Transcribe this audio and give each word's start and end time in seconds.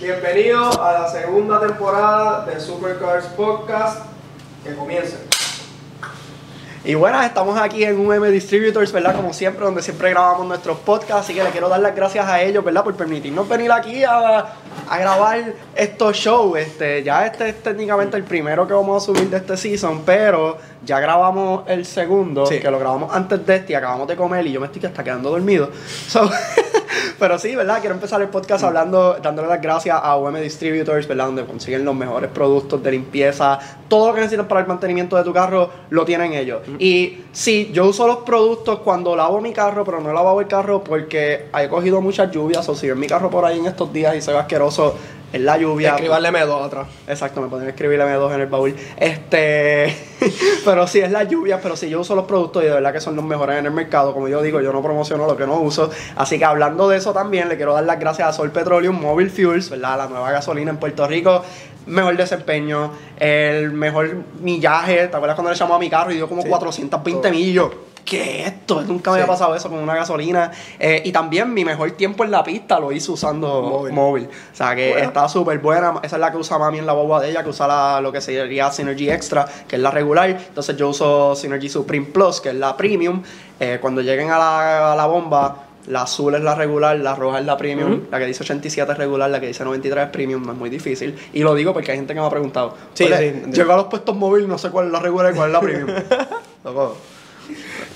Bienvenidos 0.00 0.76
a 0.78 0.92
la 0.92 1.08
segunda 1.10 1.58
temporada 1.60 2.44
de 2.46 2.60
Supercars 2.60 3.26
Podcast. 3.28 4.04
Que 4.64 4.74
comience. 4.74 5.16
Y 6.84 6.94
buenas, 6.94 7.26
estamos 7.26 7.58
aquí 7.60 7.82
en 7.84 7.98
UM 7.98 8.22
Distributors, 8.30 8.92
¿verdad? 8.92 9.14
Como 9.16 9.32
siempre, 9.32 9.64
donde 9.64 9.82
siempre 9.82 10.10
grabamos 10.10 10.46
nuestros 10.46 10.78
podcasts. 10.78 11.24
Así 11.24 11.34
que 11.34 11.42
le 11.42 11.50
quiero 11.50 11.68
dar 11.68 11.80
las 11.80 11.94
gracias 11.94 12.24
a 12.26 12.40
ellos, 12.40 12.64
¿verdad? 12.64 12.84
Por 12.84 12.94
permitirnos 12.94 13.48
venir 13.48 13.70
aquí 13.72 14.04
a, 14.04 14.38
a 14.88 14.98
grabar 14.98 15.52
estos 15.74 16.16
shows. 16.16 16.56
Este, 16.58 17.02
ya 17.02 17.26
este 17.26 17.48
es 17.48 17.62
técnicamente 17.62 18.16
el 18.16 18.22
primero 18.24 18.66
que 18.66 18.74
vamos 18.74 19.02
a 19.02 19.06
subir 19.06 19.28
de 19.28 19.36
este 19.38 19.56
season, 19.56 20.02
pero 20.06 20.56
ya 20.84 21.00
grabamos 21.00 21.64
el 21.66 21.84
segundo, 21.84 22.46
Sí. 22.46 22.60
que 22.60 22.70
lo 22.70 22.78
grabamos 22.78 23.14
antes 23.14 23.44
de 23.44 23.56
este 23.56 23.72
y 23.72 23.76
acabamos 23.76 24.06
de 24.06 24.16
comer 24.16 24.46
y 24.46 24.52
yo 24.52 24.60
me 24.60 24.66
estoy 24.66 24.86
hasta 24.86 25.02
quedando 25.02 25.30
dormido. 25.30 25.70
So, 26.06 26.30
pero 27.18 27.38
sí, 27.38 27.54
¿verdad? 27.54 27.80
Quiero 27.80 27.94
empezar 27.94 28.20
el 28.22 28.28
podcast 28.28 28.64
hablando, 28.64 29.18
dándole 29.22 29.48
las 29.48 29.60
gracias 29.60 29.98
a 30.02 30.16
UM 30.16 30.34
Distributors, 30.36 31.06
¿verdad? 31.06 31.26
Donde 31.26 31.44
consiguen 31.44 31.84
los 31.84 31.94
mejores 31.94 32.30
productos 32.30 32.82
de 32.82 32.92
limpieza. 32.92 33.58
Todo 33.88 34.08
lo 34.08 34.14
que 34.14 34.20
necesitas 34.20 34.46
para 34.46 34.60
el 34.60 34.66
mantenimiento 34.66 35.16
de 35.16 35.24
tu 35.24 35.32
carro 35.32 35.70
lo 35.90 36.04
tienen 36.04 36.32
ellos. 36.32 36.62
Y 36.78 37.18
sí, 37.32 37.70
yo 37.72 37.86
uso 37.86 38.06
los 38.06 38.18
productos 38.18 38.80
cuando 38.80 39.16
lavo 39.16 39.40
mi 39.40 39.52
carro, 39.52 39.84
pero 39.84 40.00
no 40.00 40.10
he 40.10 40.14
lavado 40.14 40.40
el 40.40 40.46
carro 40.46 40.84
porque 40.84 41.46
he 41.56 41.68
cogido 41.68 42.00
muchas 42.00 42.30
lluvias. 42.30 42.68
O 42.68 42.74
si 42.74 42.88
ven 42.88 42.98
mi 42.98 43.06
carro 43.06 43.30
por 43.30 43.44
ahí 43.44 43.58
en 43.58 43.66
estos 43.66 43.92
días 43.92 44.14
y 44.16 44.20
se 44.20 44.32
ve 44.32 44.38
asqueroso 44.38 44.94
en 45.32 45.44
la 45.44 45.56
lluvia. 45.58 45.90
Escribarle 45.90 46.30
M2 46.30 46.66
atrás. 46.66 46.88
Exacto, 47.06 47.40
me 47.40 47.48
pueden 47.48 47.68
escribir 47.68 48.00
M2 48.00 48.34
en 48.34 48.40
el 48.40 48.46
baúl. 48.46 48.74
Este, 48.96 49.94
pero 50.64 50.86
sí 50.86 51.00
es 51.00 51.10
la 51.10 51.24
lluvia, 51.24 51.60
pero 51.62 51.76
sí 51.76 51.88
yo 51.88 52.00
uso 52.00 52.14
los 52.14 52.24
productos 52.24 52.62
y 52.62 52.66
de 52.66 52.72
verdad 52.72 52.92
que 52.92 53.00
son 53.00 53.16
los 53.16 53.24
mejores 53.24 53.58
en 53.58 53.66
el 53.66 53.72
mercado. 53.72 54.14
Como 54.14 54.28
yo 54.28 54.42
digo, 54.42 54.60
yo 54.60 54.72
no 54.72 54.82
promociono 54.82 55.26
lo 55.26 55.36
que 55.36 55.46
no 55.46 55.60
uso. 55.60 55.90
Así 56.16 56.38
que 56.38 56.44
hablando 56.44 56.88
de 56.88 56.96
eso 56.98 57.12
también, 57.12 57.48
le 57.48 57.56
quiero 57.56 57.74
dar 57.74 57.84
las 57.84 57.98
gracias 58.00 58.28
a 58.28 58.32
Sol 58.32 58.50
Petroleum 58.50 59.00
Mobile 59.00 59.30
Fuels, 59.30 59.70
¿verdad? 59.70 59.98
La 59.98 60.06
nueva 60.06 60.30
gasolina 60.30 60.70
en 60.70 60.78
Puerto 60.78 61.06
Rico. 61.06 61.44
Mejor 61.86 62.16
desempeño, 62.18 62.92
el 63.18 63.72
mejor 63.72 64.14
millaje. 64.42 65.08
¿Te 65.08 65.16
acuerdas 65.16 65.36
cuando 65.36 65.50
le 65.50 65.56
llamó 65.56 65.74
a 65.74 65.78
mi 65.78 65.88
carro 65.88 66.10
y 66.12 66.16
dio 66.16 66.28
como 66.28 66.42
Sí. 66.42 66.48
420 66.48 67.30
mil? 67.30 67.62
¿Qué 68.08 68.40
es 68.40 68.46
esto? 68.46 68.80
Nunca 68.82 69.10
me 69.10 69.16
Sí. 69.18 69.22
había 69.22 69.26
pasado 69.26 69.54
eso 69.54 69.68
con 69.68 69.78
una 69.80 69.94
gasolina. 69.94 70.50
Eh, 70.78 71.02
y 71.04 71.12
también 71.12 71.52
mi 71.52 71.64
mejor 71.64 71.90
tiempo 71.90 72.24
en 72.24 72.30
la 72.30 72.42
pista 72.42 72.80
lo 72.80 72.90
hice 72.90 73.10
usando 73.12 73.60
móvil. 73.62 73.92
Móvil. 73.92 74.24
O 74.52 74.56
sea 74.56 74.74
que 74.74 74.90
Bueno. 74.92 75.06
está 75.08 75.28
súper 75.28 75.58
buena. 75.58 75.94
Esa 76.02 76.16
es 76.16 76.20
la 76.20 76.30
que 76.30 76.38
usa 76.38 76.56
mami 76.58 76.78
en 76.78 76.86
la 76.86 76.94
boba 76.94 77.20
de 77.20 77.30
ella, 77.30 77.42
que 77.42 77.50
usa 77.50 77.66
la- 77.66 78.00
lo 78.00 78.10
que 78.10 78.20
sería 78.22 78.70
Synergy 78.70 79.10
Extra, 79.10 79.46
que 79.68 79.76
es 79.76 79.82
la 79.82 79.90
regular. 79.90 80.30
Entonces 80.30 80.74
yo 80.76 80.88
uso 80.88 81.34
Synergy 81.34 81.68
Supreme 81.68 82.06
Plus, 82.06 82.40
que 82.40 82.48
es 82.48 82.54
la 82.54 82.76
premium. 82.76 83.22
Eh, 83.60 83.78
cuando 83.80 84.00
lleguen 84.00 84.30
a 84.30 84.38
la, 84.38 84.92
a 84.92 84.96
la 84.96 85.06
bomba, 85.06 85.64
la 85.88 86.02
azul 86.02 86.34
es 86.34 86.42
la 86.42 86.54
regular, 86.54 86.96
la 86.98 87.14
roja 87.14 87.38
es 87.40 87.46
la 87.46 87.56
premium, 87.56 88.02
la 88.10 88.18
que 88.18 88.26
dice 88.26 88.42
87 88.42 88.92
es 88.92 88.98
regular, 88.98 89.28
la 89.30 89.40
que 89.40 89.46
dice 89.48 89.64
93 89.64 90.04
es 90.06 90.10
premium, 90.10 90.42
no 90.44 90.52
es 90.52 90.58
muy 90.58 90.70
difícil. 90.70 91.18
Y 91.32 91.42
lo 91.42 91.54
digo 91.54 91.72
porque 91.72 91.90
hay 91.92 91.98
gente 91.98 92.12
que 92.14 92.20
me 92.20 92.26
ha 92.26 92.30
preguntado. 92.30 92.74
Sí, 92.94 93.04
"Oye, 93.04 93.16
sí, 93.18 93.24
entiendo. 93.24 93.56
Llego 93.56 93.72
a 93.72 93.76
los 93.76 93.86
puestos 93.86 94.14
móviles, 94.16 94.48
no 94.48 94.58
sé 94.58 94.70
cuál 94.70 94.86
es 94.86 94.92
la 94.92 95.00
regular 95.00 95.32
y 95.32 95.36
cuál 95.36 95.48
es 95.48 95.52
la 95.54 95.60
premium. 95.60 95.88
Loco, 96.64 96.96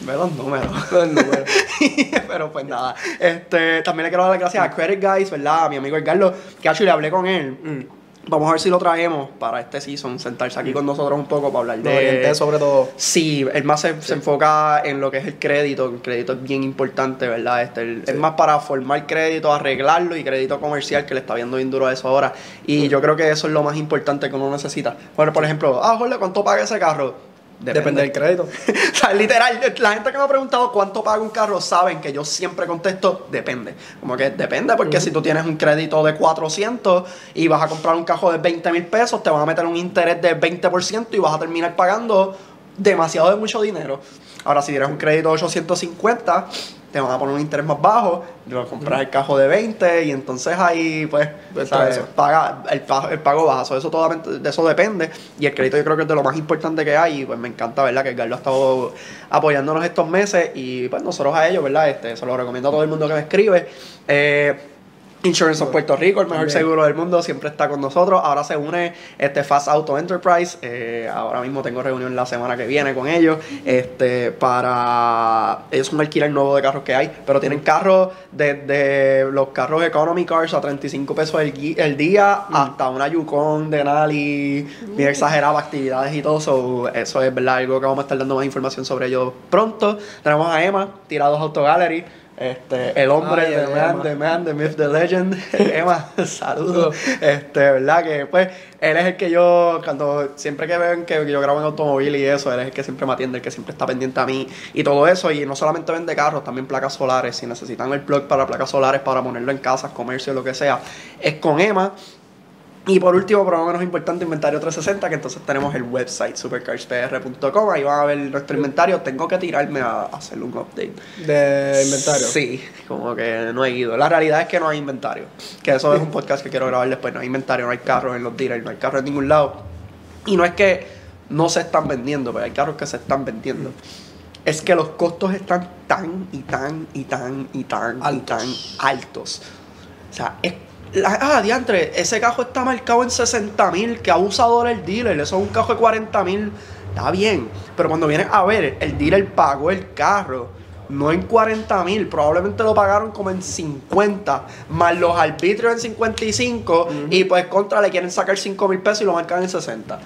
ve 0.01 0.13
los 0.15 0.33
números. 0.33 0.67
Pero 2.29 2.53
pues 2.53 2.65
nada. 2.67 2.95
Este, 3.19 3.83
también 3.83 4.05
le 4.05 4.09
quiero 4.11 4.23
dar 4.25 4.33
las 4.33 4.41
gracias 4.41 4.65
a 4.65 4.71
Credit 4.71 5.03
Guys, 5.05 5.31
¿verdad? 5.31 5.67
A 5.67 5.69
mi 5.69 5.77
amigo 5.77 5.97
Edgardo, 5.97 6.35
que 6.61 6.69
actually 6.69 6.87
le 6.87 6.93
hablé 6.93 7.11
con 7.11 7.27
él. 7.27 7.51
Mm. 7.63 8.03
Vamos 8.25 8.49
a 8.49 8.53
ver 8.53 8.61
si 8.61 8.71
lo 8.71 8.79
traemos 8.79 9.31
para 9.37 9.59
este 9.59 9.81
season, 9.81 10.21
sentarse 10.21 10.59
aquí 10.61 10.73
con 10.73 10.87
nosotros 10.87 11.19
un 11.19 11.27
poco 11.27 11.49
para 11.49 11.73
hablar 11.73 11.79
de... 11.81 12.33
sobre 12.37 12.61
todo. 12.61 12.91
Sí, 12.97 13.45
él 13.53 13.65
más 13.65 13.81
se, 13.81 14.01
se 14.01 14.15
enfoca 14.15 14.81
en 14.85 15.01
lo 15.01 15.11
que 15.11 15.19
es 15.19 15.27
el 15.27 15.41
crédito. 15.41 15.87
El 15.87 16.01
crédito 16.01 16.35
es 16.35 16.43
bien 16.43 16.63
importante, 16.63 17.27
¿verdad? 17.27 17.63
Este, 17.63 17.81
el- 17.81 18.03
Sí. 18.07 18.13
Es 18.13 18.17
más 18.17 18.35
para 18.35 18.61
formar 18.61 19.09
crédito, 19.09 19.53
arreglarlo 19.53 20.17
y 20.17 20.23
crédito 20.23 20.61
comercial, 20.61 21.05
que 21.05 21.15
le 21.15 21.21
está 21.21 21.35
viendo 21.35 21.57
bien 21.57 21.73
duro 21.73 21.89
a 21.89 21.93
eso 21.93 22.07
ahora. 22.07 22.33
Y 22.65 22.87
yo 22.89 23.01
creo 23.01 23.17
que 23.17 23.29
eso 23.29 23.49
es 23.49 23.53
lo 23.53 23.65
más 23.65 23.77
importante 23.77 24.31
que 24.31 24.37
uno 24.37 24.53
necesita. 24.53 24.97
Bueno, 25.17 25.33
por 25.33 25.45
ejemplo, 25.45 25.81
ah, 25.83 25.97
Jorge, 25.99 26.17
¿cuánto 26.17 26.45
paga 26.45 26.63
ese 26.63 26.79
carro? 26.79 27.32
Depende 27.63 28.03
del 28.03 28.13
crédito. 28.13 28.43
o 28.93 28.97
sea, 28.97 29.13
literal, 29.13 29.61
la 29.79 29.93
gente 29.93 30.11
que 30.11 30.19
me 30.19 30.25
ha 30.25 30.29
preguntado 30.29 30.73
cuánto 30.73 31.03
paga 31.03 31.23
un 31.23 31.31
carro 31.31 31.61
saben 31.61 32.01
que 32.01 32.13
yo 32.13 32.25
siempre 32.25 32.67
contesto 32.67 33.27
depende. 33.31 33.75
Como 34.01 34.17
que 34.17 34.31
depende, 34.31 34.75
porque 34.77 35.01
si 35.01 35.11
tú 35.11 35.23
tienes 35.23 35.45
un 35.45 35.57
crédito 35.57 36.03
de 36.03 36.15
400 36.15 37.05
y 37.35 37.49
vas 37.49 37.63
a 37.63 37.69
comprar 37.69 37.95
un 37.95 38.05
carro 38.05 38.33
de 38.33 38.39
20 38.39 38.73
mil 38.73 38.87
pesos, 38.87 39.23
te 39.23 39.31
van 39.31 39.43
a 39.43 39.47
meter 39.47 39.65
un 39.65 39.77
interés 39.77 40.21
de 40.21 40.39
20% 40.39 41.07
y 41.13 41.19
vas 41.19 41.35
a 41.35 41.39
terminar 41.39 41.77
pagando 41.77 42.37
demasiado 42.77 43.31
de 43.31 43.37
mucho 43.37 43.61
dinero. 43.61 44.01
Ahora, 44.45 44.61
si 44.63 44.73
tienes 44.73 44.89
un 44.89 44.97
crédito 44.97 45.29
de 45.29 45.35
850, 45.35 46.49
te 46.93 47.01
van 47.01 47.11
a 47.11 47.19
poner 47.19 47.35
un 47.35 47.41
interés 47.41 47.65
más 47.65 47.81
bajo, 47.81 48.23
lo 48.47 48.69
compras 48.69 49.01
el 49.01 49.11
carro 49.11 49.37
de 49.39 49.49
20 49.49 50.05
y 50.05 50.11
entonces 50.11 50.57
ahí, 50.59 51.07
pues, 51.07 51.29
Pues, 51.55 51.69
¿sabes? 51.71 51.99
paga 52.15 52.63
el, 52.71 52.83
el 53.11 53.19
pago 53.21 53.47
baja. 53.47 53.65
So, 53.65 53.77
eso 53.77 53.91
todo, 53.91 54.09
de 54.11 54.49
eso 54.49 54.67
depende. 54.69 55.11
Y 55.39 55.47
el 55.47 55.55
crédito 55.55 55.79
yo 55.79 55.85
creo 55.85 55.97
que 55.97 56.03
es 56.03 56.09
de 56.09 56.15
lo 56.15 56.23
más 56.23 56.37
importante 56.37 56.85
que 56.85 56.97
hay. 56.97 57.23
Y 57.23 57.25
pues 57.25 57.39
me 57.39 57.49
encanta, 57.49 57.83
¿verdad? 57.83 58.03
Que 58.03 58.11
el 58.11 58.17
Garlo 58.17 58.35
ha 58.35 58.39
estado 58.39 58.95
apoyándonos 59.31 59.85
estos 59.85 60.07
meses. 60.09 60.51
Y 60.55 60.89
pues 60.89 61.03
nosotros 61.03 61.35
a 61.35 61.49
ellos, 61.49 61.65
¿verdad? 61.65 61.89
Este, 61.89 62.17
se 62.17 62.27
lo 62.27 62.37
recomiendo 62.37 62.69
a 62.69 62.73
todo 62.73 62.83
el 62.83 62.89
mundo 62.89 63.09
que 63.09 63.15
me 63.15 63.21
escribe. 63.21 63.69
Eh, 64.07 64.55
Insurance 65.25 65.63
of 65.63 65.71
Puerto 65.71 65.95
Rico, 65.97 66.21
el 66.21 66.27
mejor 66.27 66.47
También. 66.47 66.59
seguro 66.59 66.85
del 66.85 66.95
mundo, 66.95 67.23
siempre 67.23 67.49
está 67.49 67.69
con 67.69 67.81
nosotros. 67.81 68.21
Ahora 68.25 68.43
se 68.43 68.57
une 68.57 68.93
este 69.19 69.45
Fast 69.45 69.69
Auto 69.69 69.97
Enterprise. 69.97 70.59
eh, 70.63 71.09
ahora 71.13 71.41
mismo 71.41 71.63
tengo 71.63 71.83
reunión 71.83 72.17
la 72.17 72.27
semana 72.27 72.57
que 72.57 72.67
viene 72.67 72.93
con 72.93 73.07
ellos. 73.07 73.39
Este, 73.65 74.33
para. 74.33 75.67
Ellos 75.71 75.87
son 75.87 75.97
un 75.97 76.01
alquiler 76.03 76.31
nuevo 76.31 76.57
de 76.57 76.63
carros 76.63 76.83
que 76.83 76.95
hay. 76.95 77.11
Pero 77.25 77.39
tienen 77.39 77.61
carros 77.61 78.09
desde 78.33 79.31
los 79.31 79.49
carros 79.49 79.85
Economy 79.85 80.25
Cars 80.25 80.55
a 80.55 80.61
35 80.61 81.15
pesos 81.15 81.41
el, 81.41 81.97
día 81.97 82.33
hasta 82.53 82.89
una 82.89 83.07
Yukon 83.07 83.71
de 83.71 83.85
Nali. 83.85 84.67
Bien 84.97 85.09
exagerada, 85.09 85.59
actividades 85.59 86.15
y 86.15 86.23
todo. 86.23 86.41
so, 86.41 86.89
eso 86.89 87.23
es 87.23 87.33
verdad, 87.33 87.57
algo 87.57 87.79
que 87.79 87.87
vamos 87.87 88.01
a 88.01 88.03
estar 88.03 88.19
dando 88.19 88.35
más 88.35 88.45
información 88.45 88.85
sobre 88.85 89.07
ellos 89.07 89.33
pronto. 89.51 89.99
Tenemos 90.23 90.49
a 90.49 90.65
Emma, 90.65 90.89
Tirados 91.07 91.41
Auto 91.41 91.63
Gallery. 91.63 92.05
Este, 92.43 93.01
el 93.01 93.09
hombre, 93.11 93.47
Ay, 93.47 93.53
the 93.53 93.63
el 93.63 93.71
man, 93.71 94.03
the 94.03 94.15
man, 94.17 94.45
the 94.45 94.53
myth, 94.53 94.77
the 94.77 94.89
legend. 94.89 95.41
Emma, 95.53 96.11
saludos. 96.27 96.97
Este, 97.21 97.61
verdad 97.61 98.03
que 98.03 98.27
pues 98.27 98.49
él 98.81 98.97
es 98.97 99.05
el 99.05 99.17
que 99.17 99.31
yo, 99.31 99.81
cuando 99.85 100.33
siempre 100.35 100.67
que 100.67 100.77
ven 100.77 101.05
que 101.05 101.25
yo 101.31 101.41
grabo 101.41 101.61
en 101.61 101.67
automóvil 101.67 102.17
y 102.17 102.25
eso, 102.25 102.53
él 102.53 102.59
es 102.59 102.67
el 102.67 102.73
que 102.73 102.83
siempre 102.83 103.07
me 103.07 103.13
atiende, 103.13 103.39
el 103.39 103.43
que 103.45 103.53
siempre 103.53 103.71
está 103.73 103.87
pendiente 103.87 104.19
a 104.19 104.27
mí 104.27 104.49
y 104.75 104.83
todo 104.83 105.07
eso. 105.07 105.31
Y 105.31 105.47
no 105.47 105.55
solamente 105.55 105.93
vende 105.93 106.17
carros, 106.17 106.43
también 106.43 106.67
placas 106.67 106.95
solares. 106.95 107.37
Si 107.37 107.47
necesitan 107.47 107.93
el 107.93 108.01
plug 108.01 108.23
para 108.23 108.45
placas 108.45 108.71
solares 108.71 109.03
para 109.03 109.23
ponerlo 109.23 109.53
en 109.53 109.59
casas, 109.59 109.93
comercio, 109.93 110.35
lo 110.35 110.43
que 110.43 110.53
sea, 110.53 110.81
es 111.21 111.35
con 111.35 111.61
Emma. 111.61 111.93
Y 112.87 112.99
por 112.99 113.15
último, 113.15 113.45
pero 113.45 113.59
no 113.59 113.67
menos 113.67 113.83
importante, 113.83 114.25
inventario 114.25 114.59
360, 114.59 115.09
que 115.09 115.15
entonces 115.15 115.41
tenemos 115.47 115.73
el 115.75 115.85
website 115.85 116.35
supercarspr.com. 116.35 117.71
Ahí 117.71 117.85
van 117.85 118.01
a 118.01 118.05
ver 118.05 118.19
nuestro 118.19 118.57
inventario. 118.57 119.01
Tengo 119.03 119.29
que 119.29 119.39
tirarme 119.39 119.81
a 119.81 120.03
hacerle 120.07 120.45
un 120.45 120.57
update. 120.57 120.95
De 121.25 121.83
inventario. 121.85 122.27
Sí, 122.27 122.65
como 122.89 123.15
que 123.15 123.53
no 123.55 123.65
he 123.65 123.71
ido. 123.71 123.97
La 123.97 124.09
realidad 124.09 124.41
es 124.41 124.49
que 124.49 124.59
no 124.59 124.69
hay 124.69 124.79
inventario. 124.79 125.27
Que 125.63 125.77
eso 125.77 125.95
es 125.95 126.01
un 126.01 126.11
podcast 126.11 126.43
que 126.43 126.51
quiero 126.51 126.67
grabar 126.67 126.89
después. 126.89 127.15
No 127.15 127.21
hay 127.21 127.27
inventario, 127.27 127.67
no 127.67 127.73
hay 127.73 127.79
carros 127.79 128.17
en 128.17 128.25
los 128.25 128.37
dealers, 128.37 128.65
no 128.65 128.71
hay 128.71 128.77
carros 128.79 128.99
en 128.99 129.05
ningún 129.05 129.29
lado. 129.29 129.63
Y 130.27 130.37
no 130.37 130.45
es 130.45 130.53
que 130.55 130.85
no 131.29 131.49
se 131.49 131.61
están 131.61 131.87
vendiendo, 131.87 132.33
pero 132.33 132.45
hay 132.45 132.51
carros 132.51 132.77
que 132.77 132.87
se 132.87 132.97
están 132.97 133.25
vendiendo. 133.25 133.71
Es 134.45 134.61
que 134.61 134.75
los 134.75 134.89
costos 134.91 135.35
están 135.35 135.69
tan 135.87 136.27
y 136.33 136.39
tan 136.39 136.89
y 136.95 137.05
tan 137.05 137.49
y 137.53 137.63
tan 137.63 137.99
y 137.99 138.03
Altos. 138.03 138.27
tan 138.27 138.49
altos. 138.81 139.43
O 140.11 140.15
sea, 140.15 140.39
es. 140.43 140.55
La- 140.95 141.19
ah, 141.21 141.43
diantre, 141.43 141.93
ese 141.95 142.21
cajo 142.21 142.43
está 142.43 142.65
marcado 142.65 143.03
en 143.03 143.11
60 143.11 143.71
mil, 143.71 144.01
que 144.01 144.11
abusador 144.11 144.69
el 144.69 144.85
dealer. 144.85 145.19
Eso 145.21 145.37
es 145.37 145.43
un 145.43 145.49
cajo 145.49 145.73
de 145.75 145.79
40 145.79 146.25
mil. 146.25 146.53
Está 146.95 147.11
bien. 147.11 147.49
Pero 147.77 147.89
cuando 147.89 148.07
vienes 148.07 148.27
a 148.31 148.45
ver, 148.45 148.77
el 148.81 148.99
dealer 148.99 149.27
pagó 149.35 149.71
el 149.71 149.93
carro. 149.95 150.49
No 150.89 151.11
en 151.11 151.23
40 151.23 151.85
mil, 151.85 152.07
probablemente 152.07 152.63
lo 152.63 152.75
pagaron 152.75 153.13
como 153.13 153.31
en 153.31 153.41
50, 153.41 154.43
más 154.69 154.95
los 154.99 155.17
arbitrios 155.19 155.73
en 155.73 155.81
55, 155.81 156.89
y 157.09 157.25
pues 157.25 157.47
contra 157.47 157.81
le 157.81 157.89
quieren 157.89 158.11
sacar 158.11 158.37
5 158.37 158.69
mil 158.69 158.79
pesos 158.81 159.01
y 159.01 159.05
lo 159.07 159.15
marcan 159.15 159.43
en 159.43 159.49
60. 159.49 159.99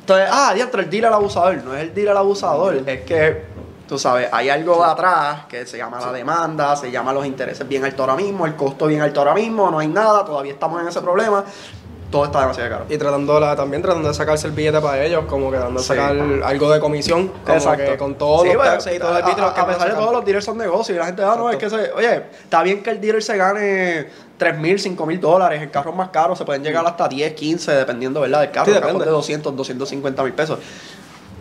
Entonces, 0.00 0.28
ah, 0.30 0.52
diantre, 0.54 0.82
el 0.82 0.90
dealer 0.90 1.10
abusador. 1.12 1.56
No 1.64 1.74
es 1.74 1.84
el 1.84 1.94
dealer 1.94 2.16
abusador, 2.16 2.82
es 2.86 3.00
que, 3.02 3.44
tú 3.88 3.98
sabes, 3.98 4.28
hay 4.32 4.48
algo 4.48 4.76
de 4.84 4.90
atrás 4.90 5.46
que 5.48 5.64
se 5.66 5.76
llama 5.78 6.00
la 6.00 6.12
demanda, 6.12 6.74
se 6.76 6.90
llama 6.90 7.12
los 7.12 7.24
intereses 7.26 7.66
bien 7.68 7.84
altos 7.84 8.00
ahora 8.00 8.16
mismo, 8.16 8.46
el 8.46 8.56
costo 8.56 8.86
bien 8.86 9.00
alto 9.00 9.20
ahora 9.20 9.34
mismo, 9.34 9.70
no 9.70 9.78
hay 9.78 9.88
nada, 9.88 10.24
todavía 10.24 10.52
estamos 10.52 10.80
en 10.82 10.88
ese 10.88 11.00
problema. 11.00 11.44
Todo 12.10 12.24
está 12.26 12.40
demasiado 12.40 12.70
caro. 12.70 12.84
Y 12.88 12.96
tratando 12.98 13.40
la- 13.40 13.56
también 13.56 13.82
tratando 13.82 14.06
de 14.08 14.14
sacarse 14.14 14.46
el 14.46 14.52
billete 14.52 14.80
para 14.80 15.04
ellos, 15.04 15.24
como 15.28 15.50
que 15.50 15.56
dando 15.58 15.80
de 15.80 15.82
Sí. 15.84 15.88
sacar 15.88 16.16
algo 16.44 16.70
de 16.70 16.78
comisión, 16.78 17.32
como 17.44 17.76
que 17.76 17.96
con 17.96 18.14
todos 18.14 18.42
Sí, 18.42 18.46
los 18.48 18.56
bueno, 18.56 18.70
taxes 18.72 18.94
y 18.94 18.98
todos 19.00 19.12
los 19.12 19.22
a- 19.22 19.60
a, 19.60 19.66
pesar 19.66 19.88
de 19.90 19.94
todos 19.96 20.12
los 20.12 20.24
dealers 20.24 20.44
son 20.44 20.56
negocios 20.56 20.96
y 20.96 20.98
la 21.00 21.06
gente, 21.06 21.24
ah, 21.24 21.34
no, 21.36 21.50
es 21.50 21.56
que 21.56 21.68
se, 21.68 21.90
oye, 21.92 22.22
está 22.44 22.62
bien 22.62 22.82
que 22.84 22.90
el 22.90 23.00
dealer 23.00 23.22
se 23.24 23.36
gane 23.36 24.06
3 24.38 24.56
mil, 24.56 24.78
5 24.78 25.04
mil 25.04 25.20
dólares, 25.20 25.60
en 25.60 25.68
carros 25.68 25.96
más 25.96 26.10
caros 26.10 26.38
se 26.38 26.44
pueden 26.44 26.62
llegar 26.62 26.86
hasta 26.86 27.08
10, 27.08 27.32
15, 27.34 27.72
dependiendo, 27.72 28.20
¿verdad? 28.20 28.40
Del 28.42 28.50
carro, 28.52 28.66
Sí, 28.66 28.72
depende. 28.72 29.04
de 29.04 29.10
200, 29.10 29.56
250 29.56 30.22
mil 30.22 30.32
pesos. 30.32 30.60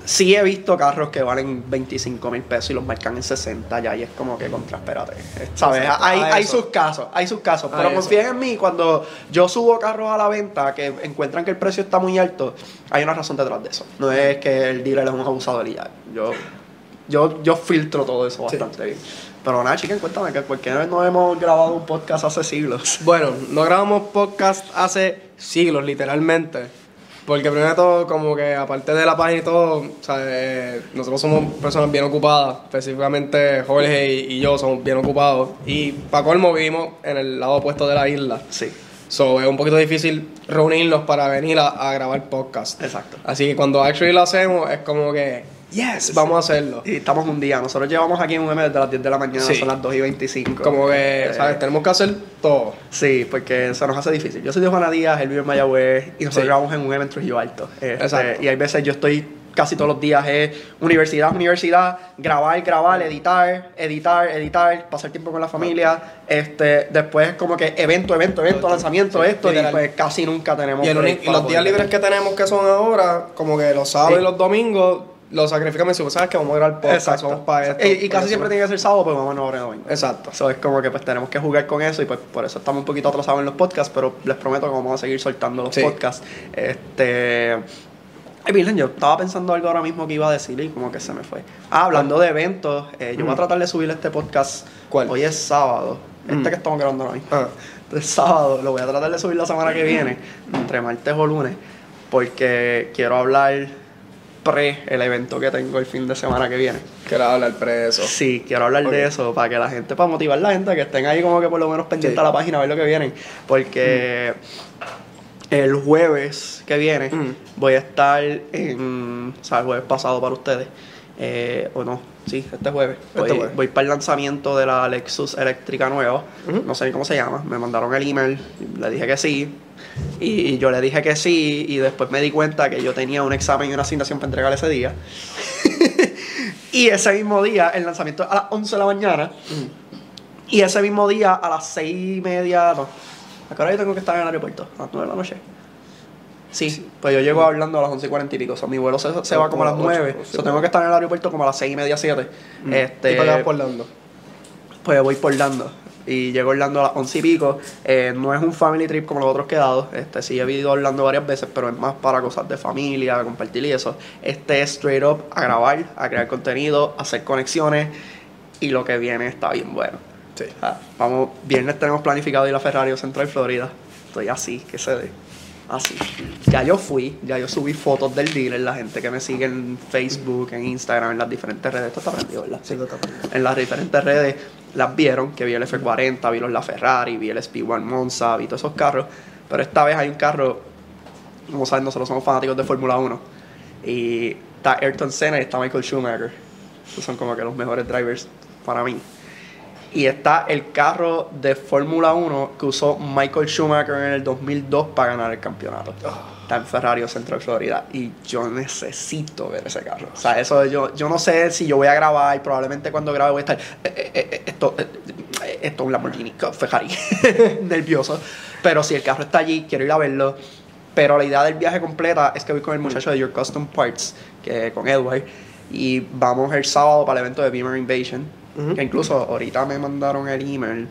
Sí 0.06 0.36
he 0.36 0.44
visto 0.44 0.78
carros 0.78 1.10
que 1.10 1.22
valen 1.24 1.63
25 1.69 2.31
mil 2.31 2.42
pesos 2.44 2.69
y 2.72 2.74
los 2.74 2.84
marcan 2.84 3.18
en 3.18 3.24
60 3.24 3.80
ya 3.81 3.96
y 3.96 4.04
es 4.04 4.10
como 4.18 4.38
que 4.38 4.48
contra, 4.50 4.78
espérate. 4.78 5.13
¿Sabes? 5.56 5.81
Exacto, 5.84 6.04
Hay, 6.06 6.44
sus 6.46 6.66
casos, 6.68 7.07
hay 7.13 7.28
sus 7.28 7.42
casos. 7.42 7.72
A 7.74 7.78
Pero 7.78 7.90
eso. 7.90 8.00
confíen 8.00 8.28
en 8.28 8.40
mí, 8.40 8.56
cuando 8.57 9.06
yo 9.31 9.48
subo 9.50 9.78
carros 9.80 10.10
a 10.10 10.18
la 10.18 10.28
venta 10.30 10.74
que 10.74 10.88
encuentran 11.04 11.44
que 11.44 11.52
el 11.52 11.57
precio 11.57 11.84
está 11.84 12.00
muy 12.00 12.18
alto, 12.18 12.56
hay 12.92 13.04
una 13.04 13.13
razón 13.13 13.36
detrás 13.38 13.62
de 13.63 13.69
eso. 13.69 13.86
No 14.00 14.12
es 14.12 14.38
que 14.38 14.69
el 14.69 14.84
dealer 14.84 15.07
es 15.07 15.13
un 15.13 15.22
abusador 15.22 15.68
y 15.68 15.74
ya. 15.75 15.90
Yo, 16.13 16.31
yo, 17.07 17.44
yo 17.44 17.56
filtro 17.56 18.04
todo 18.06 18.25
eso 18.28 18.48
Sí. 18.50 18.57
bastante 18.57 18.86
bien. 18.86 18.98
Pero 19.44 19.63
nada, 19.63 19.75
chiquen, 19.75 20.00
cuéntame, 20.00 20.34
que 20.34 20.42
¿por 20.42 20.57
qué 20.60 20.72
no 20.72 21.06
hemos 21.06 21.40
grabado 21.40 21.74
un 21.75 21.86
podcast 21.86 22.25
hace 22.25 22.44
siglos? 22.44 23.00
Bueno, 23.04 23.30
no 23.50 23.62
grabamos 23.63 24.07
podcast 24.12 24.66
hace 24.75 25.22
siglos, 25.38 25.84
literalmente. 25.84 26.66
Porque 27.25 27.50
primero 27.50 27.69
de 27.69 27.75
todo, 27.75 28.06
como 28.07 28.36
que 28.36 28.54
aparte 28.54 28.94
de 28.94 29.06
la 29.06 29.18
página 29.18 29.39
y 29.42 29.44
todo, 29.44 29.77
o 29.80 29.89
sea, 30.01 30.18
eh, 30.19 30.81
nosotros 30.94 31.19
somos 31.19 31.54
personas 31.56 31.92
bien 31.92 32.04
ocupadas. 32.04 32.57
Específicamente 32.66 33.63
Jorge 33.66 34.13
y, 34.13 34.33
y 34.36 34.39
yo 34.39 34.57
somos 34.57 34.83
bien 34.83 34.98
ocupados. 34.98 35.50
Y 35.66 35.92
para 35.94 36.24
colmo 36.24 36.54
vivimos 36.54 36.89
en 37.04 37.18
el 37.18 37.39
lado 37.39 37.54
opuesto 37.54 37.88
de 37.88 37.95
la 37.95 38.07
isla. 38.07 38.42
Sí, 38.50 38.72
So, 39.07 39.39
es 39.39 39.48
un 39.48 39.56
poquito 39.56 39.77
difícil 39.77 40.30
reunirnos 40.48 41.01
para 41.06 41.27
venir 41.27 41.60
a, 41.60 41.68
a 41.68 41.94
grabar 41.94 42.24
podcast. 42.24 42.81
exacto. 42.81 43.18
Así 43.24 43.45
que 43.45 43.56
cuando 43.56 43.83
actually 43.83 44.12
lo 44.13 44.21
hacemos, 44.21 44.69
es 44.71 44.80
como 44.80 45.13
que, 45.13 45.44
yes, 45.71 46.13
vamos 46.13 46.35
a 46.35 46.39
hacerlo. 46.39 46.81
Y 46.85 46.97
estamos 46.97 47.27
un 47.27 47.39
día. 47.39 47.59
Nosotros 47.62 47.89
llevamos 47.89 48.19
aquí 48.19 48.35
en 48.35 48.41
UM 48.41 48.56
desde 48.56 48.79
las 48.79 48.89
10 48.89 49.03
de 49.03 49.09
la 49.09 49.17
mañana, 49.17 49.41
Sí. 49.45 49.56
son 49.56 49.67
las 49.67 49.81
2 49.81 49.95
y 49.95 50.01
25. 50.01 50.63
Como 50.63 50.88
que, 50.88 51.25
Eh, 51.25 51.33
¿sabes? 51.33 51.59
Tenemos 51.59 51.83
que 51.83 51.89
hacer 51.89 52.15
todo. 52.41 52.73
Sí, 52.89 53.27
porque 53.29 53.73
se 53.73 53.88
nos 53.88 53.97
hace 53.97 54.12
difícil. 54.12 54.44
Yo 54.44 54.53
soy 54.53 54.62
de 54.62 54.67
Juana 54.67 54.89
Díaz, 54.89 55.19
él 55.21 55.29
vive 55.29 55.41
en 55.41 55.47
Mayagüez 55.47 56.07
y 56.19 56.25
nosotros 56.25 56.44
Sí. 56.44 56.47
grabamos 56.47 56.73
en 56.73 56.79
un 56.81 56.88
evento 56.88 57.03
en 57.03 57.09
Trujillo 57.09 57.39
Alto. 57.39 57.69
Este, 57.75 57.94
Exacto. 57.94 58.41
Y 58.44 58.47
hay 58.47 58.56
veces 58.56 58.83
yo 58.83 58.91
estoy 58.91 59.27
casi 59.56 59.77
todos 59.77 59.88
los 59.88 60.01
días 60.01 60.27
es 60.27 60.51
universidad, 60.81 61.33
universidad, 61.33 61.97
grabar, 62.18 62.61
grabar, 62.61 63.01
editar, 63.03 63.69
editar, 63.77 64.27
editar, 64.31 64.89
pasar 64.89 65.11
tiempo 65.11 65.31
con 65.31 65.39
la 65.39 65.47
familia. 65.47 65.97
Este, 66.27 66.89
después 66.91 67.35
como 67.35 67.56
que 67.56 67.73
evento, 67.77 68.13
evento, 68.15 68.41
evento, 68.41 68.68
lanzamiento, 68.68 69.23
Sí, 69.23 69.29
esto, 69.29 69.47
literal. 69.50 69.71
y 69.71 69.73
pues 69.73 69.91
casi 69.95 70.25
nunca 70.25 70.57
tenemos 70.57 70.85
Y, 70.85 70.89
el 70.89 71.07
y 71.23 71.25
los 71.31 71.47
días 71.47 71.63
libres 71.63 71.88
que 71.88 72.00
tenemos 72.00 72.33
que 72.33 72.45
son 72.47 72.65
ahora, 72.68 73.27
como 73.33 73.57
que 73.57 73.73
los 73.73 73.89
sábados 73.89 74.15
Sí. 74.15 74.19
y 74.19 74.23
los 74.23 74.38
domingos, 74.38 75.03
los 75.31 75.50
sacrificamos 75.50 75.89
y 75.89 75.94
decimos, 75.94 76.13
¿sabes 76.13 76.30
que 76.30 76.38
Vamos 76.38 76.54
a 76.54 76.56
grabar 76.57 76.81
podcast, 76.81 77.07
Exacto. 77.07 77.30
vamos 77.30 77.45
para 77.45 77.68
esto. 77.72 77.88
Y, 77.88 78.07
casi 78.10 78.27
siempre 78.27 78.48
tiene 78.48 78.63
que 78.63 78.69
ser 78.69 78.80
sábado, 78.80 79.04
pues 79.06 79.16
vamos 79.16 79.31
a 79.31 79.36
no 79.36 79.45
hora 79.45 79.60
domingo. 79.60 79.86
Exacto. 79.89 80.30
Eso 80.31 80.50
es 80.50 80.57
como 80.57 80.81
que 80.81 80.92
pues 80.92 81.04
tenemos 81.04 81.30
que 81.30 81.39
jugar 81.39 81.66
con 81.68 81.81
eso 81.81 82.01
y 82.01 82.06
pues 82.06 82.19
por 82.31 82.45
eso 82.45 82.60
estamos 82.60 82.80
un 82.81 82.86
poquito 82.86 83.10
atrasados 83.10 83.39
en 83.39 83.45
los 83.45 83.56
podcasts, 83.56 83.92
pero 83.94 84.16
les 84.24 84.36
prometo 84.38 84.68
que 84.68 84.72
vamos 84.74 84.94
a 84.94 84.98
seguir 84.98 85.19
soltando 85.19 85.63
los 85.63 85.74
Sí. 85.75 85.81
podcasts. 85.81 86.24
Este. 86.54 87.57
Ay, 88.48 88.54
Virgen, 88.54 88.77
yo 88.77 88.86
estaba 88.86 89.18
pensando 89.18 89.54
algo 89.56 89.68
ahora 89.68 89.81
mismo 89.81 90.06
que 90.07 90.13
iba 90.13 90.30
a 90.30 90.31
decir 90.31 90.60
y 90.60 90.69
como 90.69 90.92
que 90.92 91.00
se 91.00 91.12
me 91.13 91.24
fue. 91.24 91.42
Ah, 91.71 91.86
hablando 91.86 92.19
de 92.19 92.28
eventos, 92.28 92.86
eh, 93.00 93.16
yo 93.18 93.24
voy 93.25 93.31
a 93.31 93.33
Mm. 93.33 93.38
tratar 93.38 93.57
de 93.60 93.66
subir 93.66 93.89
este 93.89 94.12
podcast. 94.12 94.68
¿Cuál? 94.89 95.10
Hoy 95.10 95.24
es 95.24 95.36
sábado. 95.36 95.98
Este 96.25 96.36
Mm. 96.36 96.44
que 96.44 96.56
estamos 96.56 96.78
grabando 96.80 97.04
ahora 97.06 97.16
mismo. 97.16 97.28
Ah. 97.31 97.48
Este 97.88 98.00
es 98.00 98.06
sábado, 98.06 98.62
lo 98.63 98.71
voy 98.71 98.81
a 98.81 98.86
tratar 98.88 99.12
de 99.12 99.18
subir 99.18 99.36
la 99.38 99.48
semana 99.48 99.74
que 99.74 99.81
viene, 99.83 100.18
entre 100.54 100.80
martes 100.81 101.13
o 101.18 101.25
lunes, 101.25 101.56
porque 102.12 102.92
quiero 102.95 103.16
hablar 103.16 103.68
pre 104.45 104.83
el 104.88 105.01
evento 105.01 105.39
que 105.39 105.50
tengo 105.50 105.80
el 105.80 105.88
fin 105.88 106.07
de 106.07 106.15
semana 106.15 106.47
que 106.47 106.56
viene. 106.56 106.77
Quiero 107.09 107.24
hablar 107.24 107.53
preso. 107.53 108.03
Sí, 108.03 108.44
quiero 108.47 108.65
hablar 108.65 108.88
de 108.88 109.03
eso 109.06 109.33
para 109.33 109.50
que 109.50 109.57
la 109.57 109.69
gente, 109.69 109.95
para 109.95 110.07
motivar 110.07 110.38
a 110.38 110.42
la 110.42 110.51
gente, 110.51 110.75
que 110.75 110.81
estén 110.81 111.07
ahí 111.07 111.24
como 111.24 111.42
que 111.42 111.50
por 111.50 111.59
lo 111.59 111.68
menos 111.68 111.88
pendientes 111.88 112.15
Sí. 112.15 112.19
a 112.21 112.24
la 112.24 112.31
página 112.31 112.59
a 112.59 112.62
ver 112.62 112.69
lo 112.69 112.75
que 112.75 112.86
vienen. 112.86 113.12
Porque 113.47 114.36
el 115.50 115.74
jueves 115.75 116.63
que 116.68 116.77
viene 116.77 117.09
Mm. 117.09 117.36
voy 117.57 117.74
a 117.74 117.80
estar 117.80 118.24
en. 118.24 119.33
O 119.42 119.44
sea, 119.44 119.59
el 119.59 119.65
jueves 119.65 119.86
pasado 119.88 120.21
para 120.21 120.33
ustedes. 120.33 120.68
Eh, 121.17 121.71
o 121.73 121.83
no, 121.83 122.01
sí, 122.25 122.45
este 122.51 122.71
jueves. 122.71 122.97
Este 123.07 123.19
Voy, 123.19 123.29
jueves. 123.29 123.56
voy 123.56 123.67
para 123.67 123.83
el 123.83 123.89
lanzamiento 123.89 124.57
de 124.57 124.65
la 124.65 124.88
Lexus 124.89 125.35
eléctrica 125.35 125.89
nueva. 125.89 126.23
No 126.65 126.75
sé 126.75 126.85
ni 126.85 126.91
cómo 126.91 127.06
se 127.06 127.15
llama. 127.15 127.44
Me 127.47 127.57
mandaron 127.57 127.94
el 127.94 128.07
email, 128.07 128.38
le 128.79 128.89
dije 128.89 129.07
que 129.07 129.17
sí. 129.17 129.53
Y 130.19 130.57
yo 130.57 130.71
le 130.71 130.81
dije 130.81 131.01
que 131.01 131.15
sí. 131.15 131.65
Y 131.69 131.77
después 131.77 132.12
me 132.12 132.19
di 132.21 132.31
cuenta 132.31 132.69
que 132.69 132.83
yo 132.83 132.94
tenía 132.94 133.23
un 133.23 133.31
examen 133.33 133.69
y 133.69 133.73
una 133.73 133.83
asignación 133.83 134.19
para 134.19 134.27
entregar 134.27 134.51
ese 134.51 134.67
día. 134.67 134.94
y 136.71 136.88
ese 136.88 137.13
mismo 137.13 137.41
día, 137.41 137.69
el 137.69 137.85
lanzamiento 137.85 138.23
es 138.23 138.29
a 138.29 138.35
las 138.35 138.44
11 138.50 138.75
de 138.75 138.79
la 138.79 138.85
mañana. 138.85 139.31
Y 140.50 140.61
ese 140.61 140.81
mismo 140.81 141.07
día, 141.07 141.33
a 141.33 141.50
las 141.50 141.68
6 141.69 142.18
y 142.18 142.21
media, 142.21 142.73
no. 142.75 142.88
¿A 143.50 143.56
qué 143.56 143.61
hora 143.61 143.71
yo 143.71 143.77
tengo 143.77 143.94
que 143.94 144.00
estar 144.00 144.15
en 144.15 144.21
el 144.21 144.27
aeropuerto? 144.27 144.68
A 144.77 144.83
las 144.83 144.89
9 144.91 145.07
de 145.07 145.09
la 145.09 145.15
noche. 145.15 145.35
Sí, 146.56 146.90
pues 147.02 147.13
yo 147.13 147.19
llego 147.19 147.44
hablando 147.44 147.80
a 147.80 147.81
las 147.81 147.92
11 147.92 148.06
y 148.06 148.10
40 148.10 148.34
y 148.34 148.40
pico. 148.40 148.54
O 148.54 148.56
sea, 148.56 148.69
mi 148.69 148.78
vuelo 148.78 148.98
se, 148.98 149.10
se 149.25 149.36
va 149.36 149.50
como 149.50 149.63
a 149.63 149.66
las 149.66 149.75
Como 149.75 149.90
a 149.90 149.92
las 149.92 150.00
9. 150.00 150.16
ocho, 150.22 150.30
O 150.30 150.34
sea, 150.36 150.44
tengo 150.46 150.62
que 150.62 150.68
estar 150.68 150.81
en 150.81 150.88
el 150.88 150.94
aeropuerto 150.94 151.30
como 151.30 151.44
a 151.44 151.48
las 151.48 151.57
6 151.57 151.74
y 151.74 151.75
media, 151.75 151.98
7. 151.98 152.28
Este, 152.72 153.12
¿Y 153.12 153.16
para 153.18 153.44
por 153.44 153.56
Orlando? 153.56 153.86
pues 154.81 155.02
voy 155.02 155.16
por 155.16 155.34
Orlando. 155.34 155.69
Y 156.07 156.31
llego 156.31 156.52
a 156.52 156.54
Orlando 156.54 156.80
a 156.80 156.84
las 156.84 156.92
11 156.96 157.19
y 157.19 157.22
pico. 157.22 157.60
Eh, 157.84 158.13
no 158.16 158.34
es 158.34 158.42
un 158.42 158.54
family 158.54 158.88
trip 158.88 159.06
como 159.06 159.19
los 159.19 159.28
otros 159.30 159.48
quedados. 159.48 159.88
Este, 159.94 160.22
sí 160.22 160.40
he 160.40 160.50
ido 160.50 160.69
a 160.69 160.74
Orlando 160.74 161.04
varias 161.04 161.28
veces, 161.28 161.50
pero 161.54 161.68
es 161.68 161.78
más 161.78 161.96
para 161.96 162.22
cosas 162.22 162.48
de 162.48 162.56
familia, 162.56 163.22
compartir 163.25 163.66
y 163.66 163.74
eso. 163.74 163.98
Este 164.22 164.62
es 164.62 164.72
straight 164.78 165.04
up 165.04 165.25
a 165.31 165.42
grabar, 165.42 165.84
a 165.98 166.07
crear 166.07 166.28
contenido, 166.30 166.96
a 166.98 167.02
hacer 167.02 167.25
conexiones. 167.25 167.90
Y 168.62 168.69
lo 168.69 168.86
que 168.86 168.98
viene 168.98 169.28
está 169.28 169.52
bien 169.52 169.74
bueno. 169.74 169.98
Sí. 170.36 170.46
Ah, 170.62 170.78
vamos, 170.98 171.31
viernes 171.44 171.78
tenemos 171.78 172.00
planificado 172.02 172.48
ir 172.48 172.56
a 172.56 172.62
Ferrari 172.62 172.96
Central 172.96 173.28
Florida. 173.28 173.69
Estoy 174.07 174.30
así, 174.30 174.60
que 174.60 174.78
se 174.78 174.96
dé. 174.96 175.25
Así. 175.67 175.95
Ya 176.47 176.62
yo 176.63 176.77
fui, 176.77 177.17
ya 177.23 177.39
yo 177.39 177.47
subí 177.47 177.73
fotos 177.73 178.15
del 178.15 178.31
dealer, 178.31 178.62
la 178.62 178.75
gente 178.75 179.01
que 179.01 179.09
me 179.09 179.19
sigue 179.19 179.45
en 179.45 179.77
Facebook, 179.89 180.50
en 180.51 180.65
Instagram, 180.65 181.12
en 181.12 181.17
las 181.17 181.29
diferentes 181.29 181.73
redes. 181.73 181.88
Esto 181.88 182.00
está 182.01 182.12
prendido, 182.12 182.44
¿verdad? 182.44 182.59
Sí, 182.62 182.75
lo 182.75 182.85
tapando. 182.85 183.17
En 183.31 183.44
las 183.44 183.56
diferentes 183.56 184.03
redes 184.03 184.35
las 184.75 184.95
vieron, 184.95 185.31
que 185.31 185.44
vi 185.44 185.53
el 185.53 185.63
F40, 185.63 186.31
vi 186.31 186.39
los 186.39 186.51
La 186.51 186.62
Ferrari, 186.62 187.17
vi 187.17 187.29
el 187.31 187.38
SP1 187.38 187.81
Monza, 187.81 188.38
vi 188.38 188.45
todos 188.45 188.62
esos 188.62 188.73
carros. 188.73 189.07
Pero 189.50 189.63
esta 189.63 189.83
vez 189.83 189.95
hay 189.95 190.09
un 190.09 190.15
carro, 190.15 190.62
como 191.51 191.65
saben, 191.65 191.83
nosotros 191.83 192.07
somos 192.07 192.23
fanáticos 192.23 192.56
de 192.56 192.63
Fórmula 192.63 192.97
1. 192.97 193.19
Y 193.85 194.35
está 194.57 194.77
Ayrton 194.81 195.11
Senna 195.11 195.38
y 195.39 195.41
está 195.41 195.59
Michael 195.59 195.83
Schumacher. 195.83 196.31
Esos 196.88 197.03
son 197.03 197.18
como 197.18 197.35
que 197.35 197.44
los 197.44 197.56
mejores 197.56 197.88
drivers 197.88 198.27
para 198.65 198.83
mí. 198.83 198.97
Y 199.95 200.07
está 200.07 200.45
el 200.50 200.74
carro 200.74 201.30
de 201.42 201.56
Fórmula 201.56 202.13
1 202.13 202.51
que 202.59 202.65
usó 202.65 203.00
Michael 203.00 203.47
Schumacher 203.47 203.95
en 203.95 204.12
el 204.12 204.24
2002 204.25 204.88
para 204.88 205.12
ganar 205.12 205.31
el 205.31 205.39
campeonato. 205.39 205.94
Está 206.42 206.57
en 206.57 206.65
Ferrari 206.65 207.07
Central 207.07 207.39
Florida. 207.39 207.86
Y 207.94 208.12
yo 208.27 208.50
necesito 208.50 209.47
ver 209.47 209.65
ese 209.65 209.80
carro. 209.83 210.09
O 210.13 210.18
sea, 210.18 210.38
eso 210.38 210.65
yo, 210.65 210.94
yo 210.94 211.07
no 211.07 211.18
sé 211.18 211.50
si 211.50 211.65
yo 211.65 211.77
voy 211.77 211.88
a 211.88 211.94
grabar. 211.94 212.44
Probablemente 212.44 212.92
cuando 212.92 213.13
grabe 213.13 213.31
voy 213.31 213.39
a 213.39 213.53
estar. 213.53 213.57
eh, 213.57 214.12
eh, 214.13 214.27
eh, 214.31 214.42
esto, 214.45 214.75
eh, 214.77 214.86
eh, 215.45 215.59
esto 215.62 215.83
es 215.83 215.88
un 215.88 215.92
Lamborghini 215.94 216.33
Ferrari. 216.51 216.89
Nervioso. 217.62 218.19
Pero 218.62 218.83
si 218.83 218.95
el 218.95 219.01
carro 219.01 219.24
está 219.24 219.38
allí, 219.38 219.65
quiero 219.69 219.86
ir 219.86 219.92
a 219.94 219.97
verlo. 219.97 220.36
Pero 220.94 221.18
la 221.18 221.24
idea 221.24 221.42
del 221.44 221.53
viaje 221.53 221.80
completa 221.80 222.33
es 222.35 222.44
que 222.44 222.52
voy 222.52 222.61
con 222.61 222.73
el 222.73 222.81
muchacho 222.81 223.11
de 223.11 223.18
Your 223.18 223.31
Custom 223.31 223.66
Parts, 223.68 224.14
que 224.44 224.73
con 224.73 224.90
Edward. 224.90 225.23
Y 225.71 226.02
vamos 226.02 226.54
el 226.54 226.66
sábado 226.66 227.06
para 227.06 227.21
el 227.21 227.25
evento 227.28 227.42
de 227.42 227.49
Beamer 227.49 227.78
Invasion. 227.78 228.44
Que 228.76 228.83
incluso 228.83 229.16
ahorita 229.16 229.66
me 229.66 229.78
mandaron 229.78 230.28
el 230.30 230.42
email 230.42 230.88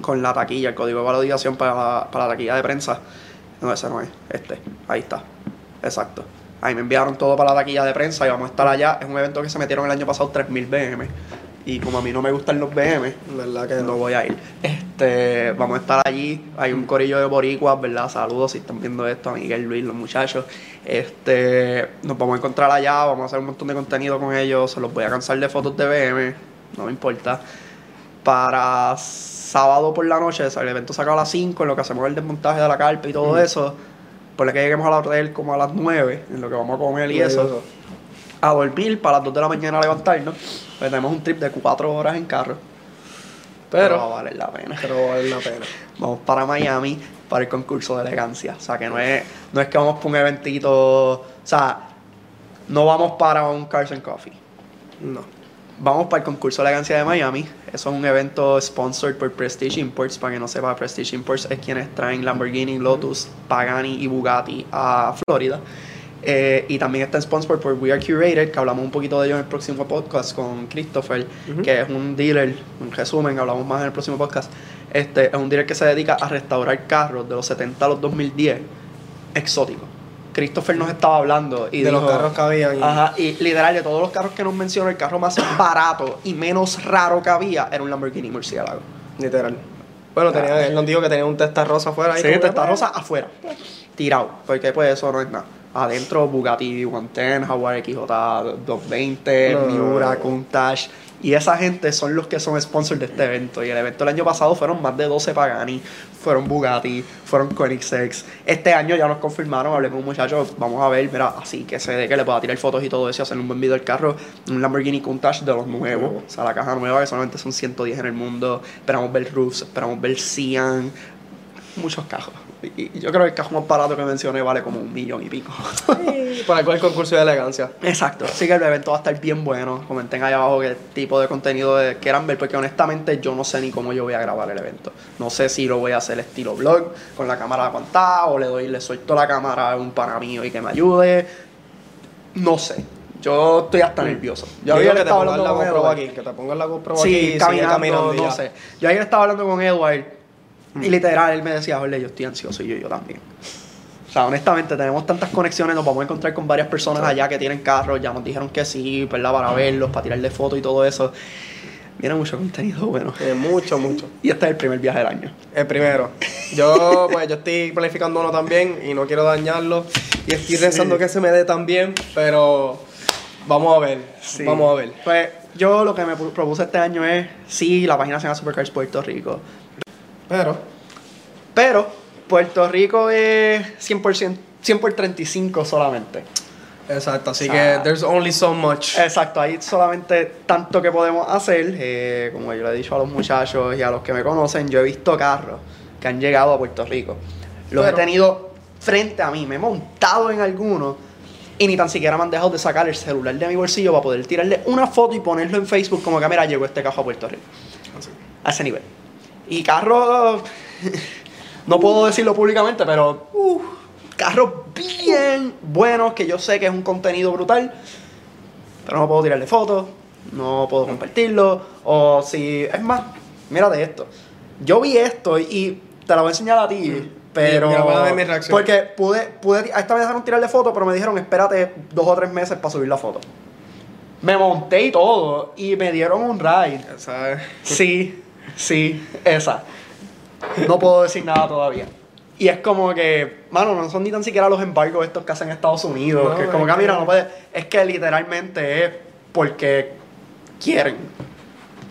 con 0.00 0.22
la 0.22 0.32
taquilla, 0.34 0.70
el 0.70 0.74
código 0.74 1.00
de 1.00 1.04
validación 1.06 1.56
para 1.56 1.74
la, 1.74 2.08
para 2.10 2.26
la 2.26 2.32
taquilla 2.32 2.56
de 2.56 2.62
prensa. 2.62 3.00
No, 3.60 3.72
ese 3.72 3.88
no 3.88 4.00
es. 4.00 4.08
Este. 4.28 4.58
Ahí 4.88 5.00
está. 5.00 5.22
Exacto. 5.82 6.24
Ahí 6.60 6.74
me 6.74 6.80
enviaron 6.80 7.16
todo 7.16 7.36
para 7.36 7.50
la 7.50 7.56
taquilla 7.56 7.84
de 7.84 7.92
prensa 7.92 8.26
y 8.26 8.30
vamos 8.30 8.48
a 8.48 8.50
estar 8.50 8.66
allá. 8.66 8.98
Es 9.00 9.08
un 9.08 9.18
evento 9.18 9.42
que 9.42 9.48
se 9.48 9.58
metieron 9.58 9.84
el 9.86 9.92
año 9.92 10.06
pasado 10.06 10.32
3.000 10.32 10.68
BM. 10.68 11.08
Y 11.66 11.80
como 11.80 11.98
a 11.98 12.02
mí 12.02 12.12
no 12.12 12.20
me 12.20 12.30
gustan 12.30 12.60
los 12.60 12.74
BM, 12.74 13.14
¿Verdad 13.36 13.66
que 13.66 13.74
no 13.76 13.82
no? 13.82 13.96
voy 13.96 14.12
a 14.12 14.26
ir. 14.26 14.36
Este, 14.62 15.52
vamos 15.52 15.78
a 15.78 15.80
estar 15.80 16.02
allí. 16.06 16.44
Hay 16.58 16.74
un 16.74 16.84
corillo 16.84 17.18
de 17.18 17.24
boricuas, 17.24 17.80
¿verdad? 17.80 18.10
Saludos 18.10 18.52
si 18.52 18.58
están 18.58 18.80
viendo 18.80 19.08
esto, 19.08 19.30
a 19.30 19.32
Miguel, 19.34 19.62
Luis, 19.62 19.82
los 19.82 19.94
muchachos. 19.94 20.44
Este, 20.84 21.88
nos 22.02 22.18
vamos 22.18 22.34
a 22.34 22.38
encontrar 22.38 22.70
allá, 22.70 23.06
vamos 23.06 23.22
a 23.22 23.24
hacer 23.26 23.38
un 23.38 23.46
montón 23.46 23.68
de 23.68 23.74
contenido 23.74 24.20
con 24.20 24.34
ellos. 24.34 24.72
Se 24.72 24.80
los 24.80 24.92
voy 24.92 25.04
a 25.04 25.10
cansar 25.10 25.38
de 25.38 25.48
fotos 25.48 25.74
de 25.78 25.86
BM, 25.86 26.34
no 26.76 26.84
me 26.84 26.92
importa. 26.92 27.40
Para 28.22 28.96
sábado 28.96 29.92
por 29.92 30.06
la 30.06 30.18
noche, 30.18 30.44
el 30.46 30.68
evento 30.68 30.92
se 30.92 31.02
acaba 31.02 31.16
a 31.18 31.20
las 31.20 31.30
5, 31.30 31.62
en 31.62 31.68
lo 31.68 31.74
que 31.74 31.82
hacemos 31.82 32.06
el 32.06 32.14
desmontaje 32.14 32.60
de 32.60 32.68
la 32.68 32.78
carpa 32.78 33.08
y 33.08 33.12
todo 33.12 33.38
eso. 33.38 33.74
Por 34.36 34.52
que 34.52 34.60
lleguemos 34.60 34.86
al 34.86 34.94
hotel 34.94 35.32
como 35.32 35.54
a 35.54 35.56
las 35.56 35.72
9, 35.72 36.24
en 36.30 36.40
lo 36.40 36.48
que 36.48 36.54
vamos 36.54 36.76
a 36.76 36.78
comer 36.78 37.10
y 37.10 37.20
eso 37.20 37.62
a 38.44 38.52
dormir 38.52 39.00
para 39.00 39.18
las 39.18 39.24
2 39.24 39.34
de 39.34 39.40
la 39.40 39.48
mañana 39.48 39.80
levantarnos. 39.80 40.34
Pues 40.78 40.90
tenemos 40.90 41.10
un 41.12 41.22
trip 41.22 41.38
de 41.38 41.50
4 41.50 41.92
horas 41.94 42.16
en 42.16 42.26
carro. 42.26 42.56
Pero 43.70 43.96
va 43.96 44.02
a 44.02 44.06
Pero, 44.06 44.10
valer 44.10 44.36
la 44.36 44.50
pena. 44.50 44.78
pero 44.80 45.08
vale 45.08 45.28
la 45.28 45.38
pena. 45.38 45.66
Vamos 45.98 46.20
para 46.24 46.44
Miami 46.46 47.00
para 47.28 47.44
el 47.44 47.48
concurso 47.48 47.96
de 47.96 48.06
elegancia. 48.06 48.54
O 48.56 48.60
sea, 48.60 48.78
que 48.78 48.88
no 48.88 48.98
es, 48.98 49.24
no 49.52 49.60
es 49.60 49.68
que 49.68 49.78
vamos 49.78 49.96
para 49.96 50.08
un 50.08 50.16
eventito. 50.16 51.12
O 51.12 51.24
sea, 51.42 51.78
no 52.68 52.86
vamos 52.86 53.12
para 53.18 53.48
un 53.48 53.64
Cars 53.66 53.90
and 53.92 54.02
Coffee. 54.02 54.32
No. 55.00 55.22
Vamos 55.80 56.06
para 56.06 56.18
el 56.18 56.24
concurso 56.24 56.62
de 56.62 56.68
elegancia 56.68 56.96
de 56.96 57.04
Miami. 57.04 57.46
Eso 57.72 57.90
es 57.90 57.96
un 57.96 58.04
evento 58.04 58.60
sponsored 58.60 59.16
por 59.16 59.32
Prestige 59.32 59.80
Imports. 59.80 60.18
Para 60.18 60.34
que 60.34 60.38
no 60.38 60.46
sepa, 60.46 60.74
Prestige 60.76 61.16
Imports 61.16 61.48
es 61.50 61.58
quienes 61.58 61.92
traen 61.94 62.24
Lamborghini, 62.24 62.78
Lotus, 62.78 63.28
Pagani 63.48 63.96
y 64.02 64.06
Bugatti 64.06 64.64
a 64.70 65.14
Florida. 65.26 65.60
Eh, 66.22 66.64
y 66.68 66.78
también 66.78 67.04
está 67.04 67.20
sponsor 67.20 67.60
por 67.60 67.74
We 67.74 67.92
Are 67.92 68.00
Curated, 68.00 68.50
que 68.50 68.58
hablamos 68.58 68.84
un 68.84 68.90
poquito 68.90 69.20
de 69.20 69.26
ello 69.26 69.36
en 69.36 69.42
el 69.42 69.48
próximo 69.48 69.86
podcast 69.86 70.34
con 70.34 70.66
Christopher, 70.68 71.26
que 71.62 71.82
es 71.82 71.88
un 71.90 72.16
dealer, 72.16 72.56
en 72.80 72.92
resumen, 72.92 73.38
hablamos 73.38 73.66
más 73.66 73.80
en 73.80 73.86
el 73.88 73.92
próximo 73.92 74.16
podcast. 74.16 74.50
Este 74.90 75.26
es 75.26 75.34
un 75.34 75.50
dealer 75.50 75.66
que 75.66 75.74
se 75.74 75.84
dedica 75.84 76.14
a 76.14 76.28
restaurar 76.28 76.86
carros 76.86 77.28
de 77.28 77.34
los 77.34 77.44
70 77.44 77.84
a 77.84 77.88
los 77.88 78.00
2010 78.00 78.60
exóticos. 79.34 79.93
Christopher 80.34 80.76
nos 80.76 80.90
estaba 80.90 81.16
hablando 81.16 81.68
y 81.72 81.82
de 81.82 81.90
los 81.92 82.04
carros 82.10 82.32
que 82.34 82.40
habían. 82.42 82.78
y- 82.78 82.82
Ajá, 82.82 83.14
y 83.16 83.32
literal 83.42 83.72
de 83.74 83.82
todos 83.82 84.00
los 84.02 84.10
carros 84.10 84.32
que 84.32 84.44
nos 84.44 84.52
mencionó, 84.52 84.90
el 84.90 84.96
carro 84.98 85.18
más 85.18 85.36
barato 85.58 86.18
y 86.24 86.34
menos 86.34 86.84
raro 86.84 87.22
que 87.22 87.30
había 87.30 87.68
era 87.72 87.82
un 87.82 87.88
Lamborghini 87.88 88.30
Murciélago. 88.30 88.80
Literal. 89.18 89.56
Bueno, 90.14 90.30
tenía, 90.32 90.66
él 90.66 90.74
nos 90.74 90.84
dijo 90.86 91.00
que 91.00 91.08
tenía 91.08 91.24
un 91.24 91.36
testa 91.36 91.64
rosa 91.64 91.90
afuera. 91.90 92.14
ahí 92.14 92.22
Sí, 92.22 92.28
como 92.28 92.40
que, 92.40 92.46
está 92.48 92.60
pues, 92.62 92.70
rosa 92.70 92.86
afuera, 92.94 93.28
tirado, 93.96 94.30
porque 94.46 94.72
pues 94.72 94.92
eso 94.92 95.10
no 95.10 95.20
es 95.20 95.28
nada. 95.30 95.44
Adentro 95.76 96.28
Bugatti 96.28 96.84
110, 96.84 97.46
Jaguar 97.48 97.82
XJ 97.84 98.06
220, 98.64 99.54
No. 99.54 99.60
Miura, 99.66 100.16
Countach. 100.16 100.82
Y 101.24 101.32
esa 101.32 101.56
gente 101.56 101.90
son 101.90 102.14
los 102.14 102.26
que 102.26 102.38
son 102.38 102.60
sponsors 102.60 103.00
de 103.00 103.06
este 103.06 103.24
evento. 103.24 103.64
Y 103.64 103.70
el 103.70 103.78
evento 103.78 104.04
el 104.04 104.10
año 104.10 104.26
pasado 104.26 104.54
fueron 104.54 104.82
más 104.82 104.94
de 104.94 105.04
12 105.06 105.32
Pagani, 105.32 105.80
fueron 106.22 106.46
Bugatti, 106.46 107.02
fueron 107.24 107.48
Koenigsegg. 107.54 108.12
Este 108.44 108.74
año 108.74 108.94
ya 108.94 109.08
nos 109.08 109.16
confirmaron, 109.16 109.72
hablé 109.72 109.88
con 109.88 110.00
un 110.00 110.04
muchacho, 110.04 110.46
vamos 110.58 110.82
a 110.82 110.88
ver, 110.90 111.10
mira, 111.10 111.28
así 111.40 111.64
que 111.64 111.80
se 111.80 111.92
dé 111.92 112.08
que 112.08 112.16
le 112.18 112.26
pueda 112.26 112.42
tirar 112.42 112.58
fotos 112.58 112.84
y 112.84 112.90
todo 112.90 113.08
eso 113.08 113.22
y 113.22 113.24
hacer 113.24 113.38
un 113.38 113.48
buen 113.48 113.58
video 113.58 113.74
del 113.74 113.84
carro. 113.84 114.14
Un 114.50 114.60
Lamborghini 114.60 115.00
Countach 115.00 115.40
de 115.40 115.54
los 115.54 115.66
nuevos, 115.66 116.24
o 116.26 116.30
sea, 116.30 116.44
la 116.44 116.52
caja 116.52 116.74
nueva 116.74 117.00
que 117.00 117.06
solamente 117.06 117.38
son 117.38 117.54
110 117.54 118.00
en 118.00 118.04
el 118.04 118.12
mundo. 118.12 118.60
Esperamos 118.76 119.10
ver 119.10 119.32
Roofs, 119.32 119.62
esperamos 119.62 119.98
ver 120.02 120.20
Cian, 120.20 120.92
muchos 121.76 122.04
cajos. 122.04 122.34
Y 122.76 122.98
yo 123.00 123.10
creo 123.12 123.32
que 123.34 123.40
el 123.42 123.50
más 123.50 123.66
barato 123.68 123.96
que 123.96 124.04
mencioné 124.04 124.42
vale 124.42 124.62
como 124.62 124.80
un 124.80 124.92
millón 124.92 125.22
y 125.22 125.28
pico. 125.28 125.52
Para 126.46 126.64
cuál 126.64 126.78
concurso 126.80 127.16
de 127.16 127.22
elegancia. 127.22 127.70
Exacto, 127.82 128.24
así 128.24 128.46
que 128.46 128.54
el 128.54 128.62
evento 128.62 128.90
va 128.90 128.98
a 128.98 129.00
estar 129.00 129.20
bien 129.20 129.44
bueno. 129.44 129.84
Comenten 129.86 130.22
ahí 130.22 130.32
abajo 130.32 130.60
qué 130.60 130.76
tipo 130.94 131.20
de 131.20 131.28
contenido 131.28 131.76
de- 131.76 131.96
quieran 131.98 132.26
ver, 132.26 132.38
porque 132.38 132.56
honestamente 132.56 133.18
yo 133.20 133.34
no 133.34 133.44
sé 133.44 133.60
ni 133.60 133.70
cómo 133.70 133.92
yo 133.92 134.04
voy 134.04 134.14
a 134.14 134.20
grabar 134.20 134.50
el 134.50 134.58
evento. 134.58 134.92
No 135.18 135.30
sé 135.30 135.48
si 135.48 135.66
lo 135.66 135.78
voy 135.78 135.92
a 135.92 135.98
hacer 135.98 136.18
estilo 136.18 136.54
vlog, 136.56 136.92
con 137.16 137.28
la 137.28 137.38
cámara 137.38 137.66
aguantada, 137.66 138.26
o 138.26 138.38
le 138.38 138.46
doy, 138.46 138.68
le 138.68 138.80
suelto 138.80 139.14
la 139.14 139.26
cámara 139.28 139.72
a 139.72 139.76
un 139.76 139.92
pana 139.92 140.18
mío 140.18 140.44
y 140.44 140.50
que 140.50 140.60
me 140.60 140.70
ayude. 140.70 141.26
No 142.34 142.58
sé. 142.58 142.84
Yo 143.20 143.60
estoy 143.60 143.80
hasta 143.80 144.02
nervioso. 144.02 144.46
Yo 144.64 144.74
Yo 144.74 144.80
ayer 144.80 144.92
que 144.92 144.98
estaba 145.00 145.20
hablando 145.20 145.44
la 145.44 145.48
con 145.50 145.58
GoPro 145.60 145.76
Edward. 145.80 145.92
aquí, 145.98 146.08
que 146.08 146.20
te 146.20 146.30
pongas 146.32 146.58
la 146.58 146.64
GoPro 146.66 146.96
Sí, 146.96 147.38
aquí 147.40 147.56
y 147.56 147.60
caminando, 147.60 148.14
y 148.14 148.20
no 148.20 148.30
sé. 148.30 148.50
Yo 148.80 148.88
ayer 148.88 149.00
estaba 149.00 149.22
hablando 149.22 149.46
con 149.46 149.62
Edward 149.62 150.04
y 150.80 150.88
literal 150.88 151.32
él 151.34 151.42
me 151.42 151.50
decía, 151.52 151.78
Jorge, 151.78 152.00
yo 152.00 152.06
estoy 152.08 152.26
ansioso 152.26 152.62
y 152.62 152.68
yo, 152.68 152.76
yo 152.76 152.88
también. 152.88 153.20
O 154.08 154.12
sea, 154.12 154.26
honestamente, 154.26 154.76
tenemos 154.76 155.04
tantas 155.06 155.30
conexiones, 155.30 155.74
nos 155.74 155.84
vamos 155.84 156.00
a 156.02 156.04
encontrar 156.04 156.32
con 156.34 156.46
varias 156.46 156.68
personas 156.68 157.02
allá 157.02 157.28
que 157.28 157.38
tienen 157.38 157.60
carros, 157.60 158.00
ya 158.00 158.12
nos 158.12 158.22
dijeron 158.24 158.48
que 158.48 158.64
sí, 158.64 159.06
¿verdad? 159.10 159.32
Para 159.32 159.52
verlos, 159.52 159.90
para 159.90 160.02
tirarle 160.04 160.30
fotos 160.30 160.58
y 160.58 160.62
todo 160.62 160.84
eso. 160.84 161.12
Viene 161.98 162.14
mucho 162.16 162.36
contenido 162.36 162.86
bueno. 162.86 163.14
Eh, 163.20 163.34
mucho, 163.34 163.78
mucho. 163.78 164.08
Y 164.22 164.30
este 164.30 164.46
es 164.46 164.50
el 164.50 164.56
primer 164.56 164.78
viaje 164.78 164.98
del 164.98 165.06
año. 165.08 165.32
El 165.54 165.66
primero. 165.66 166.10
Yo, 166.54 167.08
pues, 167.10 167.26
yo 167.28 167.36
estoy 167.36 167.72
planificando 167.72 168.20
uno 168.20 168.30
también 168.30 168.80
y 168.84 168.94
no 168.94 169.06
quiero 169.06 169.22
dañarlo. 169.24 169.84
Y 170.26 170.34
estoy 170.34 170.56
rezando 170.56 170.98
que 170.98 171.08
se 171.08 171.20
me 171.20 171.30
dé 171.30 171.44
también, 171.44 171.94
pero 172.14 172.78
vamos 173.46 173.76
a 173.76 173.78
ver. 173.78 173.98
Sí. 174.20 174.44
Vamos 174.44 174.70
a 174.72 174.74
ver. 174.74 174.92
Pues 175.04 175.28
yo 175.54 175.84
lo 175.84 175.94
que 175.94 176.04
me 176.04 176.14
pu- 176.14 176.30
propuse 176.30 176.64
este 176.64 176.78
año 176.78 177.04
es, 177.04 177.26
sí, 177.48 177.86
la 177.86 177.96
página 177.96 178.18
se 178.18 178.24
llama 178.24 178.34
Supercars 178.34 178.70
Puerto 178.70 179.00
Rico, 179.00 179.40
Pero, 180.28 180.56
pero 181.54 181.86
Puerto 182.28 182.68
Rico 182.68 183.10
es 183.10 183.62
100%, 183.80 184.36
100 184.62 184.78
por 184.78 184.92
35 184.94 185.64
solamente. 185.64 186.22
exacto, 186.88 187.30
así 187.30 187.48
O 187.48 187.52
sea, 187.52 187.76
que 187.78 187.84
there's 187.84 188.02
only 188.02 188.32
so 188.32 188.54
much. 188.54 188.98
Exacto, 188.98 189.40
hay 189.40 189.60
solamente 189.60 190.24
tanto 190.46 190.80
que 190.80 190.90
podemos 190.90 191.26
hacer. 191.28 191.74
eh, 191.78 192.30
como 192.32 192.52
yo 192.54 192.62
le 192.64 192.70
he 192.70 192.74
dicho 192.74 192.94
a 192.94 192.98
los 192.98 193.08
muchachos 193.08 193.76
y 193.76 193.82
a 193.82 193.90
los 193.90 194.02
que 194.02 194.12
me 194.12 194.22
conocen, 194.22 194.68
yo 194.68 194.80
he 194.80 194.84
visto 194.84 195.16
carros 195.16 195.60
que 196.00 196.08
han 196.08 196.20
llegado 196.20 196.52
a 196.54 196.58
Puerto 196.58 196.84
Rico. 196.84 197.16
Los 197.70 197.84
Pero- 197.84 197.96
he 197.96 198.00
tenido 198.00 198.50
frente 198.80 199.22
a 199.22 199.30
mí, 199.30 199.46
me 199.46 199.54
he 199.54 199.58
montado 199.58 200.30
en 200.30 200.40
algunos 200.40 200.96
y 201.56 201.66
ni 201.66 201.76
tan 201.76 201.88
siquiera 201.88 202.16
me 202.16 202.24
han 202.24 202.30
dejado 202.30 202.50
de 202.50 202.58
sacar 202.58 202.88
el 202.88 202.94
celular 202.96 203.34
de 203.36 203.46
mi 203.46 203.56
bolsillo 203.56 203.92
para 203.92 204.02
poder 204.02 204.26
tirarle 204.26 204.60
una 204.66 204.86
foto 204.86 205.14
y 205.14 205.20
ponerlo 205.20 205.56
en 205.56 205.66
Facebook 205.66 206.02
como 206.02 206.18
que, 206.20 206.28
mira, 206.28 206.44
llegó 206.46 206.64
este 206.64 206.82
carro 206.82 207.00
a 207.00 207.04
Puerto 207.04 207.28
Rico. 207.28 207.42
Así. 207.98 208.10
A 208.42 208.50
ese 208.50 208.64
nivel. 208.64 208.82
Y 209.48 209.62
carros, 209.62 210.42
no 211.66 211.80
puedo 211.80 212.06
decirlo 212.06 212.34
públicamente, 212.34 212.86
pero 212.86 213.28
uh, 213.32 213.60
carros 214.16 214.52
bien 214.74 215.54
buenos 215.62 216.14
que 216.14 216.26
yo 216.26 216.38
sé 216.38 216.58
que 216.58 216.66
es 216.66 216.72
un 216.72 216.82
contenido 216.82 217.32
brutal, 217.32 217.72
pero 218.86 218.98
no 218.98 219.08
puedo 219.08 219.22
tirarle 219.22 219.46
fotos, 219.46 219.86
no 220.32 220.66
puedo 220.68 220.86
compartirlo, 220.86 221.60
o 221.84 222.22
si, 222.22 222.62
es 222.64 222.82
más, 222.82 223.02
mírate 223.50 223.82
esto. 223.82 224.06
Yo 224.64 224.80
vi 224.80 224.96
esto 224.96 225.38
y 225.38 225.82
te 226.06 226.14
lo 226.14 226.22
voy 226.22 226.28
a 226.28 226.32
enseñar 226.32 226.58
a 226.58 226.68
ti, 226.68 227.10
pero... 227.32 227.68
Mira, 227.68 227.82
voy 227.82 227.94
a 227.94 228.00
ver 228.00 228.14
mi 228.14 228.24
reacción. 228.24 228.56
Porque 228.56 228.82
pude, 228.82 229.26
pude, 229.42 229.72
a 229.74 229.80
esta 229.80 229.94
me 229.94 230.00
dejaron 230.00 230.24
tirarle 230.24 230.48
fotos, 230.48 230.72
pero 230.72 230.86
me 230.86 230.94
dijeron, 230.94 231.18
espérate 231.18 231.74
dos 231.92 232.06
o 232.06 232.14
tres 232.14 232.32
meses 232.32 232.56
para 232.56 232.70
subir 232.70 232.88
la 232.88 232.96
foto. 232.96 233.20
Me 234.22 234.38
monté 234.38 234.80
y 234.80 234.90
todo, 234.90 235.52
y 235.56 235.76
me 235.76 235.92
dieron 235.92 236.22
un 236.22 236.38
ride. 236.38 236.82
¿Sabes? 236.96 237.42
Sí, 237.62 238.23
sí, 238.56 239.06
esa. 239.24 239.64
No 240.68 240.78
puedo 240.78 241.02
decir 241.02 241.24
nada 241.24 241.48
todavía. 241.48 241.86
Y 242.38 242.48
es 242.48 242.58
como 242.58 242.92
que, 242.94 243.44
mano, 243.50 243.74
no 243.74 243.88
son 243.88 244.02
ni 244.02 244.10
tan 244.10 244.24
siquiera 244.24 244.48
los 244.48 244.60
embargos 244.60 245.06
estos 245.06 245.24
que 245.24 245.32
hacen 245.32 245.50
Estados 245.50 245.84
Unidos. 245.84 246.30
No, 246.30 246.36
que 246.36 246.44
es 246.44 246.48
como 246.48 246.66
que, 246.66 246.72
ah, 246.72 246.76
mira, 246.76 246.94
no 246.94 247.04
puede. 247.04 247.28
Es 247.52 247.66
que 247.66 247.84
literalmente 247.84 248.84
es 248.84 248.90
porque 249.32 249.92
quieren. 250.62 250.96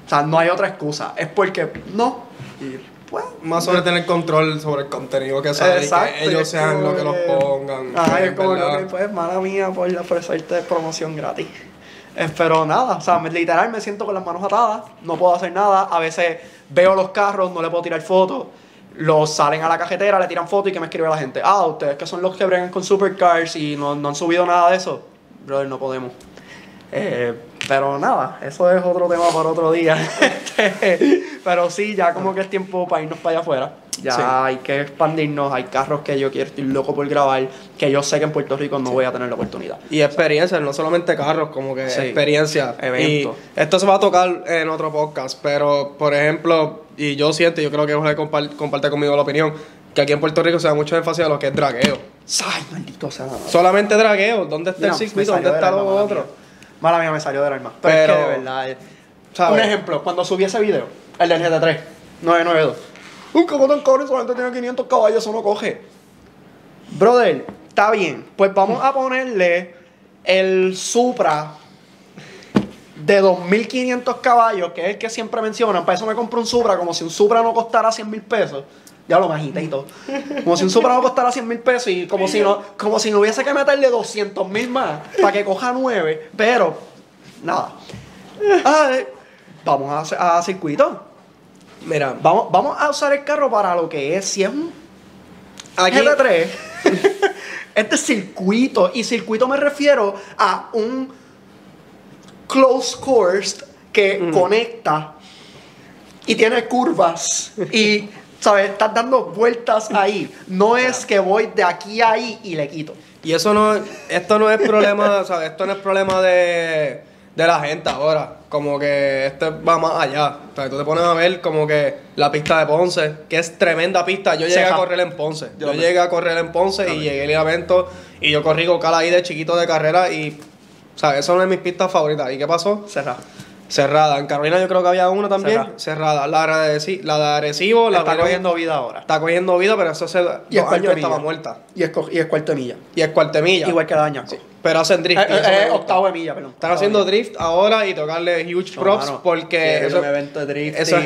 O 0.05 0.09
sea, 0.09 0.23
no 0.23 0.37
hay 0.37 0.49
otra 0.49 0.67
excusa. 0.67 1.13
Es 1.17 1.27
porque 1.27 1.69
no. 1.93 2.25
Y 2.59 2.77
pues. 3.09 3.23
Más 3.41 3.63
sobre 3.63 3.81
tener 3.83 4.05
control 4.05 4.59
sobre 4.59 4.83
el 4.83 4.89
contenido 4.89 5.41
que 5.41 5.53
sale 5.53 5.81
y 5.81 5.83
Exacto, 5.83 6.13
que 6.19 6.25
ellos 6.25 6.47
sean 6.47 6.83
los 6.83 6.93
que 6.93 7.03
los 7.03 7.15
pongan. 7.15 7.97
Ajá, 7.97 8.23
es 8.23 8.33
como 8.33 8.55
que, 8.55 8.85
pues, 8.89 9.11
mala 9.13 9.39
mía 9.39 9.69
por 9.69 9.87
ofrecerte 9.95 10.61
promoción 10.63 11.15
gratis. 11.15 11.47
Eh, 12.15 12.29
Pero 12.37 12.65
nada, 12.65 12.97
o 12.97 13.01
sea, 13.01 13.19
literal 13.19 13.71
me 13.71 13.81
siento 13.81 14.05
con 14.05 14.13
las 14.13 14.25
manos 14.25 14.43
atadas, 14.43 14.83
no 15.01 15.17
puedo 15.17 15.35
hacer 15.35 15.51
nada. 15.51 15.87
A 15.91 15.99
veces 15.99 16.37
veo 16.69 16.95
los 16.95 17.09
carros, 17.09 17.51
no 17.51 17.61
le 17.61 17.69
puedo 17.69 17.83
tirar 17.83 18.01
fotos. 18.01 18.47
Los 18.95 19.33
salen 19.33 19.63
a 19.63 19.69
la 19.69 19.77
cajetera, 19.77 20.19
le 20.19 20.27
tiran 20.27 20.47
fotos 20.47 20.69
y 20.69 20.73
que 20.73 20.79
me 20.79 20.85
escribe 20.85 21.09
la 21.09 21.17
gente. 21.17 21.41
Ah, 21.43 21.65
ustedes 21.65 21.97
que 21.97 22.05
son 22.05 22.21
los 22.21 22.37
que 22.37 22.45
bregan 22.45 22.69
con 22.69 22.83
supercars 22.83 23.55
y 23.55 23.75
no, 23.75 23.95
no 23.95 24.09
han 24.09 24.15
subido 24.15 24.45
nada 24.45 24.69
de 24.69 24.77
eso. 24.77 25.01
Brother, 25.45 25.67
no 25.67 25.79
podemos. 25.79 26.11
Eh, 26.91 27.33
pero 27.67 27.97
nada, 27.99 28.39
eso 28.43 28.69
es 28.71 28.83
otro 28.83 29.07
tema 29.07 29.27
para 29.33 29.49
otro 29.49 29.71
día. 29.71 29.97
Este, 30.55 31.23
pero 31.43 31.69
sí, 31.71 31.95
ya 31.95 32.13
como 32.13 32.35
que 32.35 32.41
es 32.41 32.49
tiempo 32.49 32.87
para 32.87 33.01
irnos 33.01 33.17
para 33.17 33.31
allá 33.31 33.39
afuera. 33.41 33.73
Ya 34.03 34.11
Sí. 34.15 34.21
hay 34.23 34.55
que 34.57 34.81
expandirnos, 34.81 35.51
hay 35.51 35.63
carros 35.63 36.01
que 36.01 36.19
yo 36.19 36.31
quiero, 36.31 36.47
estoy 36.49 36.63
loco 36.65 36.93
por 36.93 37.07
grabar, 37.07 37.47
que 37.77 37.89
yo 37.91 38.03
sé 38.03 38.19
que 38.19 38.25
en 38.25 38.31
Puerto 38.31 38.55
Rico 38.55 38.77
no 38.77 38.91
voy 38.91 39.05
a 39.05 39.11
tener 39.11 39.27
la 39.29 39.33
oportunidad. 39.35 39.79
Y 39.89 40.01
experiencias, 40.01 40.61
no 40.61 40.71
solamente 40.73 41.15
carros, 41.15 41.49
como 41.49 41.73
que 41.73 41.89
Sí. 41.89 42.01
experiencia. 42.01 42.75
Eventos. 42.79 43.35
Y 43.55 43.59
esto 43.59 43.79
se 43.79 43.85
va 43.87 43.95
a 43.95 43.99
tocar 43.99 44.43
en 44.45 44.69
otro 44.69 44.91
podcast, 44.91 45.39
pero 45.41 45.95
por 45.97 46.13
ejemplo, 46.13 46.83
y 46.97 47.15
yo 47.15 47.33
siento, 47.33 47.59
yo 47.61 47.71
creo 47.71 47.87
que 47.87 47.93
Jorge 47.95 48.15
compar- 48.15 48.55
comparte 48.55 48.89
conmigo 48.91 49.15
la 49.15 49.23
opinión, 49.23 49.53
que 49.95 50.01
aquí 50.01 50.13
en 50.13 50.19
Puerto 50.19 50.43
Rico 50.43 50.59
se 50.59 50.67
da 50.67 50.75
mucho 50.75 50.95
énfasis 50.95 51.25
a 51.25 51.29
lo 51.29 51.39
que 51.39 51.47
es 51.47 51.55
dragueo. 51.55 51.97
Ay, 52.45 52.63
maldito 52.71 53.09
sea. 53.11 53.27
Solamente 53.47 53.95
dragueo, 53.95 54.45
¿dónde 54.45 54.69
está 54.71 54.87
el 54.87 54.93
circuito? 54.93 55.31
¿Dónde 55.33 55.49
está 55.49 55.71
lo 55.71 55.85
otro? 55.95 56.15
mía. 56.17 56.25
Mala 56.83 56.99
mía, 56.99 57.13
me 57.13 57.19
salió 57.21 57.41
del 57.41 57.53
alma. 57.53 57.71
Pero, 57.81 57.95
Pero- 57.95 58.13
es 58.13 58.19
que 58.19 58.31
de 58.31 58.37
verdad. 58.39 58.69
eh, 58.69 58.77
¿Sabes? 59.33 59.53
Un 59.63 59.65
ejemplo, 59.69 60.03
cuando 60.03 60.25
subí 60.25 60.43
ese 60.43 60.59
video, 60.59 60.85
el 61.17 61.29
del 61.29 61.41
GT3, 61.41 61.79
992. 62.21 62.77
Un 63.31 63.47
como 63.47 63.69
tan 63.69 63.79
cabrón, 63.79 64.05
solamente 64.05 64.35
tiene 64.35 64.51
500 64.51 64.85
caballos, 64.87 65.19
eso 65.19 65.31
no 65.31 65.41
coge. 65.41 65.81
Brother, 66.91 67.45
está 67.69 67.89
bien. 67.91 68.25
Pues 68.35 68.53
vamos 68.53 68.83
a 68.83 68.93
ponerle 68.93 69.75
el 70.25 70.75
Supra 70.75 71.53
de 72.97 73.21
2500 73.21 74.17
caballos, 74.17 74.73
que 74.73 74.81
es 74.81 74.87
el 74.89 74.97
que 74.97 75.09
siempre 75.09 75.41
mencionan. 75.41 75.85
Para 75.85 75.95
eso 75.95 76.05
me 76.05 76.13
compro 76.15 76.41
un 76.41 76.45
Supra, 76.45 76.77
como 76.77 76.93
si 76.93 77.05
un 77.05 77.09
Supra 77.09 77.41
no 77.41 77.53
costara 77.53 77.93
100 77.93 78.09
mil 78.09 78.21
pesos. 78.21 78.65
Ya 79.07 79.19
lo 79.19 79.31
agité 79.33 79.61
y 79.63 79.67
todo. 79.67 79.85
Como 80.43 80.55
si 80.55 80.63
un 80.63 80.69
Supra 80.69 80.93
no 80.95 81.01
costara 81.01 81.31
100 81.31 81.45
mil 81.47 81.59
pesos 81.59 81.89
y 81.89 82.07
como 82.07 82.27
si 82.27 82.39
no, 82.39 82.61
como 82.77 82.99
si 82.99 83.11
no 83.11 83.19
hubiese 83.19 83.43
que 83.43 83.53
meterle 83.53 83.89
200 83.89 84.47
mil 84.47 84.69
más 84.69 85.01
para 85.21 85.33
que 85.33 85.43
coja 85.43 85.73
9. 85.73 86.29
Pero, 86.37 86.77
nada. 87.43 87.73
Ah, 88.63 88.89
eh, 88.93 89.07
vamos 89.65 89.91
a, 89.91 89.99
hacer- 89.99 90.17
a 90.19 90.41
circuito. 90.41 91.03
Mira, 91.85 92.15
Vamos, 92.21 92.47
vamos 92.49 92.77
a 92.79 92.89
usar 92.89 93.11
el 93.11 93.25
carro 93.25 93.51
para 93.51 93.75
lo 93.75 93.89
que 93.89 94.15
es. 94.15 94.23
Si 94.23 94.41
es 94.43 94.49
un 94.49 94.71
aquí, 95.75 95.97
GT3, 95.97 96.47
este 97.75 97.95
es 97.95 98.01
circuito. 98.05 98.89
Y 98.93 99.03
circuito 99.03 99.49
me 99.49 99.57
refiero 99.57 100.15
a 100.37 100.69
un 100.71 101.11
close 102.47 102.95
course 102.99 103.65
que 103.91 104.29
conecta 104.31 105.15
y 106.25 106.35
tiene 106.35 106.65
curvas. 106.65 107.51
Y, 107.71 108.09
¿sabes? 108.43 108.71
Estás 108.71 108.93
dando 108.93 109.23
vueltas 109.25 109.89
ahí. 109.93 110.29
No 110.47 110.75
es 110.75 111.05
que 111.05 111.17
voy 111.19 111.49
de 111.55 111.63
aquí 111.63 112.01
a 112.01 112.11
ahí 112.11 112.39
y 112.43 112.55
le 112.55 112.67
quito. 112.67 112.93
Y 113.23 113.31
eso 113.31 113.53
no, 113.53 113.73
esto 114.09 114.37
no 114.37 114.51
es 114.51 114.59
problema, 114.59 115.23
sea, 115.25 115.45
esto 115.45 115.65
no 115.65 115.71
es 115.71 115.77
problema 115.77 116.21
de, 116.21 117.01
de 117.35 117.47
la 117.47 117.61
gente 117.61 117.89
ahora. 117.89 118.35
Como 118.49 118.77
que 118.77 119.27
esto 119.27 119.61
va 119.65 119.77
más 119.79 119.93
allá. 119.93 120.37
O 120.51 120.55
sea, 120.55 120.69
tú 120.69 120.77
te 120.77 120.83
pones 120.83 121.05
a 121.05 121.13
ver 121.13 121.39
como 121.39 121.65
que 121.65 121.95
la 122.17 122.29
pista 122.29 122.59
de 122.59 122.65
Ponce, 122.65 123.15
que 123.29 123.39
es 123.39 123.57
tremenda 123.57 124.03
pista. 124.03 124.35
Yo 124.35 124.41
llegué 124.41 124.59
Ceja. 124.59 124.75
a 124.75 124.77
correr 124.77 124.99
en 124.99 125.13
Ponce. 125.13 125.51
Yo 125.57 125.67
Yo, 125.67 125.79
llegué 125.79 125.99
a 125.99 126.09
correr 126.09 126.37
en 126.37 126.51
Ponce 126.51 126.93
y 126.93 126.99
llegué 126.99 127.35
al 127.35 127.47
evento 127.47 127.89
y 128.19 128.29
yo 128.29 128.43
corrí 128.43 128.65
con 128.65 128.79
Cala 128.79 128.97
ahí 128.99 129.09
de 129.09 129.23
chiquito 129.23 129.55
de 129.55 129.65
carrera 129.65 130.11
y, 130.11 130.37
o 130.95 130.99
sea, 130.99 131.11
esa 131.11 131.19
es 131.19 131.29
una 131.29 131.41
de 131.41 131.47
mis 131.47 131.59
pistas 131.59 131.89
favoritas. 131.89 132.29
¿Y 132.31 132.37
qué 132.37 132.45
pasó? 132.45 132.85
Cerrado. 132.89 133.19
Cerrada. 133.73 134.19
En 134.19 134.27
Carolina 134.27 134.59
yo 134.59 134.67
creo 134.67 134.83
que 134.83 134.89
había 134.89 135.09
una 135.09 135.27
también. 135.27 135.57
Cerrada. 135.77 136.25
Cerrada. 136.25 136.27
La, 136.27 136.67
de 136.67 136.77
Areci- 136.77 137.01
la 137.01 137.17
de 137.17 137.25
Arecibo, 137.25 137.89
la 137.89 137.99
está 137.99 138.15
cogiendo 138.17 138.53
vida 138.53 138.75
ahora. 138.75 138.99
Está 138.99 139.19
cogiendo 139.19 139.57
vida, 139.57 139.75
pero 139.75 139.89
eso 139.91 140.05
hace 140.05 140.19
dos 140.19 140.41
Y 140.49 140.57
cuarto 140.57 140.75
años 140.75 140.93
de 140.93 141.01
estaba 141.01 141.17
muerta. 141.17 141.57
Y 141.75 141.81
es, 141.83 141.91
y 142.11 142.19
es 142.19 142.25
cuarto 142.27 142.51
de 142.51 142.55
milla. 142.57 142.75
Y 142.95 143.01
es 143.01 143.07
cuartemilla. 143.09 143.67
Igual 143.67 143.87
que 143.87 143.95
la 143.95 144.01
daña. 144.01 144.25
Pero 144.61 144.79
hacen 144.79 145.01
drift. 145.03 145.19
Eh, 145.21 145.25
eh, 145.29 145.41
eh, 145.67 145.69
octavo 145.71 146.05
de 146.05 146.11
milla, 146.13 146.35
perdón. 146.35 146.51
Están 146.51 146.71
haciendo 146.71 147.03
drift 147.03 147.35
ahora 147.39 147.85
y 147.87 147.93
tocarle 147.95 148.43
huge 148.45 148.75
No, 148.75 148.81
props 148.83 149.05
mano, 149.07 149.21
porque 149.23 149.85
eso, 149.85 149.99
un 149.99 150.05
evento 150.05 150.45
de 150.45 150.67
eso, 150.69 150.97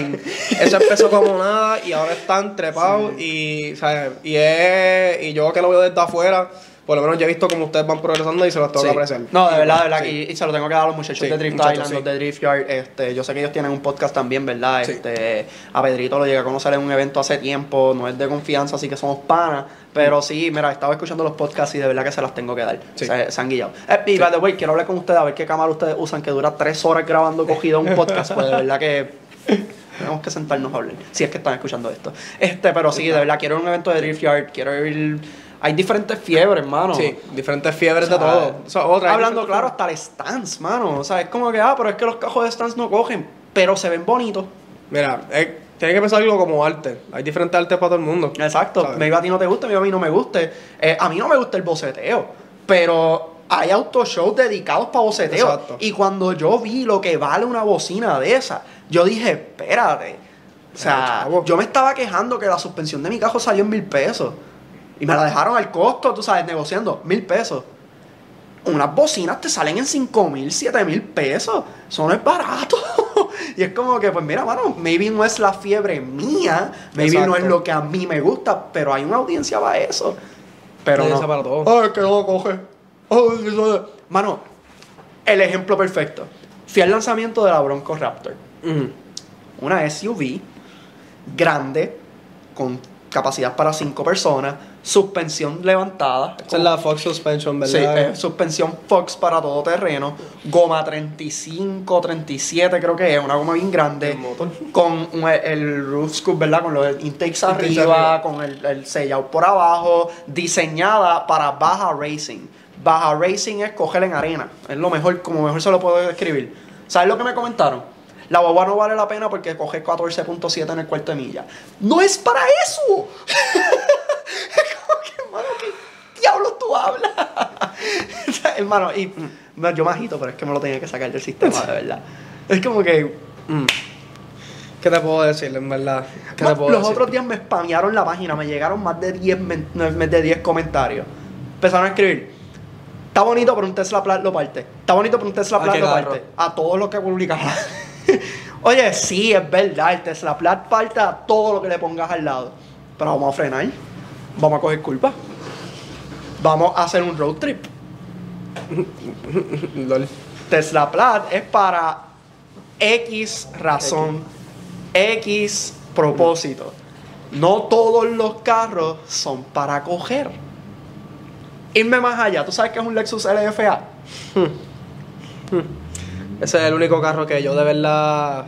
eso 0.59 0.77
empezó 0.77 1.09
como 1.09 1.37
nada 1.37 1.79
y 1.85 1.93
ahora 1.93 2.11
están 2.11 2.55
trepados 2.55 3.13
y, 3.19 3.75
¿sabes? 3.77 4.11
y 4.23 4.35
es, 4.35 5.23
y 5.23 5.33
yo 5.33 5.51
que 5.53 5.61
lo 5.61 5.69
veo 5.69 5.79
desde 5.81 5.99
afuera, 5.99 6.49
por 6.87 6.95
lo 6.97 7.03
menos 7.03 7.19
yo 7.19 7.25
he 7.25 7.27
visto 7.27 7.47
como 7.47 7.65
ustedes 7.65 7.85
van 7.85 8.01
progresando 8.01 8.43
y 8.45 8.49
se 8.49 8.57
los 8.59 8.71
tengo 8.71 8.81
Sí. 8.81 8.87
que 8.87 8.91
apreciar. 8.93 9.21
No, 9.31 9.51
de 9.51 9.57
verdad, 9.59 9.77
de 9.77 9.83
verdad. 9.83 9.99
Sí. 10.03 10.25
Y, 10.27 10.31
y 10.31 10.35
se 10.35 10.45
lo 10.47 10.53
tengo 10.53 10.67
que 10.67 10.73
dar 10.73 10.85
a 10.85 10.87
los 10.87 10.95
muchachos 10.95 11.19
Sí, 11.19 11.27
de 11.27 11.37
Drift 11.37 11.55
Island, 11.57 11.91
los 11.93 12.03
de 12.03 12.15
Drift 12.15 12.41
Yard. 12.41 12.71
Este, 12.71 13.13
yo 13.13 13.23
sé 13.23 13.33
que 13.33 13.41
ellos 13.41 13.51
tienen 13.51 13.69
un 13.71 13.81
podcast 13.81 14.15
también, 14.15 14.45
¿verdad? 14.45 14.81
Este, 14.81 15.45
a 15.73 15.83
Pedrito 15.83 16.17
lo 16.17 16.25
llegué 16.25 16.37
a 16.39 16.43
conocer 16.43 16.73
en 16.73 16.79
un 16.79 16.91
evento 16.91 17.19
hace 17.19 17.37
tiempo. 17.37 17.93
No 17.93 18.07
es 18.07 18.17
de 18.17 18.27
confianza, 18.27 18.77
así 18.77 18.89
que 18.89 18.97
somos 18.97 19.19
panas. 19.27 19.65
Pero 19.93 20.21
sí, 20.21 20.49
mira, 20.51 20.71
estaba 20.71 20.93
escuchando 20.93 21.23
los 21.23 21.33
podcasts 21.33 21.75
y 21.75 21.79
de 21.79 21.87
verdad 21.87 22.03
que 22.03 22.11
se 22.11 22.21
las 22.21 22.33
tengo 22.33 22.55
que 22.55 22.61
dar. 22.61 22.79
Se, 22.95 23.31
se 23.31 23.41
han 23.41 23.49
guillado. 23.49 23.71
Eh, 23.89 23.99
y 24.05 24.17
by 24.17 24.31
the 24.31 24.37
way, 24.37 24.53
quiero 24.53 24.71
hablar 24.73 24.85
con 24.87 24.97
ustedes 24.97 25.19
a 25.19 25.23
ver 25.23 25.33
qué 25.33 25.45
cámara 25.45 25.69
ustedes 25.69 25.95
usan 25.97 26.21
que 26.21 26.31
dura 26.31 26.55
tres 26.55 26.83
horas 26.85 27.05
grabando 27.05 27.45
cogido 27.45 27.79
un 27.81 27.93
podcast. 27.95 28.33
pues 28.33 28.45
de 28.47 28.55
verdad 28.55 28.79
que. 28.79 29.09
Tenemos 29.97 30.21
que 30.21 30.29
sentarnos 30.29 30.71
a 30.73 30.77
hablar, 30.77 30.93
si 31.11 31.23
es 31.23 31.29
que 31.31 31.37
están 31.39 31.55
escuchando 31.55 31.89
esto. 31.89 32.13
Este, 32.39 32.71
pero 32.71 32.91
sí, 32.91 33.07
de 33.07 33.13
verdad, 33.17 33.39
quiero 33.39 33.55
ir 33.55 33.59
a 33.59 33.61
un 33.63 33.67
evento 33.69 33.89
de 33.91 33.99
Drift 33.99 34.21
Yard, 34.21 34.51
quiero 34.53 34.85
ir... 34.85 35.19
Hay 35.59 35.73
diferentes 35.73 36.19
fiebres, 36.19 36.63
hermano. 36.63 36.93
Sí, 36.93 37.17
diferentes 37.33 37.75
fiebres 37.75 38.09
de 38.09 38.15
O 38.15 38.19
sea, 38.19 38.27
todo. 38.27 38.55
O 38.65 38.69
sea, 38.69 38.85
otra, 38.85 39.13
Hablando 39.13 39.45
claro, 39.45 39.67
hasta 39.67 39.89
el 39.89 39.97
stance, 39.97 40.61
mano. 40.61 40.99
O 40.99 41.03
sea, 41.03 41.21
es 41.21 41.29
como 41.29 41.51
que, 41.51 41.59
ah, 41.59 41.73
pero 41.75 41.89
es 41.89 41.95
que 41.95 42.05
los 42.05 42.17
cajos 42.17 42.43
de 42.43 42.51
stance 42.51 42.77
no 42.77 42.89
cogen, 42.89 43.27
pero 43.53 43.75
se 43.75 43.89
ven 43.89 44.05
bonitos. 44.05 44.45
Mira, 44.89 45.21
tienes 45.77 45.95
que 45.95 46.01
pensar 46.01 46.21
algo 46.21 46.37
como 46.37 46.63
arte. 46.63 46.99
Hay 47.11 47.23
diferentes 47.23 47.59
artes 47.59 47.77
para 47.77 47.89
todo 47.89 47.99
el 47.99 48.05
mundo. 48.05 48.33
Exacto. 48.37 48.83
¿sabes? 48.83 48.97
Maybe 48.97 49.15
a 49.15 49.21
ti 49.21 49.29
no 49.29 49.37
te 49.37 49.45
gusta, 49.47 49.67
maybe 49.67 49.79
a 49.79 49.83
mí 49.83 49.91
no 49.91 49.99
me 49.99 50.09
guste. 50.09 50.51
Eh, 50.79 50.97
a 50.99 51.09
mí 51.09 51.17
no 51.17 51.27
me 51.27 51.37
gusta 51.37 51.57
el 51.57 51.63
boceteo, 51.63 52.25
pero 52.65 53.37
hay 53.49 53.71
autoshows 53.71 54.35
dedicados 54.35 54.87
para 54.87 55.03
boceteo. 55.03 55.45
Exacto. 55.45 55.77
Y 55.79 55.91
cuando 55.91 56.33
yo 56.33 56.59
vi 56.59 56.83
lo 56.83 57.01
que 57.01 57.17
vale 57.17 57.45
una 57.45 57.63
bocina 57.63 58.19
de 58.19 58.35
esa, 58.35 58.61
yo 58.89 59.03
dije, 59.05 59.31
espérate. 59.31 60.27
O 60.73 60.77
sea, 60.77 61.27
yo 61.43 61.57
me 61.57 61.63
estaba 61.63 61.95
quejando 61.95 62.37
que 62.37 62.45
la 62.45 62.59
suspensión 62.59 63.01
de 63.01 63.09
mi 63.09 63.17
cajo 63.17 63.39
salió 63.39 63.63
en 63.63 63.69
mil 63.69 63.83
pesos. 63.83 64.33
Y 64.99 65.05
me 65.05 65.15
la 65.15 65.23
dejaron 65.25 65.57
al 65.57 65.71
costo, 65.71 66.13
tú 66.13 66.23
sabes, 66.23 66.45
negociando, 66.45 67.01
mil 67.03 67.25
pesos. 67.25 67.63
Unas 68.65 68.93
bocinas 68.93 69.39
te 69.39 69.47
salen 69.47 69.77
en 69.77 69.85
cinco 69.85 70.29
mil, 70.29 70.51
siete 70.51 70.83
mil 70.83 71.01
pesos. 71.01 71.63
Eso 71.87 72.07
no 72.07 72.13
es 72.13 72.21
barato. 72.23 72.75
y 73.57 73.63
es 73.63 73.73
como 73.73 73.99
que, 73.99 74.11
pues 74.11 74.25
mira, 74.25 74.43
mano, 74.43 74.75
maybe 74.77 75.09
no 75.09 75.23
es 75.23 75.39
la 75.39 75.53
fiebre 75.53 76.01
mía, 76.01 76.71
maybe 76.95 77.25
no 77.25 77.35
es 77.35 77.43
lo 77.43 77.63
que 77.63 77.71
a 77.71 77.79
mí 77.81 78.05
me 78.05 78.19
gusta, 78.19 78.71
pero 78.73 78.93
hay 78.93 79.03
una 79.05 79.17
audiencia 79.17 79.59
para 79.59 79.77
eso. 79.77 80.17
Pero 80.83 81.07
no. 81.07 81.19
para 81.27 81.43
todo. 81.43 81.81
Ay, 81.81 81.89
que 81.93 82.01
no 82.01 82.25
coge. 82.25 82.59
Ay, 83.09 83.47
eso- 83.47 83.91
Mano, 84.09 84.39
el 85.25 85.41
ejemplo 85.41 85.77
perfecto. 85.77 86.25
Fui 86.65 86.81
al 86.81 86.91
lanzamiento 86.91 87.45
de 87.45 87.51
la 87.51 87.61
Bronco 87.61 87.95
Raptor. 87.95 88.35
Una 89.61 89.89
SUV 89.89 90.39
grande, 91.35 91.97
con 92.53 92.79
capacidad 93.17 93.55
para 93.55 93.73
cinco 93.73 94.03
personas, 94.03 94.55
suspensión 94.83 95.59
levantada. 95.63 96.37
Esa 96.45 96.57
es 96.57 96.63
la 96.63 96.77
Fox 96.77 97.01
Suspension, 97.01 97.55
Sí, 97.67 97.73
¿verdad? 97.79 97.97
eh, 98.11 98.15
suspensión 98.15 98.73
Fox 98.87 99.15
para 99.17 99.41
todo 99.41 99.61
terreno, 99.63 100.13
goma 100.45 100.83
35, 100.83 101.99
37 102.01 102.79
creo 102.79 102.95
que 102.95 103.15
es, 103.15 103.23
una 103.23 103.35
goma 103.35 103.53
bien 103.53 103.71
grande, 103.71 104.11
El 104.11 104.17
motor. 104.19 104.49
con 104.71 105.07
el 105.43 105.85
roof 105.85 106.13
scoop, 106.13 106.37
¿verdad? 106.39 106.61
Con 106.61 106.73
los 106.73 106.85
intakes 107.03 107.07
Intakes 107.07 107.43
arriba, 107.43 107.83
arriba. 107.83 108.21
con 108.21 108.43
el, 108.43 108.63
el 108.65 108.85
sellado 108.85 109.27
por 109.31 109.43
abajo, 109.45 110.09
diseñada 110.27 111.25
para 111.27 111.51
baja 111.51 111.91
racing. 111.99 112.47
Baja 112.83 113.15
racing 113.15 113.61
es 113.61 113.71
coger 113.71 114.03
en 114.03 114.13
arena, 114.13 114.47
es 114.69 114.77
lo 114.77 114.89
mejor, 114.89 115.21
como 115.21 115.41
mejor 115.41 115.61
se 115.61 115.71
lo 115.71 115.79
puedo 115.79 115.97
describir. 115.97 116.55
¿Sabes 116.87 117.09
lo 117.09 117.17
que 117.17 117.23
me 117.23 117.33
comentaron? 117.33 117.96
La 118.29 118.39
guagua 118.39 118.65
no 118.65 118.75
vale 118.75 118.95
la 118.95 119.07
pena 119.07 119.29
porque 119.29 119.55
coge 119.55 119.83
14.7 119.83 120.71
en 120.73 120.79
el 120.79 120.87
cuarto 120.87 121.11
de 121.13 121.17
milla. 121.17 121.45
¡No 121.79 122.01
es 122.01 122.17
para 122.17 122.41
eso! 122.65 123.07
es 123.27 124.75
como 124.75 125.01
que, 125.03 125.21
hermano, 125.23 125.47
¿qué 125.59 126.19
diablos 126.21 126.59
tú 126.59 126.75
hablas? 126.75 127.11
O 128.27 128.31
sea, 128.31 128.57
hermano, 128.57 128.91
y 128.93 129.07
mm, 129.07 129.67
yo 129.75 129.85
me 129.85 129.91
agito, 129.91 130.19
pero 130.19 130.31
es 130.31 130.37
que 130.37 130.45
me 130.45 130.51
lo 130.53 130.59
tenía 130.59 130.79
que 130.79 130.87
sacar 130.87 131.11
del 131.11 131.21
sistema, 131.21 131.61
de 131.61 131.71
verdad. 131.71 131.99
Es 132.49 132.61
como 132.65 132.83
que. 132.83 133.15
mm. 133.47 133.65
¿Qué 134.81 134.91
te 134.91 134.99
puedo 134.99 135.23
decir, 135.23 135.55
en 135.55 135.67
verdad? 135.69 136.05
¿Qué 136.35 136.45
te 136.45 136.55
puedo 136.55 136.69
los 136.69 136.81
decir? 136.81 136.93
otros 136.95 137.11
días 137.11 137.23
me 137.25 137.35
spamearon 137.35 137.95
la 137.95 138.05
página, 138.05 138.35
me 138.35 138.45
llegaron 138.45 138.81
más 138.83 138.99
de 139.01 139.11
10, 139.11 139.39
men- 139.39 139.67
no, 139.73 139.89
más 139.89 140.09
de 140.11 140.21
10 140.21 140.39
comentarios. 140.41 141.05
Empezaron 141.55 141.85
a 141.87 141.89
escribir. 141.89 142.31
Está 143.07 143.23
bonito, 143.23 143.55
pero 143.55 143.65
un 143.65 143.73
Tesla 143.73 144.03
Plat 144.03 144.21
lo 144.23 144.31
parte. 144.31 144.59
Está 144.59 144.93
bonito, 144.93 145.17
pero 145.17 145.27
un 145.29 145.33
Tesla 145.33 145.57
¿A 145.57 145.63
Plat 145.63 145.77
lo 145.77 145.85
parte. 145.91 146.23
A 146.37 146.53
todos 146.53 146.77
los 146.77 146.89
que 146.89 147.01
publicaban. 147.01 147.47
Oye, 148.61 148.93
sí, 148.93 149.33
es 149.33 149.49
verdad. 149.49 149.93
El 149.93 150.03
Tesla 150.03 150.37
Plat 150.37 150.67
parte 150.67 150.99
a 150.99 151.11
todo 151.11 151.55
lo 151.55 151.61
que 151.61 151.69
le 151.69 151.79
pongas 151.79 152.09
al 152.11 152.25
lado. 152.25 152.51
Pero 152.97 153.11
vamos 153.11 153.33
a 153.33 153.37
frenar. 153.37 153.67
Vamos 154.37 154.57
a 154.57 154.61
coger 154.61 154.81
culpa. 154.81 155.11
Vamos 156.41 156.73
a 156.75 156.83
hacer 156.83 157.03
un 157.03 157.17
road 157.17 157.35
trip. 157.35 157.65
Tesla 160.49 160.89
Plat 160.91 161.31
es 161.31 161.43
para 161.43 162.03
X 162.79 163.49
razón, 163.59 164.23
X 164.93 165.73
propósito. 165.95 166.73
No 167.31 167.63
todos 167.63 168.05
los 168.05 168.41
carros 168.41 168.97
son 169.07 169.43
para 169.43 169.83
coger. 169.83 170.31
Irme 171.73 171.99
más 171.99 172.17
allá, 172.19 172.45
¿tú 172.45 172.51
sabes 172.51 172.71
qué 172.71 172.79
es 172.79 172.85
un 172.85 172.95
Lexus 172.95 173.25
LFA? 173.25 173.81
Ese 176.41 176.57
es 176.57 176.63
el 176.65 176.73
único 176.73 177.01
carro 177.01 177.25
que 177.25 177.41
yo 177.41 177.55
de 177.55 177.63
verdad 177.63 178.45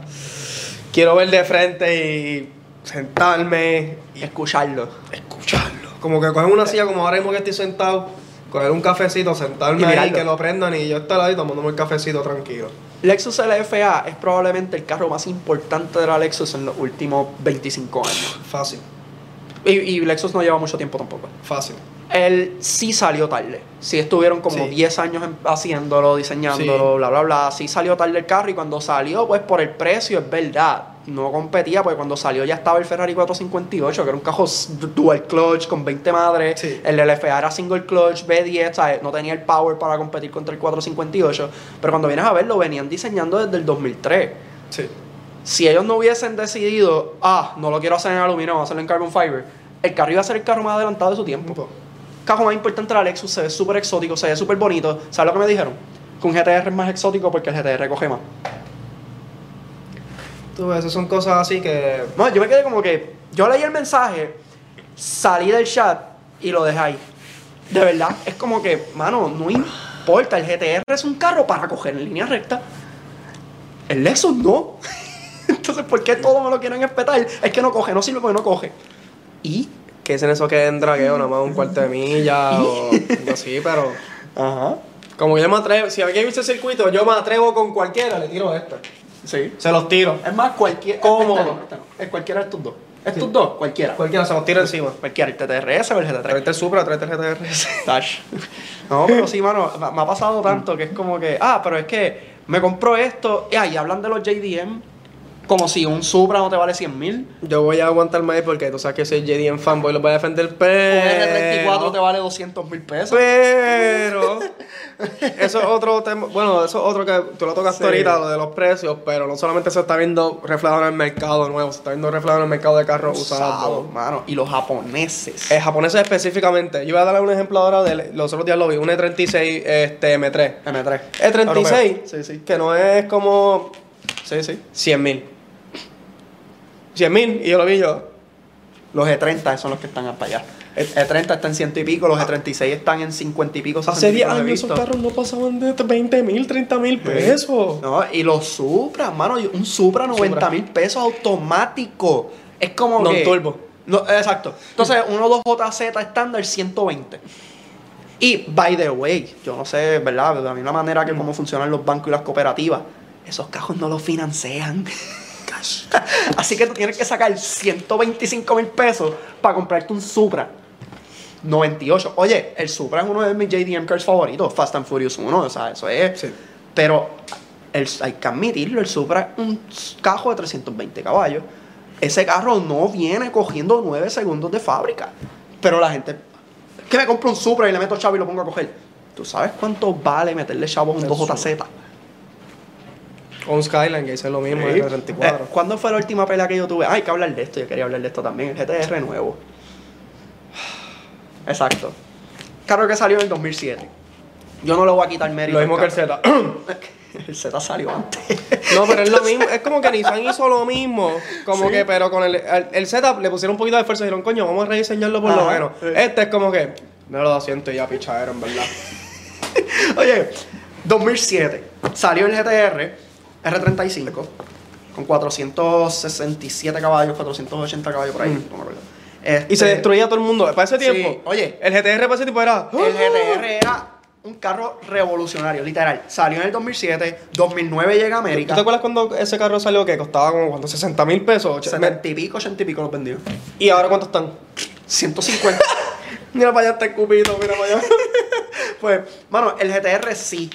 quiero 0.93 1.15
ver 1.15 1.29
de 1.31 1.43
frente 1.43 1.95
y 2.39 2.49
sentarme 2.83 3.97
Y 4.15 4.23
escucharlo. 4.23 4.87
escucharlo. 5.11 5.89
Como 5.99 6.21
que 6.21 6.27
coger 6.31 6.51
una 6.51 6.65
silla 6.65 6.85
como 6.85 7.03
ahora 7.05 7.17
mismo 7.17 7.31
que 7.31 7.37
estoy 7.37 7.53
sentado, 7.53 8.07
coger 8.51 8.71
un 8.71 8.81
cafecito, 8.81 9.33
sentarme 9.35 9.81
Y 9.81 9.85
ahí, 9.85 10.11
que 10.11 10.23
lo 10.23 10.37
prendan 10.37 10.73
y 10.75 10.87
yo 10.87 10.97
estar 10.97 11.19
ahí 11.19 11.35
tomándome 11.35 11.69
el 11.69 11.75
cafecito 11.75 12.21
tranquilo. 12.21 12.69
Lexus 13.01 13.39
LFA 13.39 14.05
es 14.07 14.15
probablemente 14.15 14.75
el 14.77 14.85
carro 14.85 15.07
más 15.09 15.25
importante 15.27 15.99
de 15.99 16.07
la 16.07 16.17
Lexus 16.17 16.53
en 16.55 16.65
los 16.65 16.77
últimos 16.77 17.27
25 17.39 17.99
años. 18.05 18.39
Fácil, 18.49 18.79
Y, 19.65 19.71
y 19.71 19.99
Lexus 20.01 20.33
no 20.33 20.41
lleva 20.41 20.57
mucho 20.57 20.77
tiempo 20.77 20.97
tampoco. 20.97 21.27
fácil. 21.43 21.75
Él 22.11 22.57
sí 22.59 22.91
salió 22.91 23.29
tarde. 23.29 23.61
Sí 23.79 23.99
estuvieron 23.99 24.41
como 24.41 24.57
Sí. 24.57 24.69
10 24.69 24.97
años 24.99 25.23
haciéndolo, 25.45 26.15
diseñándolo, 26.15 26.93
Sí. 26.93 26.97
bla, 26.97 27.09
bla, 27.09 27.21
bla. 27.21 27.51
Sí 27.51 27.67
salió 27.67 27.95
tarde 27.95 28.17
el 28.17 28.25
carro 28.25 28.49
y 28.49 28.53
cuando 28.53 28.81
salió, 28.81 29.27
pues 29.27 29.41
por 29.41 29.61
el 29.61 29.69
precio, 29.69 30.19
es 30.19 30.29
verdad. 30.29 30.83
No 31.05 31.31
competía, 31.31 31.81
porque 31.81 31.95
cuando 31.95 32.17
salió 32.17 32.43
ya 32.45 32.55
estaba 32.55 32.77
el 32.79 32.85
Ferrari 32.85 33.13
458, 33.15 34.03
que 34.03 34.09
era 34.09 34.17
un 34.17 34.23
carro 34.23 34.43
s- 34.45 34.73
dual 34.95 35.23
clutch 35.23 35.67
con 35.67 35.85
20 35.85 36.11
madres. 36.11 36.59
Sí. 36.59 36.81
El 36.83 36.99
LFA 36.99 37.37
era 37.37 37.49
single 37.51 37.85
clutch, 37.85 38.25
B10, 38.25 38.73
¿sabes? 38.73 39.01
no 39.01 39.11
tenía 39.11 39.33
el 39.33 39.41
power 39.43 39.77
para 39.77 39.97
competir 39.97 40.29
contra 40.29 40.53
el 40.53 40.59
458. 40.59 41.49
Pero 41.81 41.91
cuando 41.93 42.07
vienes 42.07 42.25
a 42.25 42.33
ver, 42.33 42.45
lo 42.47 42.57
venían 42.57 42.89
diseñando 42.89 43.37
desde 43.43 43.57
el 43.57 43.65
2003 43.65 44.31
Sí. 44.69 44.87
si 45.43 45.67
ellos 45.67 45.85
no 45.85 45.95
hubiesen 45.95 46.35
decidido, 46.35 47.15
ah, 47.21 47.53
no 47.57 47.69
lo 47.71 47.79
quiero 47.79 47.95
hacer 47.95 48.11
en 48.11 48.17
aluminio, 48.19 48.59
a 48.59 48.63
hacerlo 48.63 48.81
en 48.81 48.87
carbon 48.87 49.11
fiber, 49.11 49.45
el 49.81 49.93
carro 49.93 50.11
iba 50.11 50.21
a 50.21 50.23
ser 50.23 50.35
el 50.35 50.43
carro 50.43 50.61
más 50.63 50.75
adelantado 50.75 51.11
de 51.11 51.17
su 51.17 51.23
tiempo. 51.23 51.67
Carro 52.29 52.45
más 52.45 52.53
importante 52.53 52.93
de 52.93 52.93
la 52.93 53.03
Lexus, 53.03 53.31
se 53.31 53.41
ve 53.41 53.49
súper 53.49 53.77
exótico, 53.77 54.15
se 54.15 54.27
ve 54.27 54.35
súper 54.35 54.55
bonito. 54.55 55.01
¿Sabes 55.09 55.33
lo 55.33 55.33
que 55.33 55.47
me 55.47 55.51
dijeron? 55.51 55.73
Que 56.21 56.27
un 56.27 56.33
GTR 56.35 56.67
es 56.67 56.73
más 56.75 56.87
exótico 56.87 57.31
porque 57.31 57.49
el 57.49 57.55
GTR 57.55 57.89
coge 57.89 58.07
más. 58.07 58.19
Tú 60.55 60.67
ves, 60.67 60.77
esas 60.77 60.93
son 60.93 61.07
cosas 61.07 61.39
así 61.39 61.59
que. 61.59 62.03
No, 62.15 62.31
yo 62.31 62.39
me 62.39 62.47
quedé 62.47 62.61
como 62.61 62.83
que, 62.83 63.15
yo 63.31 63.49
leí 63.49 63.63
el 63.63 63.71
mensaje, 63.71 64.37
salí 64.95 65.49
del 65.49 65.65
chat 65.65 66.01
y 66.39 66.51
lo 66.51 66.63
dejé 66.63 66.77
ahí. 66.77 66.97
De 67.71 67.79
verdad, 67.79 68.15
es 68.23 68.35
como 68.35 68.61
que, 68.61 68.91
mano, 68.93 69.27
no 69.27 69.49
importa, 69.49 70.37
el 70.37 70.45
GTR 70.45 70.83
es 70.85 71.03
un 71.03 71.15
carro 71.15 71.47
para 71.47 71.67
coger 71.67 71.95
en 71.95 72.05
línea 72.05 72.27
recta. 72.27 72.61
El 73.87 74.03
Lexus 74.03 74.35
no. 74.35 74.77
Entonces, 75.47 75.83
¿por 75.83 76.03
qué 76.03 76.15
todos 76.15 76.43
me 76.43 76.51
lo 76.51 76.59
quieren 76.59 76.83
espetar? 76.83 77.19
Es 77.41 77.51
que 77.51 77.61
no 77.63 77.71
coge, 77.71 77.91
no 77.91 78.03
sirve 78.03 78.21
porque 78.21 78.37
no 78.37 78.43
coge. 78.43 78.71
¿Y 79.41 79.67
que 80.09 80.13
dicen 80.13 80.31
eso 80.31 80.47
que 80.47 80.67
es 80.67 80.81
dragueo, 80.81 81.19
nada 81.19 81.29
más 81.29 81.41
un 81.41 81.53
cuarto 81.53 81.81
de 81.81 81.87
milla 81.87 82.59
o 82.63 82.89
algo 82.89 83.31
así, 83.31 83.61
pero 83.63 83.91
Ajá. 84.35 84.77
como 85.15 85.35
que 85.35 85.41
yo 85.43 85.49
me 85.49 85.57
atrevo, 85.57 85.87
si 85.91 86.01
alguien 86.01 86.25
viste 86.25 86.39
el 86.39 86.47
circuito, 86.47 86.89
yo 86.89 87.05
me 87.05 87.11
atrevo 87.11 87.53
con 87.53 87.75
cualquiera, 87.75 88.17
le 88.17 88.27
tiro 88.27 88.55
este. 88.55 88.77
Sí. 89.23 89.53
Se 89.59 89.71
los 89.71 89.87
tiro. 89.87 90.17
Es 90.25 90.33
más, 90.33 90.53
cualquier. 90.53 90.99
Cómodo. 90.99 91.35
no, 91.35 91.53
no. 91.53 91.77
Es 91.99 92.07
cualquiera 92.07 92.41
de 92.41 92.45
estos 92.45 92.63
dos. 92.63 92.73
Estos 93.05 93.31
dos, 93.31 93.49
cualquiera. 93.51 93.95
Cualquiera 93.95 94.25
se 94.25 94.33
los 94.33 94.43
tiro 94.45 94.61
encima. 94.61 94.89
Cualquiera, 94.99 95.29
el 95.29 95.37
TTRS 95.37 95.91
o 95.91 95.99
el 95.99 96.07
GT3. 96.07 96.21
Tráete 96.23 96.49
el 96.49 96.55
Supra, 96.55 96.83
tráete 96.85 97.05
el 97.05 97.11
GTR. 97.11 97.37
Tash. 97.85 98.17
No, 98.89 99.05
pero 99.05 99.27
sí, 99.27 99.43
mano, 99.43 99.71
me 99.93 100.01
ha 100.01 100.05
pasado 100.07 100.41
tanto 100.41 100.75
que 100.75 100.85
es 100.85 100.91
como 100.91 101.19
que, 101.19 101.37
ah, 101.39 101.61
pero 101.63 101.77
es 101.77 101.85
que 101.85 102.29
me 102.47 102.59
compro 102.59 102.97
esto, 102.97 103.47
y, 103.51 103.57
ah, 103.57 103.67
y 103.67 103.77
hablan 103.77 104.01
de 104.01 104.09
los 104.09 104.23
JDM 104.23 104.81
como 105.49 105.67
si 105.67 105.83
un 105.83 106.03
Supra 106.03 106.37
no 106.39 106.49
te 106.49 106.55
vale 106.55 106.75
100 106.75 106.99
mil. 106.99 107.27
Yo 107.41 107.63
voy 107.63 107.79
a 107.79 107.87
aguantar 107.87 108.21
más 108.21 108.39
porque 108.43 108.69
tú 108.69 108.77
sabes 108.77 108.95
que 108.95 109.03
soy 109.03 109.25
JDM 109.25 109.57
fanboy, 109.57 109.91
los 109.91 109.99
voy 110.01 110.11
a 110.11 110.13
defender, 110.13 110.45
Un 110.45 110.53
pero... 110.59 111.65
R34 111.65 111.91
te 111.91 111.97
vale 111.97 112.19
200 112.19 112.69
mil 112.69 112.81
pesos. 112.83 113.17
Pero 113.17 114.39
eso 115.39 115.59
es 115.59 115.65
otro 115.65 116.03
tema, 116.03 116.27
bueno, 116.27 116.63
eso 116.63 116.77
es 116.77 116.85
otro 116.85 117.03
que 117.03 117.35
tú 117.37 117.47
lo 117.47 117.55
tocaste 117.55 117.79
Sí. 117.79 117.83
ahorita, 117.83 118.19
lo 118.19 118.29
de 118.29 118.37
los 118.37 118.47
precios, 118.49 118.97
pero 119.03 119.25
no 119.25 119.35
solamente 119.37 119.71
se 119.71 119.79
está 119.79 119.97
viendo 119.97 120.39
reflejado 120.45 120.81
en 120.81 120.87
el 120.89 120.93
mercado 120.93 121.49
nuevo, 121.49 121.71
se 121.71 121.79
está 121.79 121.89
viendo 121.89 122.11
reflejado 122.11 122.41
en 122.41 122.43
el 122.43 122.49
mercado 122.49 122.77
de 122.77 122.85
carros 122.85 123.19
usados. 123.19 123.55
Usado, 123.55 123.83
mano. 123.91 124.23
Y 124.27 124.35
los 124.35 124.47
japoneses. 124.47 125.49
Eh, 125.49 125.59
japoneses 125.59 126.01
específicamente, 126.01 126.85
yo 126.85 126.93
voy 126.93 127.01
a 127.01 127.05
darle 127.05 127.21
un 127.21 127.31
ejemplo 127.31 127.57
ahora 127.57 127.81
de 127.81 128.13
los 128.13 128.31
otros 128.33 128.45
días 128.45 128.57
lo 128.57 128.67
vi, 128.67 128.77
un 128.77 128.89
E36 128.89 129.63
este, 129.65 130.19
M3. 130.19 130.63
M3. 130.65 131.01
E36, 131.19 131.47
Europeo. 131.47 131.65
Sí, 132.05 132.23
sí. 132.23 132.39
que 132.45 132.57
no 132.59 132.75
es 132.75 133.05
como 133.05 133.71
Sí, 134.25 134.43
sí. 134.43 134.61
100 134.73 135.01
mil. 135.01 135.38
100 136.99 137.11
mil, 137.13 137.41
y 137.43 137.49
yo 137.49 137.57
lo 137.57 137.65
vi 137.65 137.79
yo. 137.79 138.03
Los 138.93 139.07
E30 139.07 139.57
son 139.57 139.71
los 139.71 139.79
que 139.79 139.87
están 139.87 140.05
para 140.15 140.37
allá. 140.37 140.45
El 140.75 140.87
E30 140.87 141.35
está 141.35 141.47
en 141.47 141.55
ciento 141.55 141.79
y 141.79 141.83
pico, 141.83 142.07
los 142.07 142.19
E36 142.19 142.61
están 142.65 143.01
en 143.01 143.11
50 143.11 143.57
y 143.57 143.61
pico. 143.61 143.79
Hace 143.79 143.91
60 143.91 144.07
y 144.09 144.11
10 144.13 144.25
pico, 144.25 144.29
los 144.29 144.37
he 144.37 144.41
años 144.41 144.63
esos 144.63 144.79
carros 144.79 144.97
no 144.97 145.09
pasaban 145.09 145.59
de 145.59 145.73
20 145.73 146.23
mil, 146.23 146.47
30 146.47 146.77
mil 146.79 146.99
pesos. 146.99 147.81
No, 147.81 148.03
y 148.11 148.23
los 148.23 148.47
Supra, 148.47 149.11
mano, 149.11 149.37
un 149.53 149.65
Supra 149.65 150.07
90 150.07 150.49
mil 150.49 150.63
pesos 150.65 151.01
automático. 151.01 152.31
Es 152.59 152.71
como 152.71 153.01
Non 153.01 153.13
que- 153.13 153.23
turbo. 153.23 153.57
No, 153.85 153.99
exacto. 154.07 154.53
Entonces, 154.71 154.97
uno 155.09 155.27
2 155.27 155.41
JZ 155.43 155.81
estándar 155.99 156.45
120. 156.45 157.19
Y, 158.19 158.45
by 158.47 158.77
the 158.77 158.89
way, 158.89 159.33
yo 159.43 159.55
no 159.55 159.65
sé, 159.65 159.99
¿verdad? 159.99 160.35
De 160.35 160.41
la 160.41 160.53
misma 160.53 160.71
manera 160.71 161.05
que 161.05 161.15
cómo 161.15 161.33
funcionan 161.33 161.71
los 161.71 161.83
bancos 161.83 162.09
y 162.09 162.11
las 162.11 162.21
cooperativas, 162.21 162.81
esos 163.25 163.47
cajos 163.47 163.77
no 163.77 163.87
los 163.89 164.01
financian. 164.01 164.85
Así 166.37 166.55
que 166.57 166.67
tú 166.67 166.73
tienes 166.73 166.97
que 166.97 167.05
sacar 167.05 167.37
125 167.37 168.55
mil 168.55 168.67
pesos 168.67 169.13
para 169.41 169.55
comprarte 169.55 169.93
un 169.93 170.01
Supra. 170.01 170.49
98. 171.43 172.13
Oye, 172.17 172.53
el 172.57 172.67
Supra 172.67 173.01
es 173.01 173.07
uno 173.09 173.21
de 173.21 173.33
mis 173.33 173.47
JDM 173.47 173.85
cars 173.85 174.03
favoritos, 174.03 174.53
Fast 174.53 174.75
and 174.75 174.85
Furious 174.85 175.17
1, 175.17 175.37
o 175.37 175.49
sea, 175.49 175.71
eso 175.71 175.87
es. 175.87 176.19
Sí. 176.19 176.33
Pero 176.73 177.09
el, 177.71 177.87
hay 178.01 178.13
que 178.13 178.27
admitirlo, 178.27 178.81
el 178.81 178.87
Supra 178.87 179.33
es 179.37 179.43
un 179.43 179.59
carro 180.01 180.31
de 180.31 180.37
320 180.37 181.01
caballos. 181.01 181.43
Ese 182.01 182.25
carro 182.25 182.59
no 182.59 182.87
viene 182.87 183.31
cogiendo 183.31 183.81
9 183.83 184.09
segundos 184.09 184.51
de 184.51 184.59
fábrica. 184.59 185.09
Pero 185.61 185.79
la 185.79 185.91
gente, 185.91 186.15
que 186.89 186.97
me 186.97 187.05
compro 187.05 187.29
un 187.29 187.35
Supra 187.35 187.69
y 187.69 187.71
le 187.71 187.79
meto 187.79 187.97
chavo 187.97 188.15
y 188.15 188.19
lo 188.19 188.25
pongo 188.25 188.41
a 188.41 188.45
coger. 188.45 188.73
¿Tú 189.15 189.25
sabes 189.25 189.51
cuánto 189.59 189.93
vale 189.93 190.33
meterle 190.33 190.65
chavo 190.65 190.93
a 190.93 190.95
un 190.95 191.03
El 191.03 191.09
2JZ? 191.09 191.65
O 193.49 193.55
un 193.55 193.63
Skyline, 193.63 194.05
que 194.05 194.13
hice 194.13 194.29
lo 194.29 194.41
mismo, 194.41 194.67
Sí. 194.71 194.79
el 194.79 194.85
34. 194.87 195.45
Eh, 195.45 195.47
¿Cuándo 195.51 195.77
fue 195.77 195.89
la 195.91 195.97
última 195.97 196.25
pelea 196.25 196.47
que 196.47 196.55
yo 196.55 196.67
tuve? 196.67 196.85
Ah, 196.85 196.93
hay 196.93 197.01
que 197.01 197.09
hablar 197.09 197.33
de 197.35 197.41
esto, 197.41 197.59
yo 197.59 197.67
quería 197.67 197.83
hablar 197.85 197.99
de 197.99 198.07
esto 198.07 198.21
también. 198.21 198.49
El 198.51 198.57
GTR 198.57 199.01
nuevo. 199.01 199.37
Exacto. 201.47 201.91
Carro 202.65 202.87
que 202.87 202.95
salió 202.95 203.17
en 203.17 203.23
el 203.23 203.29
2007. 203.29 203.89
Yo 204.63 204.75
no 204.75 204.85
le 204.85 204.91
voy 204.91 205.05
a 205.05 205.09
quitar 205.09 205.31
mérito. 205.31 205.57
lo 205.57 205.65
mismo 205.65 205.77
que 205.77 205.85
el 205.85 205.91
Z. 205.91 206.21
El 207.27 207.35
Z 207.35 207.59
salió 207.59 207.89
antes. 207.89 208.19
no, 208.75 208.85
pero 208.85 209.01
es 209.01 209.09
lo 209.09 209.21
mismo. 209.23 209.45
Es 209.45 209.61
como 209.61 209.81
que 209.81 209.89
Nissan 209.91 210.21
hizo 210.21 210.47
lo 210.47 210.63
mismo. 210.63 211.11
Como 211.43 211.65
Sí. 211.65 211.71
que, 211.71 211.83
pero 211.85 212.11
con 212.11 212.21
el, 212.23 212.35
el, 212.35 212.67
el 212.71 212.85
setup 212.85 213.19
le 213.19 213.31
pusieron 213.31 213.53
un 213.55 213.57
poquito 213.57 213.77
de 213.77 213.81
esfuerzo 213.81 214.03
y 214.03 214.05
dijeron, 214.05 214.21
coño, 214.21 214.45
vamos 214.45 214.65
a 214.65 214.69
rediseñarlo 214.69 215.19
por 215.19 215.35
lo 215.35 215.45
menos. 215.47 215.71
sí. 215.81 215.87
Este 215.95 216.21
es 216.21 216.27
como 216.27 216.51
que, 216.51 216.69
me 217.09 217.17
lo 217.17 217.33
asiento 217.33 217.71
y 217.71 217.75
ya 217.77 217.87
pichadero, 217.87 218.31
en 218.33 218.41
verdad. 218.41 218.63
Oye, 219.97 220.29
2007 220.83 221.63
salió 221.95 222.27
el 222.27 222.31
GTR 222.35 222.91
R35 223.43 224.11
con 224.95 225.05
467 225.05 226.79
caballos, 226.81 227.15
480 227.15 227.91
caballos 227.91 228.13
por 228.15 228.21
ahí, 228.23 228.31
no 228.51 228.57
me 228.57 228.61
acuerdo. 228.63 228.79
Este, 229.23 229.53
Y 229.53 229.57
se 229.57 229.65
destruía 229.65 230.05
todo 230.05 230.15
el 230.15 230.21
mundo. 230.25 230.45
Para 230.47 230.63
ese 230.63 230.79
Sí, 230.79 230.91
tiempo, 230.91 231.21
oye. 231.29 231.57
el 231.61 231.73
GTR 231.73 232.01
para 232.03 232.15
ese 232.15 232.23
tiempo 232.23 232.41
era. 232.41 232.69
El 232.71 232.93
GTR 232.93 233.45
era 233.45 233.87
un 234.23 234.33
carro 234.35 234.79
revolucionario, 234.87 235.63
literal. 235.63 236.03
Salió 236.07 236.39
en 236.39 236.47
el 236.47 236.51
2007, 236.51 237.19
2009 237.33 237.95
llega 237.97 238.17
a 238.17 238.21
¿Tú 238.21 238.27
América. 238.27 238.55
te 238.55 238.61
acuerdas 238.61 238.81
cuando 238.81 239.15
ese 239.15 239.37
carro 239.37 239.59
salió 239.59 239.85
que 239.85 239.97
costaba 239.97 240.31
como 240.31 240.49
cuando 240.49 240.67
60 240.67 241.05
mil 241.05 241.23
pesos? 241.23 241.57
Och- 241.57 241.63
70 241.69 242.07
y 242.07 242.13
pico, 242.15 242.37
80 242.37 242.63
y 242.63 242.65
pico 242.65 242.81
los 242.81 242.91
vendió. 242.91 243.17
¿Y 243.57 243.69
ahora 243.69 243.87
cuántos 243.87 244.07
están? 244.09 244.31
150. 244.87 245.63
Mira 246.33 246.53
para 246.53 246.67
allá 246.67 246.73
este 246.79 246.93
cupito, 246.93 247.37
mira 247.41 247.53
para 247.55 247.73
allá. 247.75 247.81
pues, 248.81 248.99
mano, 249.29 249.55
el 249.59 249.71
GTR 249.71 250.15
sí, 250.15 250.49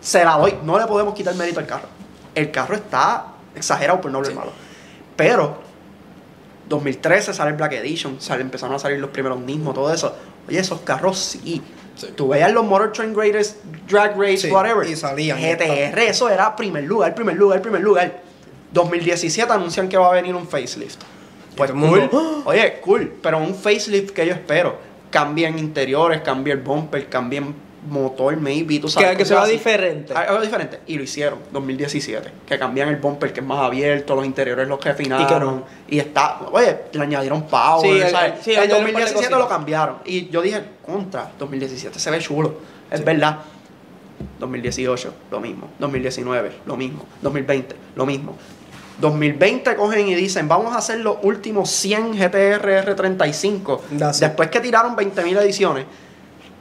se 0.00 0.24
la 0.24 0.36
doy. 0.38 0.54
No 0.62 0.78
le 0.78 0.86
podemos 0.86 1.14
quitar 1.14 1.34
mérito 1.34 1.60
al 1.60 1.66
carro. 1.66 1.88
El 2.34 2.50
carro 2.50 2.74
está 2.74 3.26
exagerado 3.54 4.00
por 4.00 4.10
no 4.10 4.18
hablar 4.18 4.34
malo. 4.34 4.52
Pero, 5.16 5.58
2013 6.68 7.32
sale 7.32 7.50
el 7.50 7.56
Black 7.56 7.72
Edition, 7.72 8.20
sale, 8.20 8.42
empezaron 8.42 8.74
a 8.76 8.78
salir 8.78 8.98
los 8.98 9.10
primeros 9.10 9.40
Nismo, 9.40 9.72
todo 9.72 9.92
eso. 9.92 10.14
Oye, 10.48 10.58
esos 10.58 10.80
carros 10.80 11.18
sí. 11.18 11.62
Sí. 11.96 12.08
Tú 12.14 12.28
veías 12.28 12.52
los 12.52 12.64
Motor 12.64 12.92
Train 12.92 13.12
Greatest 13.12 13.64
Drag 13.90 14.16
Race, 14.16 14.36
Sí, 14.38 14.50
whatever. 14.50 14.86
y 14.88 14.94
salían. 14.94 15.38
GTR, 15.38 15.98
eso 16.02 16.28
era 16.28 16.54
primer 16.54 16.84
lugar, 16.84 17.14
primer 17.14 17.36
lugar, 17.36 17.60
primer 17.60 17.80
lugar. 17.80 18.22
2017 18.72 19.50
anuncian 19.52 19.88
que 19.88 19.96
va 19.96 20.08
a 20.10 20.12
venir 20.12 20.34
un 20.34 20.46
facelift. 20.46 21.00
Pues 21.56 21.70
cool. 21.72 21.80
mundo, 21.80 22.42
Oye, 22.44 22.80
cool, 22.82 23.12
pero 23.20 23.38
un 23.38 23.54
facelift 23.54 24.10
que 24.10 24.24
yo 24.26 24.32
espero. 24.32 24.78
Cambian 25.10 25.58
interiores, 25.58 26.20
cambia 26.20 26.52
el 26.54 26.60
bumper, 26.60 27.08
cambien 27.08 27.54
motor, 27.88 28.36
maybe, 28.36 28.78
tú 28.80 28.88
sabes. 28.88 29.10
Que, 29.10 29.16
que 29.18 29.24
se 29.24 29.34
diferente. 29.50 30.12
Algo 30.12 30.40
diferente. 30.42 30.80
Y 30.86 30.96
lo 30.96 31.02
hicieron, 31.04 31.38
2017. 31.52 32.30
Que 32.46 32.58
cambian 32.58 32.88
el 32.88 32.96
bumper, 32.96 33.32
que 33.32 33.40
es 33.40 33.46
más 33.46 33.60
abierto, 33.60 34.14
los 34.14 34.26
interiores 34.26 34.66
los 34.66 34.78
Y 34.78 34.82
que 34.82 34.88
refinaron. 34.90 35.56
no. 35.58 35.64
Y, 35.88 35.98
está, 35.98 36.40
oye, 36.50 36.76
le 36.92 37.02
añadieron 37.02 37.42
power, 37.46 37.82
Sí, 37.90 38.00
el- 38.00 38.10
¿sabes? 38.10 38.32
el- 38.38 38.42
sí, 38.42 38.50
el 38.52 38.58
añadieron 38.58 38.86
un 38.86 38.92
par 38.92 38.94
de 38.94 39.00
2017 39.12 39.36
lo 39.36 39.48
cambiaron. 39.48 39.96
Y 40.04 40.28
yo 40.28 40.42
dije, 40.42 40.62
contra, 40.84 41.30
2017 41.38 41.98
se 41.98 42.10
ve 42.10 42.18
chulo. 42.18 42.56
Es 42.90 43.04
verdad. 43.04 43.38
2018, 44.40 45.14
lo 45.30 45.40
mismo. 45.40 45.68
2019, 45.78 46.52
lo 46.66 46.76
mismo. 46.76 47.04
2020, 47.22 47.76
lo 47.94 48.06
mismo. 48.06 48.36
2020 49.00 49.76
cogen 49.76 50.08
y 50.08 50.14
dicen, 50.16 50.48
vamos 50.48 50.74
a 50.74 50.78
hacer 50.78 50.98
los 51.00 51.18
últimos 51.22 51.70
100 51.70 52.14
GTR 52.18 52.84
R35. 52.96 53.80
That's 53.96 54.18
it. 54.18 54.24
Después 54.26 54.48
que 54.50 54.58
tiraron 54.60 54.96
20.000 54.96 55.38
ediciones. 55.38 55.84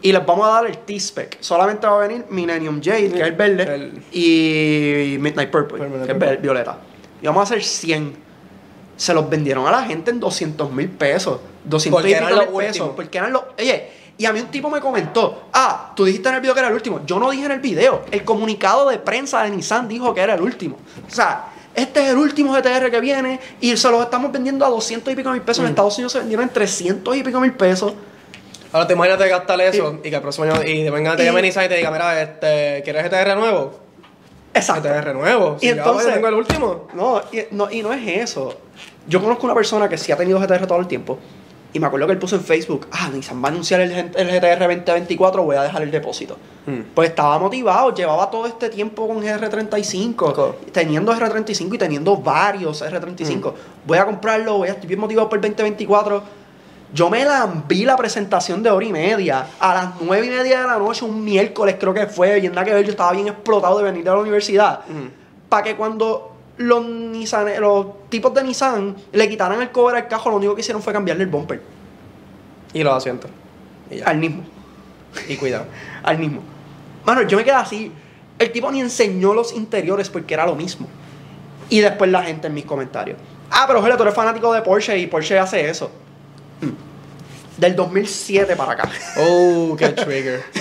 Y 0.01 0.11
les 0.11 0.25
vamos 0.25 0.47
a 0.47 0.51
dar 0.51 0.65
el 0.67 0.77
T-Spec. 0.77 1.37
Solamente 1.41 1.87
va 1.87 1.95
a 2.03 2.07
venir 2.07 2.25
Millennium 2.29 2.79
Jade, 2.83 3.09
que 3.11 3.21
es 3.21 3.27
el 3.27 3.31
verde, 3.33 3.63
El- 3.63 4.03
y 4.11 5.17
Midnight 5.19 5.49
Purple, 5.49 5.79
que 5.79 5.85
es 6.03 6.07
Purple. 6.17 6.37
violeta. 6.37 6.77
Y 7.21 7.25
vamos 7.25 7.41
a 7.41 7.43
hacer 7.43 7.63
100. 7.63 8.15
Se 8.95 9.13
los 9.13 9.29
vendieron 9.29 9.65
a 9.67 9.71
la 9.71 9.83
gente 9.83 10.11
en 10.11 10.19
200 10.19 10.71
mil 10.71 10.89
pesos. 10.89 11.39
200 11.63 11.97
Porque 12.01 12.11
y 12.11 12.13
eran 12.13 12.29
pico 12.29 12.39
los 12.41 12.49
mil 12.49 12.57
pesos. 12.59 12.69
últimos. 12.75 12.95
Porque 12.95 13.17
eran 13.17 13.33
los. 13.33 13.41
Oye, 13.57 13.89
y 14.17 14.25
a 14.25 14.33
mí 14.33 14.39
un 14.39 14.47
tipo 14.47 14.69
me 14.69 14.79
comentó: 14.79 15.47
Ah, 15.53 15.93
tú 15.95 16.05
dijiste 16.05 16.29
en 16.29 16.35
el 16.35 16.41
video 16.41 16.53
que 16.53 16.59
era 16.59 16.69
el 16.69 16.75
último. 16.75 17.01
Yo 17.05 17.19
no 17.19 17.29
dije 17.31 17.45
en 17.45 17.51
el 17.51 17.59
video. 17.59 18.03
El 18.11 18.23
comunicado 18.23 18.89
de 18.89 18.99
prensa 18.99 19.43
de 19.43 19.49
Nissan 19.51 19.87
dijo 19.87 20.13
que 20.13 20.21
era 20.21 20.35
el 20.35 20.41
último. 20.41 20.77
O 21.07 21.13
sea, 21.13 21.45
este 21.75 22.03
es 22.03 22.09
el 22.09 22.17
último 22.17 22.53
GTR 22.53 22.89
que 22.91 22.99
viene 22.99 23.39
y 23.61 23.75
se 23.77 23.89
los 23.91 24.01
estamos 24.03 24.31
vendiendo 24.31 24.65
a 24.65 24.69
200 24.69 25.11
y 25.11 25.15
pico 25.15 25.31
mil 25.31 25.41
pesos. 25.41 25.59
En 25.59 25.65
Mm. 25.65 25.69
Estados 25.69 25.95
Unidos 25.97 26.11
se 26.13 26.19
vendieron 26.19 26.43
en 26.47 26.53
300 26.53 27.15
y 27.17 27.23
pico 27.23 27.39
mil 27.39 27.53
pesos. 27.53 27.93
Ahora 28.77 28.87
te 28.87 28.93
imagínate 28.93 29.27
gastar 29.27 29.59
eso 29.61 29.97
y 30.03 30.09
que 30.09 30.15
el 30.15 30.21
próximo 30.21 30.45
año 30.45 30.61
y 30.63 30.87
venga, 30.89 31.15
te 31.15 31.23
Y- 31.23 31.25
llame 31.25 31.41
Nissan 31.41 31.65
y 31.65 31.67
te 31.69 31.75
diga, 31.77 31.89
mira, 31.89 32.21
este, 32.21 32.81
¿quieres 32.83 33.03
GTR 33.03 33.35
nuevo? 33.35 33.79
Exacto. 34.53 34.87
GTR 34.89 35.13
nuevo. 35.15 35.55
Y 35.57 35.61
Si 35.61 35.65
ya, 35.67 35.71
entonces- 35.77 36.03
pues, 36.03 36.13
tengo 36.15 36.27
el 36.27 36.33
último. 36.35 36.87
No 36.93 37.21
y, 37.31 37.41
no, 37.51 37.71
y 37.71 37.81
no 37.81 37.91
es 37.91 38.07
eso. 38.07 38.55
Yo 39.07 39.19
conozco 39.21 39.45
una 39.45 39.55
persona 39.55 39.89
que 39.89 39.97
sí 39.97 40.11
ha 40.11 40.15
tenido 40.17 40.39
GTR 40.39 40.67
todo 40.67 40.79
el 40.79 40.87
tiempo. 40.87 41.17
Y 41.73 41.79
me 41.79 41.87
acuerdo 41.87 42.07
que 42.07 42.13
él 42.13 42.19
puso 42.19 42.35
en 42.37 42.43
Facebook, 42.43 42.87
ah, 42.91 43.09
Nissan 43.13 43.43
va 43.43 43.49
a 43.49 43.51
anunciar 43.51 43.81
el, 43.81 43.91
el 43.91 44.27
GTR 44.29 44.59
2024, 44.67 45.43
voy 45.43 45.55
a 45.57 45.63
dejar 45.63 45.81
el 45.81 45.91
depósito. 45.91 46.37
Hmm. 46.65 46.81
Pues 46.95 47.09
estaba 47.09 47.37
motivado, 47.39 47.93
llevaba 47.93 48.31
todo 48.31 48.47
este 48.47 48.69
tiempo 48.69 49.07
con 49.07 49.21
GR35, 49.21 50.15
Co- 50.33 50.55
teniendo 50.71 51.11
R35 51.13 51.75
y 51.75 51.77
teniendo 51.77 52.15
varios 52.17 52.81
R35. 52.81 53.53
Voy 53.85 53.97
a 53.97 54.05
comprarlo, 54.05 54.57
voy 54.59 54.69
a, 54.69 54.71
estoy 54.71 54.87
bien 54.87 54.99
motivado 54.99 55.27
por 55.29 55.37
el 55.37 55.41
2024. 55.41 56.23
Yo 56.93 57.09
me 57.09 57.25
lambí 57.25 57.83
la 57.83 57.97
presentación 57.97 58.63
de 58.63 58.69
hora 58.69 58.85
y 58.85 58.91
media. 58.91 59.45
A 59.59 59.73
las 59.73 59.89
nueve 60.01 60.25
y 60.27 60.29
media 60.29 60.61
de 60.61 60.67
la 60.67 60.77
noche, 60.77 61.03
un 61.03 61.23
miércoles 61.23 61.75
creo 61.79 61.93
que 61.93 62.07
fue, 62.07 62.39
y 62.39 62.47
nada 62.47 62.63
que 62.63 62.73
ver, 62.73 62.85
yo 62.85 62.91
estaba 62.91 63.11
bien 63.11 63.27
explotado 63.27 63.77
de 63.77 63.83
venir 63.83 64.03
de 64.03 64.09
la 64.09 64.17
universidad. 64.17 64.81
Mm. 64.87 65.49
Para 65.49 65.63
que 65.63 65.75
cuando 65.75 66.33
los, 66.57 66.85
Nissan, 66.85 67.59
los 67.59 68.09
tipos 68.09 68.33
de 68.33 68.43
Nissan 68.43 68.95
le 69.11 69.29
quitaran 69.29 69.61
el 69.61 69.71
cover 69.71 69.95
al 69.95 70.07
cajo, 70.07 70.29
lo 70.29 70.37
único 70.37 70.55
que 70.55 70.61
hicieron 70.61 70.81
fue 70.81 70.93
cambiarle 70.93 71.23
el 71.23 71.29
bumper. 71.29 71.61
Y 72.73 72.83
los 72.83 72.93
asientos. 72.93 73.29
Y. 73.91 74.01
Al 74.01 74.17
mismo. 74.17 74.43
Y 75.27 75.35
cuidado. 75.35 75.65
Al 76.03 76.17
mismo. 76.17 76.41
Mano, 77.05 77.23
yo 77.23 77.37
me 77.37 77.43
quedé 77.43 77.55
así. 77.55 77.91
El 78.37 78.51
tipo 78.51 78.71
ni 78.71 78.81
enseñó 78.81 79.33
los 79.33 79.53
interiores 79.53 80.09
porque 80.09 80.33
era 80.33 80.45
lo 80.45 80.55
mismo. 80.55 80.87
Y 81.69 81.79
después 81.79 82.09
la 82.11 82.23
gente 82.23 82.47
en 82.47 82.53
mis 82.53 82.65
comentarios. 82.65 83.17
Ah, 83.49 83.65
pero 83.67 83.81
Jorge, 83.81 83.97
tú 83.97 84.03
eres 84.03 84.15
fanático 84.15 84.53
de 84.53 84.61
Porsche 84.61 84.97
y 84.97 85.07
Porsche 85.07 85.39
hace 85.39 85.69
eso. 85.69 85.89
Del 87.57 87.75
2007 87.75 88.55
para 88.55 88.73
acá. 88.73 88.89
Oh, 89.17 89.75
qué 89.77 89.89
trigger. 89.89 90.43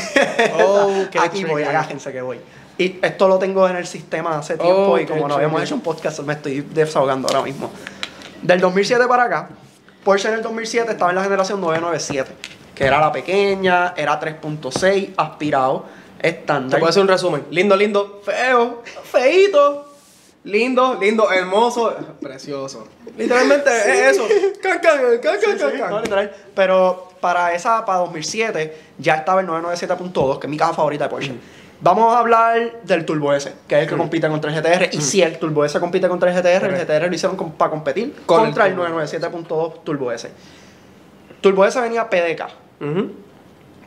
Oh, 0.59 1.05
qué 1.11 1.19
Aquí 1.19 1.43
voy, 1.45 1.63
trigger. 1.63 1.69
agájense 1.77 2.13
que 2.13 2.21
voy. 2.23 2.39
Y 2.79 2.99
esto 3.03 3.29
lo 3.29 3.39
tengo 3.39 3.67
en 3.69 3.77
el 3.77 3.87
sistema 3.87 4.39
hace 4.39 4.57
tiempo 4.57 4.93
Oh, 4.93 4.99
y 4.99 5.07
como 5.07 5.27
no 5.29 5.35
habíamos 5.35 5.63
hecho 5.63 5.75
un 5.75 5.81
podcast, 5.81 6.21
me 6.21 6.35
estoy 6.35 6.61
desahogando 6.61 7.29
ahora 7.29 7.43
mismo. 7.43 7.71
Del 8.43 8.61
2007 8.61 9.07
para 9.09 9.25
acá, 9.25 9.49
Porsche 10.05 10.29
en 10.29 10.35
el 10.35 10.43
2007 10.43 10.93
estaba 10.93 11.11
en 11.11 11.17
la 11.17 11.23
generación 11.23 11.61
997, 11.61 12.31
que 12.75 12.85
era 12.85 13.01
la 13.01 13.11
pequeña, 13.13 13.95
era 13.97 14.21
3.6, 14.21 15.15
aspirado, 15.17 15.85
Te 16.21 16.29
estándar. 16.29 16.79
puedo 16.79 16.91
hacer 16.91 17.03
un 17.03 17.09
resumen. 17.09 17.45
Lindo, 17.51 17.77
lindo, 17.77 18.21
feo, 18.25 18.83
feito. 19.05 19.86
Lindo, 20.47 20.97
lindo, 21.01 21.31
hermoso, 21.31 21.95
precioso. 22.21 22.87
Literalmente 23.19 23.69
es 23.69 24.13
eso. 24.17 24.25
Can, 24.63 24.79
can, 24.79 24.99
can, 25.21 25.41
Sí, 25.41 25.47
can, 25.47 25.59
sí, 25.59 25.59
can, 25.59 25.79
can. 25.79 25.91
no, 25.91 26.01
literal. 26.01 26.33
Pero 26.55 27.09
para 27.21 27.53
esa, 27.55 27.85
para 27.85 27.99
2007, 28.01 28.77
ya 28.99 29.17
estaba 29.17 29.41
el 29.41 29.49
997.2, 29.49 30.39
que 30.39 30.47
es 30.47 30.51
mi 30.51 30.57
caja 30.57 30.73
favorita 30.73 31.05
de 31.05 31.11
Porsche. 31.11 31.35
Vamos 31.81 32.15
a 32.15 32.21
hablar 32.21 32.81
del 32.85 33.05
Turbo 33.05 33.35
S, 33.35 33.53
que 33.69 33.75
es 33.77 33.83
el 33.83 33.89
que 33.89 33.97
compite 33.97 34.29
contra 34.29 34.51
el 34.51 34.63
GTR. 34.63 34.89
Y 34.93 35.01
si 35.01 35.21
el 35.21 35.37
Turbo 35.39 35.65
S 35.65 35.79
compite 35.81 36.09
contra 36.09 36.31
el 36.31 36.37
GTR, 36.37 36.67
el. 36.73 36.81
GTR 36.87 37.09
lo 37.09 37.15
hicieron 37.15 37.37
com- 37.37 37.53
para 37.53 37.71
competir 37.71 38.15
Con 38.25 38.39
el 38.41 38.47
contra 38.47 38.67
el, 38.69 38.75
Turbo. 38.77 38.89
997.2 39.01 39.83
Turbo 39.85 40.13
S. 40.13 40.31
Turbo 41.43 41.67
S 41.67 41.79
venía 41.81 42.09
PDK, 42.09 42.47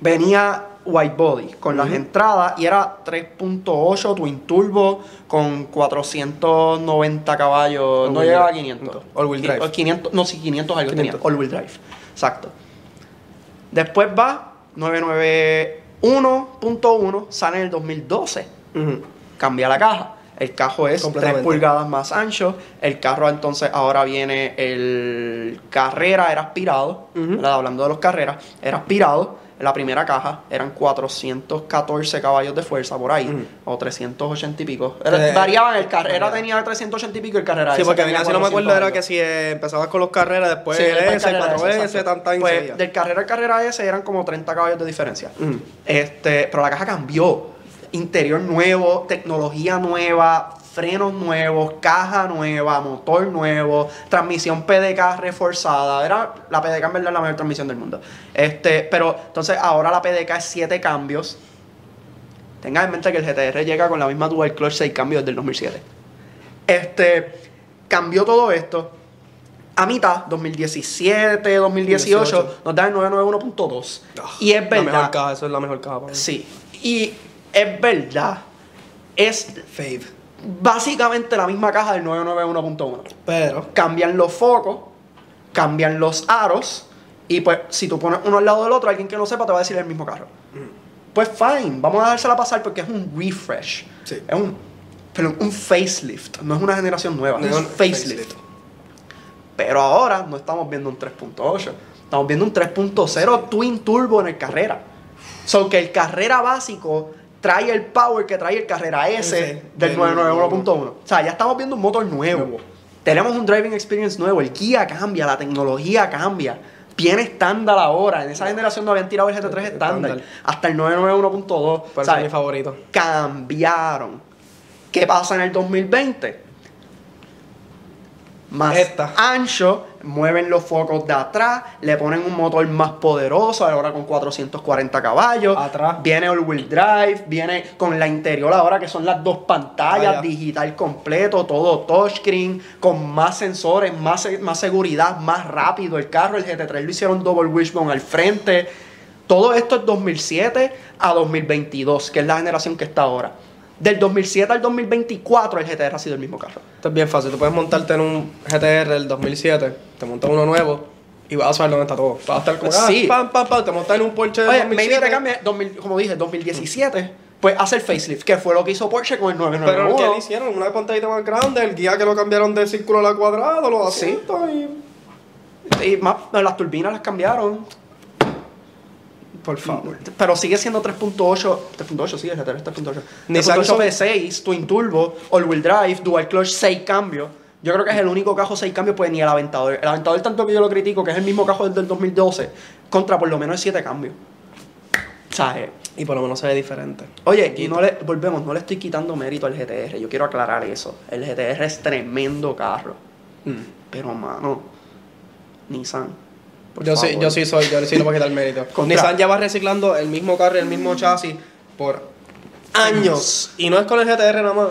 venía 0.02 0.64
white 0.86 1.16
body 1.16 1.48
con 1.60 1.76
las 1.78 1.88
Ujú. 1.88 1.96
entradas 1.96 2.54
y 2.58 2.66
era 2.66 2.98
3.8 3.06 4.16
twin 4.16 4.40
turbo 4.42 5.02
con 5.28 5.66
490 5.66 7.38
caballos, 7.38 8.08
All 8.08 8.14
no 8.14 8.24
llegaba 8.24 8.48
a 8.48 8.52
drive. 8.52 8.62
500. 8.78 9.04
All 9.14 9.26
wheel 9.28 9.42
drive. 9.42 9.60
O 9.62 9.72
500, 9.72 10.14
no, 10.14 10.26
sí, 10.26 10.40
500 10.40 10.78
algo 10.78 10.92
500. 10.92 11.20
tenía, 11.22 11.28
all 11.28 11.36
wheel 11.40 11.50
drive. 11.50 11.70
Exacto. 12.12 12.50
Después 13.72 14.10
va 14.18 14.54
991.1, 16.02 17.26
sale 17.30 17.58
en 17.58 17.64
el 17.64 17.70
2012 17.70 18.48
Ujú. 18.76 19.02
cambia 19.38 19.68
la 19.70 19.78
caja. 19.78 20.16
El 20.38 20.56
cajo 20.56 20.88
es 20.88 20.94
3 20.94 21.04
Completamente. 21.04 21.44
pulgadas 21.44 21.88
más 21.90 22.12
ancho. 22.14 22.56
El 22.82 23.00
carro 23.02 23.28
entonces 23.28 23.70
ahora 23.74 24.06
viene 24.06 24.54
el 24.58 25.60
Carrera, 25.70 26.32
era 26.32 26.42
aspirado. 26.44 27.10
Ujú. 27.14 27.36
¿verdad? 27.36 27.56
Hablando 27.56 27.84
de 27.84 27.90
los 27.90 27.98
Carreras, 28.00 28.38
era 28.62 28.78
aspirado. 28.78 29.36
La 29.60 29.74
primera 29.74 30.06
caja 30.06 30.42
eran 30.50 30.72
414 30.72 32.22
caballos 32.22 32.56
de 32.56 32.64
fuerza 32.64 32.98
por 32.98 33.12
ahí, 33.12 33.28
Ujú. 33.28 33.46
o 33.74 33.78
380 33.78 34.64
y 34.64 34.66
pico. 34.66 34.98
Eh, 35.04 35.32
variaban, 35.36 35.76
el 35.76 35.88
Carrera 35.88 36.28
variaba. 36.28 36.32
tenía 36.34 36.64
380 36.64 37.18
y 37.18 37.22
pico 37.22 37.38
y 37.38 37.40
el 37.42 37.46
Carrera 37.46 37.76
Sí, 37.76 37.84
porque 37.84 38.04
tenía 38.04 38.24
si 38.24 38.32
no 38.32 38.40
me 38.40 38.48
acuerdo, 38.48 38.70
400 38.70 38.78
era 38.78 38.92
que 38.94 39.02
si 39.02 39.20
eh, 39.20 39.52
empezabas 39.52 39.88
con 39.88 40.00
los 40.00 40.10
carreras, 40.12 40.50
después 40.50 40.78
Sí, 40.78 40.84
el 40.86 40.98
S, 40.98 41.26
Carrera 41.26 41.58
4S, 41.58 41.82
exacto. 41.84 42.04
tanta 42.06 42.40
Pues. 42.40 42.78
Del 42.78 42.92
Carrera 42.92 43.20
al 43.22 43.26
Carrera 43.26 43.64
S 43.66 43.86
eran 43.86 44.02
como 44.04 44.24
30 44.24 44.56
caballos 44.56 44.80
de 44.80 44.86
diferencia. 44.86 45.30
Este, 45.86 46.48
pero 46.52 46.64
la 46.64 46.70
caja 46.70 46.86
cambió. 46.86 47.48
Interior 47.92 48.40
nuevo, 48.40 49.06
tecnología 49.10 49.78
nueva, 49.80 50.59
frenos 50.80 51.12
nuevos, 51.12 51.74
caja 51.82 52.26
nueva, 52.28 52.80
motor 52.80 53.28
nuevo, 53.28 53.90
transmisión 54.08 54.64
PDK 54.64 55.20
reforzada. 55.20 56.06
Era 56.06 56.34
la 56.50 56.62
PDK 56.62 56.86
en 56.86 56.94
verdad 56.94 57.08
es 57.10 57.14
la 57.14 57.20
mejor 57.20 57.36
transmisión 57.36 57.68
del 57.68 57.76
mundo. 57.76 58.00
Este, 58.34 58.84
pero 58.84 59.14
entonces 59.28 59.58
ahora 59.60 59.92
la 59.92 60.02
PDK 60.02 60.38
es 60.38 60.46
7 60.46 60.80
cambios. 60.80 61.38
Tengan 62.62 62.86
en 62.86 62.92
mente 62.92 63.12
que 63.12 63.18
el 63.18 63.26
GTR 63.26 63.66
llega 63.66 63.90
con 63.90 64.00
la 64.00 64.08
misma 64.08 64.30
dual 64.30 64.56
clutch 64.56 64.76
6 64.76 64.94
cambios 64.94 65.26
del 65.26 65.36
2007. 65.36 65.82
Este, 66.66 67.34
cambió 67.90 68.24
todo 68.24 68.50
esto. 68.54 68.92
A 69.76 69.86
mitad, 69.86 70.28
2017, 70.28 71.56
2018, 71.56 72.20
18. 72.24 72.62
nos 72.64 72.76
da 72.76 72.88
el 72.88 72.94
991.2. 72.94 74.02
Ah, 74.22 74.30
y 74.40 74.52
es 74.52 74.64
La 74.64 74.70
mejor 74.70 74.86
verdad. 74.86 75.12
caja, 75.12 75.34
eso 75.34 75.46
es 75.46 75.52
la 75.52 75.60
mejor 75.60 75.82
caja 75.82 76.00
para 76.00 76.12
mí. 76.12 76.18
Sí. 76.18 76.48
Y 76.82 77.14
es 77.52 77.82
verdad. 77.82 78.40
Es 79.18 79.46
Fave. 79.74 80.19
Básicamente 80.62 81.36
la 81.38 81.48
misma 81.48 81.72
caja 81.72 81.94
del 81.94 82.04
991.1. 82.04 83.02
Pero, 83.26 83.68
Cambian 83.74 84.18
los 84.18 84.34
focos, 84.34 84.80
cambian 85.54 86.00
los 86.00 86.26
aros. 86.28 86.88
Y 87.28 87.42
pues, 87.42 87.60
si 87.70 87.88
tú 87.88 88.00
pones 88.00 88.20
uno 88.26 88.40
al 88.40 88.46
lado 88.46 88.64
del 88.64 88.74
otro, 88.74 88.90
alguien 88.90 89.08
que 89.08 89.18
no 89.18 89.26
sepa 89.26 89.46
te 89.46 89.52
va 89.52 89.60
a 89.60 89.62
decir 89.62 89.78
el 89.78 89.86
mismo 89.86 90.06
carro. 90.06 90.28
Pues 91.14 91.30
fine, 91.30 91.78
vamos 91.80 92.02
a 92.02 92.06
dejársela 92.06 92.36
pasar 92.36 92.64
porque 92.64 92.82
es 92.82 92.90
un 92.90 93.12
refresh. 93.16 93.86
Sí. 94.04 94.22
Es 94.28 94.36
un, 94.36 94.56
pero 95.14 95.36
un 95.40 95.52
facelift. 95.52 96.42
No 96.42 96.56
es 96.56 96.62
una 96.62 96.76
generación 96.76 97.18
nueva, 97.18 97.40
No 97.40 97.48
es 97.48 97.56
un 97.56 97.66
facelift. 97.66 98.34
Pero 99.56 99.82
ahora 99.82 100.26
no 100.28 100.38
estamos 100.38 100.70
viendo 100.70 100.90
un 100.90 100.98
3.8. 100.98 101.72
Estamos 102.06 102.28
viendo 102.28 102.46
un 102.46 102.54
3.0 102.54 103.50
Twin 103.50 103.80
Turbo 103.80 104.22
en 104.22 104.28
el 104.28 104.38
Carrera. 104.38 104.82
So 105.46 105.70
que 105.70 105.80
el 105.80 105.92
Carrera 105.92 106.42
básico 106.42 107.12
trae 107.42 107.72
el 107.72 107.86
power 107.86 108.26
que 108.26 108.38
trae 108.38 108.58
el 108.58 108.66
Carrera 108.66 109.10
S 109.10 109.36
del 109.36 109.62
del 109.76 109.98
991.1. 109.98 110.70
O 110.70 110.96
sea, 111.06 111.22
ya 111.22 111.32
estamos 111.32 111.58
viendo 111.58 111.76
un 111.76 111.82
motor 111.82 112.06
nuevo. 112.06 112.46
Nuevo. 112.46 112.58
Tenemos 113.04 113.36
un 113.36 113.46
driving 113.46 113.74
experience 113.74 114.20
nuevo. 114.20 114.42
El 114.42 114.52
Kia 114.52 114.86
cambia, 114.86 115.26
la 115.26 115.38
tecnología 115.38 116.10
cambia. 116.10 116.60
Viene 116.98 117.22
estándar 117.22 117.80
ahora. 117.80 118.26
En 118.26 118.32
esa 118.32 118.48
generación 118.48 118.84
no 118.84 118.92
habían 118.92 119.08
tirado 119.08 119.30
el 119.30 119.36
GT3 119.36 119.62
estándar. 119.64 120.22
Hasta 120.44 120.68
el 120.68 120.78
991.2. 120.78 121.48
por 121.48 121.84
eso 121.88 122.02
es 122.02 122.06
¿sabes? 122.06 122.24
mi 122.26 122.30
favorito. 122.30 122.76
cambiaron. 122.92 124.22
¿Qué 124.92 125.08
pasa 125.08 125.36
en 125.36 125.42
el 125.42 125.52
2020? 125.52 126.49
Más 128.52 128.78
Esta. 128.78 129.14
ancho, 129.16 129.86
mueven 130.02 130.50
los 130.50 130.64
focos 130.64 131.06
de 131.06 131.14
atrás, 131.14 131.64
le 131.82 131.98
ponen 131.98 132.24
un 132.26 132.36
motor 132.36 132.68
más 132.68 132.92
poderoso, 132.94 133.66
ahora 133.66 133.92
con 133.92 134.06
440 134.06 135.02
caballos. 135.02 135.56
Atrás. 135.56 135.98
Viene 136.02 136.30
all 136.30 136.40
wheel 136.40 136.68
drive, 136.68 137.26
viene 137.28 137.64
con 137.78 138.00
la 138.00 138.08
interior 138.08 138.52
ahora 138.54 138.80
que 138.80 138.88
son 138.88 139.06
las 139.06 139.24
dos 139.24 139.40
pantallas, 139.40 140.18
Vaya. 140.18 140.22
digital 140.22 140.76
completo, 140.76 141.46
todo 141.46 141.82
touchscreen, 141.82 142.62
con 142.80 143.08
más 143.08 143.38
sensores, 143.38 143.96
más, 143.96 144.28
más 144.42 144.60
seguridad, 144.60 145.18
más 145.18 145.46
rápido 145.46 145.98
el 146.00 146.10
carro. 146.10 146.38
El 146.38 146.46
GT3 146.46 146.82
lo 146.82 146.90
hicieron 146.90 147.24
double 147.24 147.50
wishbone 147.50 147.92
al 147.92 148.02
frente. 148.02 148.68
Todo 149.28 149.54
esto 149.54 149.76
es 149.76 149.86
2007 149.86 150.74
a 150.98 151.14
2022, 151.14 152.10
que 152.10 152.22
es 152.22 152.26
la 152.26 152.38
generación 152.38 152.76
que 152.76 152.86
está 152.86 153.04
ahora. 153.04 153.34
Del 153.80 153.98
2007 154.00 154.52
al 154.52 154.62
2024 154.62 155.60
el 155.60 155.66
GTR 155.66 155.96
ha 155.96 156.00
sido 156.00 156.16
el 156.16 156.20
mismo 156.22 156.38
carro. 156.38 156.62
Esto 156.76 156.90
es 156.90 156.94
bien 156.94 157.08
fácil. 157.08 157.32
Tú 157.32 157.38
puedes 157.38 157.54
montarte 157.56 157.94
en 157.94 158.02
un 158.02 158.32
GTR 158.46 158.90
del 158.90 159.08
2007, 159.08 159.76
te 159.98 160.06
montas 160.06 160.30
uno 160.30 160.46
nuevo 160.46 160.88
y 161.30 161.36
vas 161.38 161.50
a 161.50 161.54
saber 161.54 161.72
dónde 161.72 161.84
está 161.84 161.96
todo. 161.96 162.20
Vas 162.28 162.38
a 162.38 162.40
estar 162.40 162.60
como, 162.60 162.72
ah, 162.74 162.88
Sí. 162.88 163.06
pam, 163.08 163.30
pam, 163.32 163.48
pam, 163.48 163.64
te 163.64 163.72
montas 163.72 163.96
en 163.96 164.02
un 164.02 164.12
Porsche 164.12 164.42
del 164.42 164.50
Oye, 164.50 164.60
2007. 164.60 164.90
maybe 164.90 165.06
te 165.06 165.12
cambia, 165.12 165.40
2000 165.44 165.78
como 165.78 165.98
dije, 165.98 166.16
2017, 166.16 167.14
pues 167.40 167.56
hace 167.58 167.78
el 167.78 167.82
facelift, 167.82 168.24
que 168.24 168.38
fue 168.38 168.54
lo 168.54 168.64
que 168.66 168.72
hizo 168.72 168.90
Porsche 168.90 169.18
con 169.18 169.32
el 169.32 169.38
Pero 169.38 169.50
991. 169.50 169.96
¿qué 169.98 170.10
le 170.12 170.18
hicieron? 170.18 170.58
Una 170.58 170.74
pantallita 170.74 171.08
más 171.08 171.24
grande, 171.24 171.64
el 171.64 171.74
guía 171.76 171.98
que 171.98 172.04
lo 172.04 172.16
cambiaron 172.16 172.54
de 172.54 172.68
círculo 172.68 173.00
a 173.00 173.02
la 173.04 173.14
cuadrado, 173.14 173.70
los 173.70 173.94
Sí. 173.94 174.06
asientos 174.06 174.42
y... 174.52 175.86
Y 175.86 175.98
más, 175.98 176.16
las 176.34 176.58
turbinas 176.58 176.92
las 176.92 177.02
cambiaron. 177.02 177.66
Por 179.44 179.58
favor. 179.58 179.98
Pero 180.18 180.36
sigue 180.36 180.58
siendo 180.58 180.82
3.8. 180.82 181.60
3.8, 181.78 182.18
sí, 182.18 182.30
es 182.30 182.38
3.8. 182.38 183.02
Nissan 183.30 183.60
3.8 183.60 183.64
son- 183.64 183.80
V6, 183.80 184.44
Twin 184.44 184.68
Turbo, 184.68 185.16
All 185.32 185.46
Wheel 185.46 185.62
Drive, 185.62 186.02
Dual 186.04 186.28
Clutch, 186.28 186.48
6 186.50 186.82
cambios. 186.86 187.30
Yo 187.62 187.74
creo 187.74 187.84
que 187.86 187.92
es 187.92 187.98
el 187.98 188.08
único 188.08 188.36
cajo 188.36 188.56
6 188.56 188.74
cambios, 188.74 188.96
pues 188.96 189.12
ni 189.12 189.22
el 189.22 189.28
Aventador. 189.28 189.80
El 189.82 189.88
Aventador, 189.88 190.22
tanto 190.22 190.46
que 190.48 190.54
yo 190.54 190.62
lo 190.62 190.70
critico, 190.70 191.04
que 191.04 191.12
es 191.12 191.18
el 191.18 191.24
mismo 191.24 191.46
cajo 191.46 191.68
desde 191.68 191.82
el 191.82 191.88
2012, 191.88 192.50
contra 192.90 193.20
por 193.20 193.28
lo 193.30 193.38
menos 193.38 193.60
7 193.60 193.84
cambios. 193.84 194.14
Sea, 195.30 195.60
eh, 195.60 195.70
Y 195.98 196.06
por 196.06 196.16
lo 196.16 196.22
menos 196.22 196.40
se 196.40 196.48
ve 196.48 196.56
diferente. 196.56 197.04
Oye, 197.26 197.54
y 197.58 197.68
no 197.68 197.82
le, 197.82 197.98
volvemos, 198.06 198.46
no 198.46 198.54
le 198.54 198.60
estoy 198.60 198.78
quitando 198.78 199.16
mérito 199.18 199.46
al 199.46 199.54
GTR. 199.54 200.00
Yo 200.00 200.08
quiero 200.08 200.24
aclarar 200.26 200.64
eso. 200.64 200.96
El 201.12 201.24
GTR 201.26 201.66
es 201.66 201.80
tremendo 201.82 202.56
carro. 202.56 202.96
Pero, 203.92 204.14
mano, 204.14 204.62
Nissan. 205.68 206.08
Por 206.80 206.86
Yo 206.88 206.96
sí, 206.96 207.08
favor. 207.08 207.22
yo 207.24 207.32
sí 207.32 207.46
soy, 207.46 207.70
yo 207.70 207.86
sí 207.86 207.98
le 207.98 208.04
voy 208.04 208.16
a 208.16 208.20
quitar 208.20 208.32
mérito. 208.32 208.66
Contra- 208.74 208.96
Nissan 208.96 209.18
lleva 209.18 209.38
reciclando 209.38 209.96
el 209.98 210.08
mismo 210.08 210.38
carro 210.38 210.56
y 210.56 210.60
el 210.60 210.66
mismo 210.66 210.96
chasis 210.96 211.36
por 211.78 212.02
años. 212.74 213.52
Y 213.58 213.70
no 213.70 213.78
es 213.80 213.86
con 213.86 214.00
el 214.00 214.08
GTR 214.08 214.42
nada 214.42 214.54
más, 214.54 214.68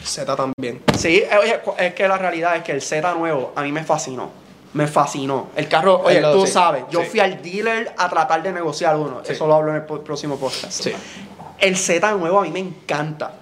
el 0.00 0.06
Z 0.06 0.36
también. 0.36 0.82
Sí, 0.98 1.18
eh, 1.18 1.30
oye, 1.40 1.60
es 1.78 1.94
que 1.94 2.08
la 2.08 2.18
realidad 2.18 2.56
es 2.56 2.62
que 2.64 2.72
el 2.72 2.82
Z 2.82 3.14
nuevo 3.14 3.52
a 3.54 3.62
mí 3.62 3.72
me 3.72 3.84
fascinó. 3.84 4.30
Me 4.72 4.86
fascinó. 4.88 5.50
El 5.54 5.68
carro, 5.68 6.00
oye, 6.04 6.16
El 6.16 6.22
lo- 6.22 6.32
tú 6.32 6.46
sí, 6.46 6.52
sabes, 6.52 6.84
yo 6.90 7.00
sí. 7.02 7.06
fui 7.06 7.20
al 7.20 7.40
dealer 7.40 7.92
a 7.96 8.08
tratar 8.10 8.42
de 8.42 8.52
negociar 8.52 8.96
uno. 8.96 9.20
Sí. 9.24 9.32
Eso 9.32 9.46
lo 9.46 9.54
hablo 9.54 9.70
en 9.70 9.76
el 9.76 9.82
próximo 9.84 10.36
podcast. 10.36 10.72
Sí. 10.82 10.92
El 11.60 11.76
Z 11.76 12.10
nuevo 12.12 12.40
a 12.40 12.42
mí 12.42 12.50
me 12.50 12.58
encanta. 12.58 13.34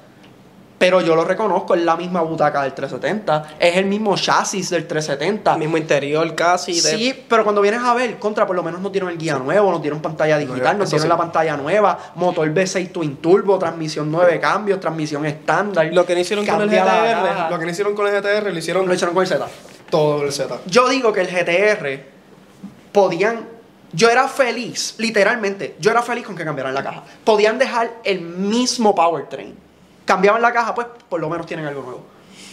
Pero 0.83 1.01
yo 1.01 1.15
lo 1.15 1.25
reconozco, 1.25 1.77
es 1.77 1.83
la 1.83 1.95
misma 1.97 2.23
butaca 2.23 2.61
del 2.65 2.75
370, 2.75 3.55
es 3.61 3.77
el 3.77 3.85
mismo 3.85 4.17
chasis 4.17 4.69
del 4.71 4.89
370. 4.89 5.53
El 5.53 5.59
mismo 5.61 5.77
interior 5.77 6.35
casi. 6.35 6.73
de- 6.73 6.81
Sí, 6.81 7.25
pero 7.29 7.45
cuando 7.45 7.61
vienes 7.61 7.81
a 7.85 7.95
ver, 7.95 8.19
contra, 8.19 8.49
por 8.49 8.57
lo 8.57 8.65
menos 8.65 8.81
nos 8.81 8.91
dieron 8.91 9.09
el 9.09 9.17
guía 9.17 9.39
nuevo, 9.39 9.71
nos 9.71 9.81
dieron 9.81 10.03
pantalla 10.03 10.39
digital, 10.39 10.77
nos 10.77 10.91
dieron 10.91 11.05
sí. 11.05 11.09
la 11.09 11.17
pantalla 11.17 11.57
nueva, 11.57 11.97
motor 12.17 12.49
V6 12.53 12.91
Twin 12.91 13.19
Turbo, 13.19 13.61
transmisión 13.61 14.11
9 14.11 14.41
cambios, 14.41 14.81
transmisión 14.81 15.25
estándar. 15.25 15.87
Lo 15.93 16.05
que 16.05 16.15
no 16.17 16.21
hicieron 16.21 16.45
con 16.45 16.61
el 16.63 16.69
GTR, 16.69 17.49
lo 17.51 17.59
que 17.61 17.65
no 17.65 17.71
hicieron 17.71 17.95
con 17.95 18.07
el 18.09 18.13
GTR, 18.21 18.53
lo 18.53 18.59
hicieron 18.59 18.89
lo 18.89 18.93
hicieron 18.95 19.15
con 19.15 19.23
el 19.23 19.29
Z. 19.29 19.47
todo 19.89 20.25
el 20.25 20.33
Z. 20.33 20.59
Yo 20.67 20.89
digo 20.89 21.13
que 21.13 21.21
el 21.21 21.29
GTR 21.29 22.05
podían. 22.91 23.47
Yo 23.93 24.11
era 24.11 24.27
feliz, 24.27 24.97
literalmente, 24.99 25.77
yo 25.79 25.93
era 25.93 26.03
feliz 26.03 26.27
con 26.27 26.35
que 26.35 26.45
cambiaran 26.45 26.75
la 26.75 26.83
caja. 26.83 27.05
Podían 27.25 27.57
dejar 27.57 27.99
el 28.03 28.23
mismo 28.23 28.97
powertrain. 28.97 29.55
Cambiaban 30.05 30.43
la 30.43 30.53
caja, 30.53 30.75
pues 30.75 30.87
por 31.09 31.21
lo 31.21 31.29
menos 31.29 31.47
tienen 31.47 31.67
algo 31.67 31.83
nuevo. 31.83 32.01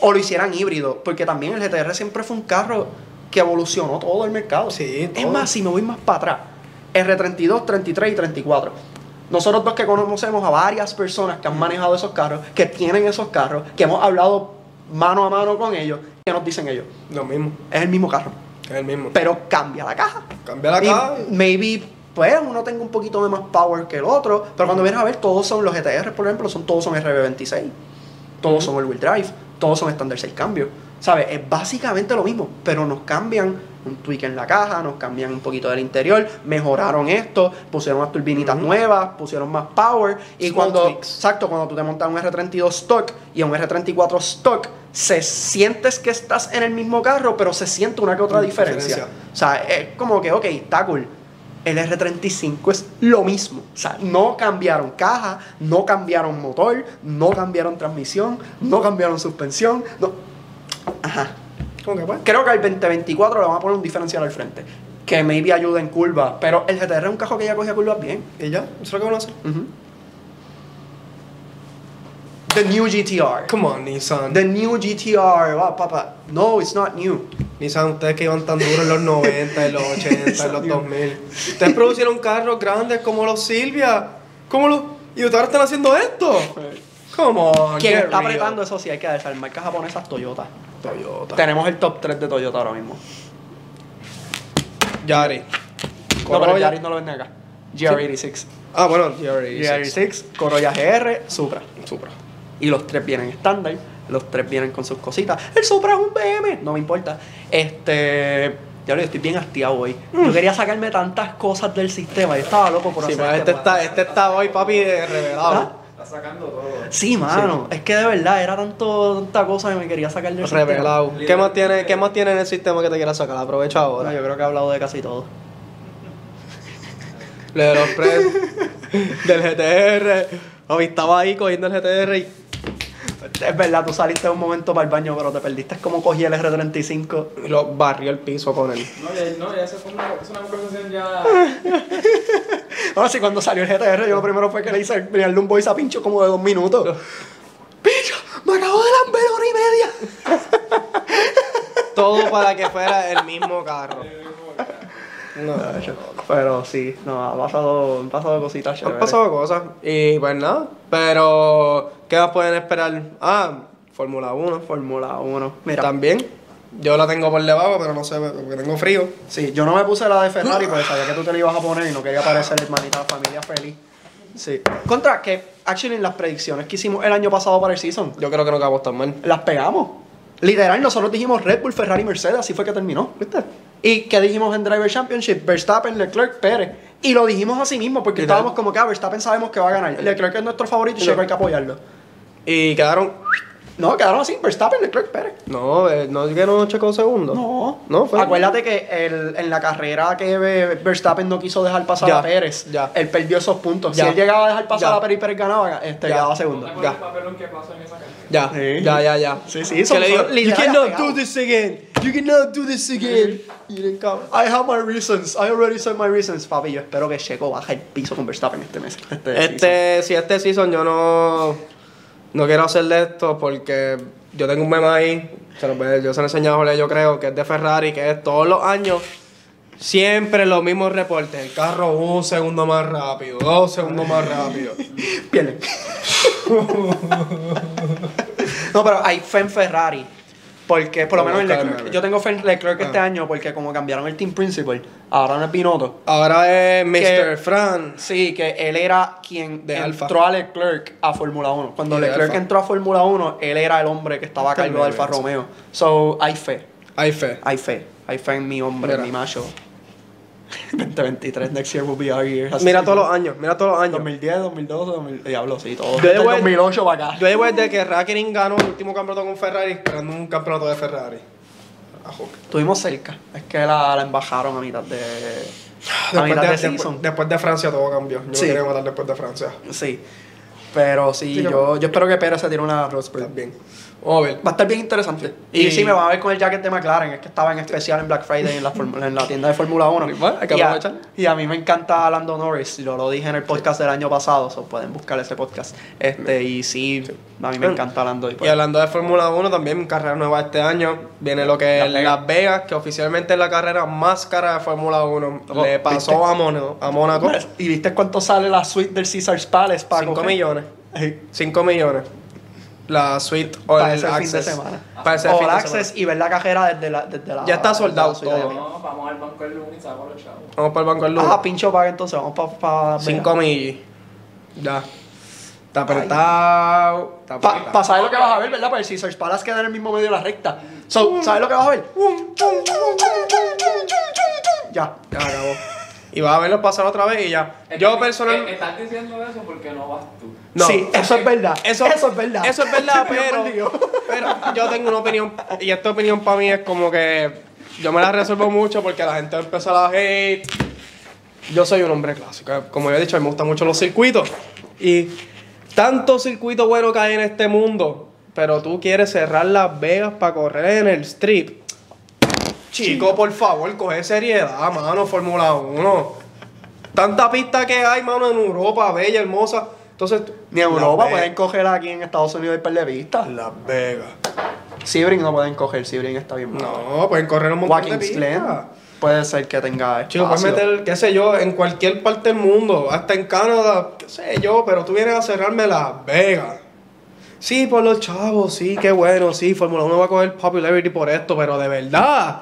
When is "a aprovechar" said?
290.62-290.94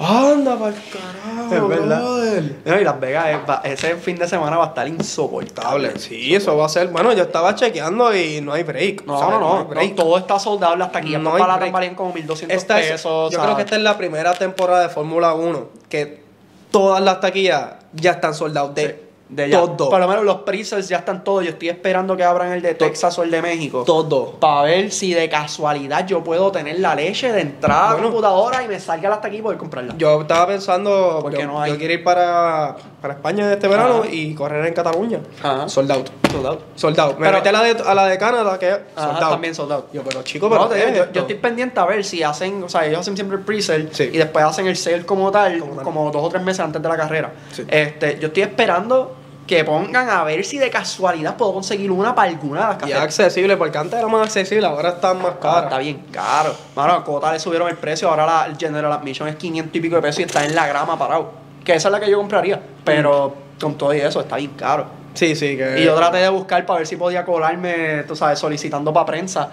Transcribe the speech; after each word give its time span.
Anda 0.00 0.56
pa'l 0.56 0.74
carajo, 0.92 1.54
Es 1.54 1.68
verdad. 1.80 1.98
brother. 2.00 2.56
No, 2.64 2.80
y 2.80 2.84
Las 2.84 3.00
Vegas, 3.00 3.26
ese 3.64 3.96
fin 3.96 4.16
de 4.16 4.28
semana 4.28 4.56
va 4.56 4.66
a 4.66 4.68
estar 4.68 4.86
insoportable. 4.86 5.98
Sí, 5.98 6.34
eso 6.34 6.56
va 6.56 6.66
a 6.66 6.68
ser. 6.68 6.88
Bueno, 6.88 7.12
yo 7.14 7.24
estaba 7.24 7.54
chequeando 7.56 8.14
y 8.14 8.40
no 8.40 8.52
hay 8.52 8.62
break. 8.62 9.04
No, 9.06 9.18
¿sabes? 9.18 9.40
no, 9.40 9.52
hay 9.52 9.58
no, 9.58 9.64
break. 9.64 9.90
no, 9.90 9.96
todo 9.96 10.18
está 10.18 10.38
soldado, 10.38 10.76
las 10.76 10.92
taquillas 10.92 11.20
No 11.20 11.30
no 11.30 11.36
hay 11.36 11.40
para 11.42 11.58
la 11.58 11.70
break. 11.70 11.96
como 11.96 12.12
1200 12.12 12.56
Esta 12.56 12.80
es- 12.80 12.92
pesos. 12.92 13.32
yo 13.32 13.38
o 13.38 13.42
creo 13.42 13.44
sea, 13.46 13.56
que 13.56 13.62
esta 13.62 13.76
es 13.76 13.82
la 13.82 13.96
primera 13.98 14.34
temporada 14.34 14.82
de 14.82 14.88
Fórmula 14.88 15.34
1 15.34 15.68
que 15.88 16.22
todas 16.70 17.02
las 17.02 17.20
taquillas 17.20 17.70
ya 17.92 18.12
están 18.12 18.34
soldados 18.34 18.74
de, 18.76 19.07
de 19.28 19.48
ya. 19.50 19.60
todo. 19.60 19.90
Por 19.90 20.00
lo 20.00 20.08
menos 20.08 20.24
los 20.24 20.36
presets 20.36 20.88
ya 20.88 20.98
están 20.98 21.22
todos. 21.22 21.44
Yo 21.44 21.50
estoy 21.50 21.68
esperando 21.68 22.16
que 22.16 22.24
abran 22.24 22.52
el 22.52 22.62
de 22.62 22.74
Texas 22.74 23.18
o 23.18 23.22
el 23.22 23.30
de 23.30 23.42
México. 23.42 23.84
todo. 23.84 24.32
Para 24.40 24.62
ver 24.62 24.90
si 24.90 25.12
de 25.12 25.28
casualidad 25.28 26.06
yo 26.06 26.24
puedo 26.24 26.50
tener 26.50 26.80
la 26.80 26.94
leche 26.94 27.32
de 27.32 27.40
entrada 27.42 27.80
a 27.80 27.86
la 27.88 27.92
Bueno. 27.94 28.08
computadora 28.08 28.62
y 28.64 28.68
me 28.68 28.80
salga 28.80 29.12
hasta 29.12 29.28
aquí 29.28 29.36
y 29.38 29.42
poder 29.42 29.58
comprarla. 29.58 29.94
Yo 29.98 30.22
estaba 30.22 30.46
pensando, 30.46 31.18
Porque 31.22 31.38
yo, 31.38 31.46
no 31.46 31.60
hay. 31.60 31.72
yo 31.72 31.78
quiero 31.78 31.92
ir 31.94 32.04
para, 32.04 32.76
para 33.00 33.14
España 33.14 33.52
este 33.52 33.68
verano 33.68 34.00
Ajá. 34.00 34.08
y 34.10 34.34
correr 34.34 34.66
en 34.66 34.74
Cataluña. 34.74 35.20
Ajá. 35.42 35.68
Sold 35.68 35.90
out. 35.92 36.08
Soldado. 36.30 36.60
Sold 36.74 36.98
out. 37.00 37.18
Me 37.18 37.26
Pero- 37.26 37.38
metí 37.38 37.48
a 37.48 37.52
la 37.52 37.62
de, 37.62 37.82
a 37.86 37.94
la 37.94 38.06
de 38.06 38.18
Canadá, 38.18 38.58
que 38.58 38.68
es 38.68 38.78
Ajá, 38.96 39.06
sold 39.12 39.22
out. 39.22 39.30
también 39.32 39.54
soldado. 39.54 39.86
Yo, 39.92 40.02
pero 40.02 40.22
chico, 40.22 40.48
pero 40.50 40.62
No, 40.62 40.68
te 40.68 40.74
¿qué 40.76 40.86
digo, 40.90 41.04
es 41.04 41.06
yo, 41.08 41.12
yo 41.12 41.20
estoy 41.22 41.36
pendiente 41.36 41.78
a 41.80 41.84
ver 41.86 42.04
si 42.04 42.22
hacen, 42.22 42.62
o 42.62 42.68
sea, 42.68 42.84
ellos 42.86 43.00
hacen 43.00 43.16
siempre 43.16 43.38
el 43.38 43.44
pre-sale 43.44 43.88
Sí. 43.92 44.10
y 44.12 44.18
después 44.18 44.44
hacen 44.44 44.66
el 44.66 44.76
sale 44.76 45.06
como 45.06 45.30
tal, 45.30 45.58
Como 45.60 45.82
como, 45.82 46.10
dos 46.10 46.22
o 46.24 46.28
tres 46.28 46.42
meses 46.42 46.60
antes 46.60 46.82
de 46.82 46.88
la 46.88 46.96
carrera. 46.96 47.32
Sí. 47.52 47.64
Este, 47.68 48.18
yo 48.18 48.28
estoy 48.28 48.42
esperando 48.42 49.14
que 49.46 49.64
pongan 49.64 50.10
a 50.10 50.24
ver 50.24 50.44
si 50.44 50.58
de 50.58 50.68
casualidad 50.68 51.34
puedo 51.38 51.54
conseguir 51.54 51.90
una 51.90 52.14
para 52.14 52.28
alguna 52.28 52.60
de 52.60 52.66
las 52.66 52.72
Y 52.74 52.76
es 52.76 52.80
carreras. 52.82 53.02
accesible, 53.04 53.56
porque 53.56 53.78
antes 53.78 53.98
era 53.98 54.06
más 54.06 54.22
accesible, 54.26 54.66
ahora 54.66 54.90
están 54.90 55.16
más 55.22 55.32
Ah, 55.36 55.40
caras. 55.40 55.64
está 55.64 55.78
bien 55.78 56.04
caro. 56.12 56.54
Mano, 56.76 56.92
a 56.92 57.02
Cota 57.04 57.32
le 57.32 57.38
subieron 57.40 57.66
el 57.70 57.76
precio, 57.76 58.10
ahora 58.10 58.26
la 58.26 58.44
el 58.44 58.58
General 58.58 58.92
Admission 58.92 59.26
es 59.28 59.36
500 59.36 59.74
y 59.74 59.80
pico 59.80 59.96
de 59.96 60.02
pesos 60.02 60.20
y 60.20 60.24
está 60.24 60.44
en 60.44 60.54
la 60.54 60.66
grama 60.66 60.98
parado. 60.98 61.30
Que 61.68 61.74
esa 61.74 61.88
es 61.88 61.92
la 61.92 62.00
que 62.00 62.10
yo 62.10 62.16
compraría. 62.16 62.58
Pero 62.82 63.34
con 63.60 63.74
todo 63.76 63.92
y 63.94 63.98
eso 63.98 64.20
está 64.22 64.36
bien 64.36 64.52
caro. 64.56 64.86
Sí, 65.12 65.34
sí, 65.36 65.54
que... 65.54 65.80
Y 65.80 65.84
yo 65.84 65.94
traté 65.96 66.16
de 66.16 66.30
buscar 66.30 66.64
para 66.64 66.78
ver 66.78 66.86
si 66.86 66.96
podía 66.96 67.26
colarme, 67.26 68.04
tú 68.04 68.16
sabes, 68.16 68.38
solicitando 68.38 68.90
para 68.90 69.04
prensa. 69.04 69.50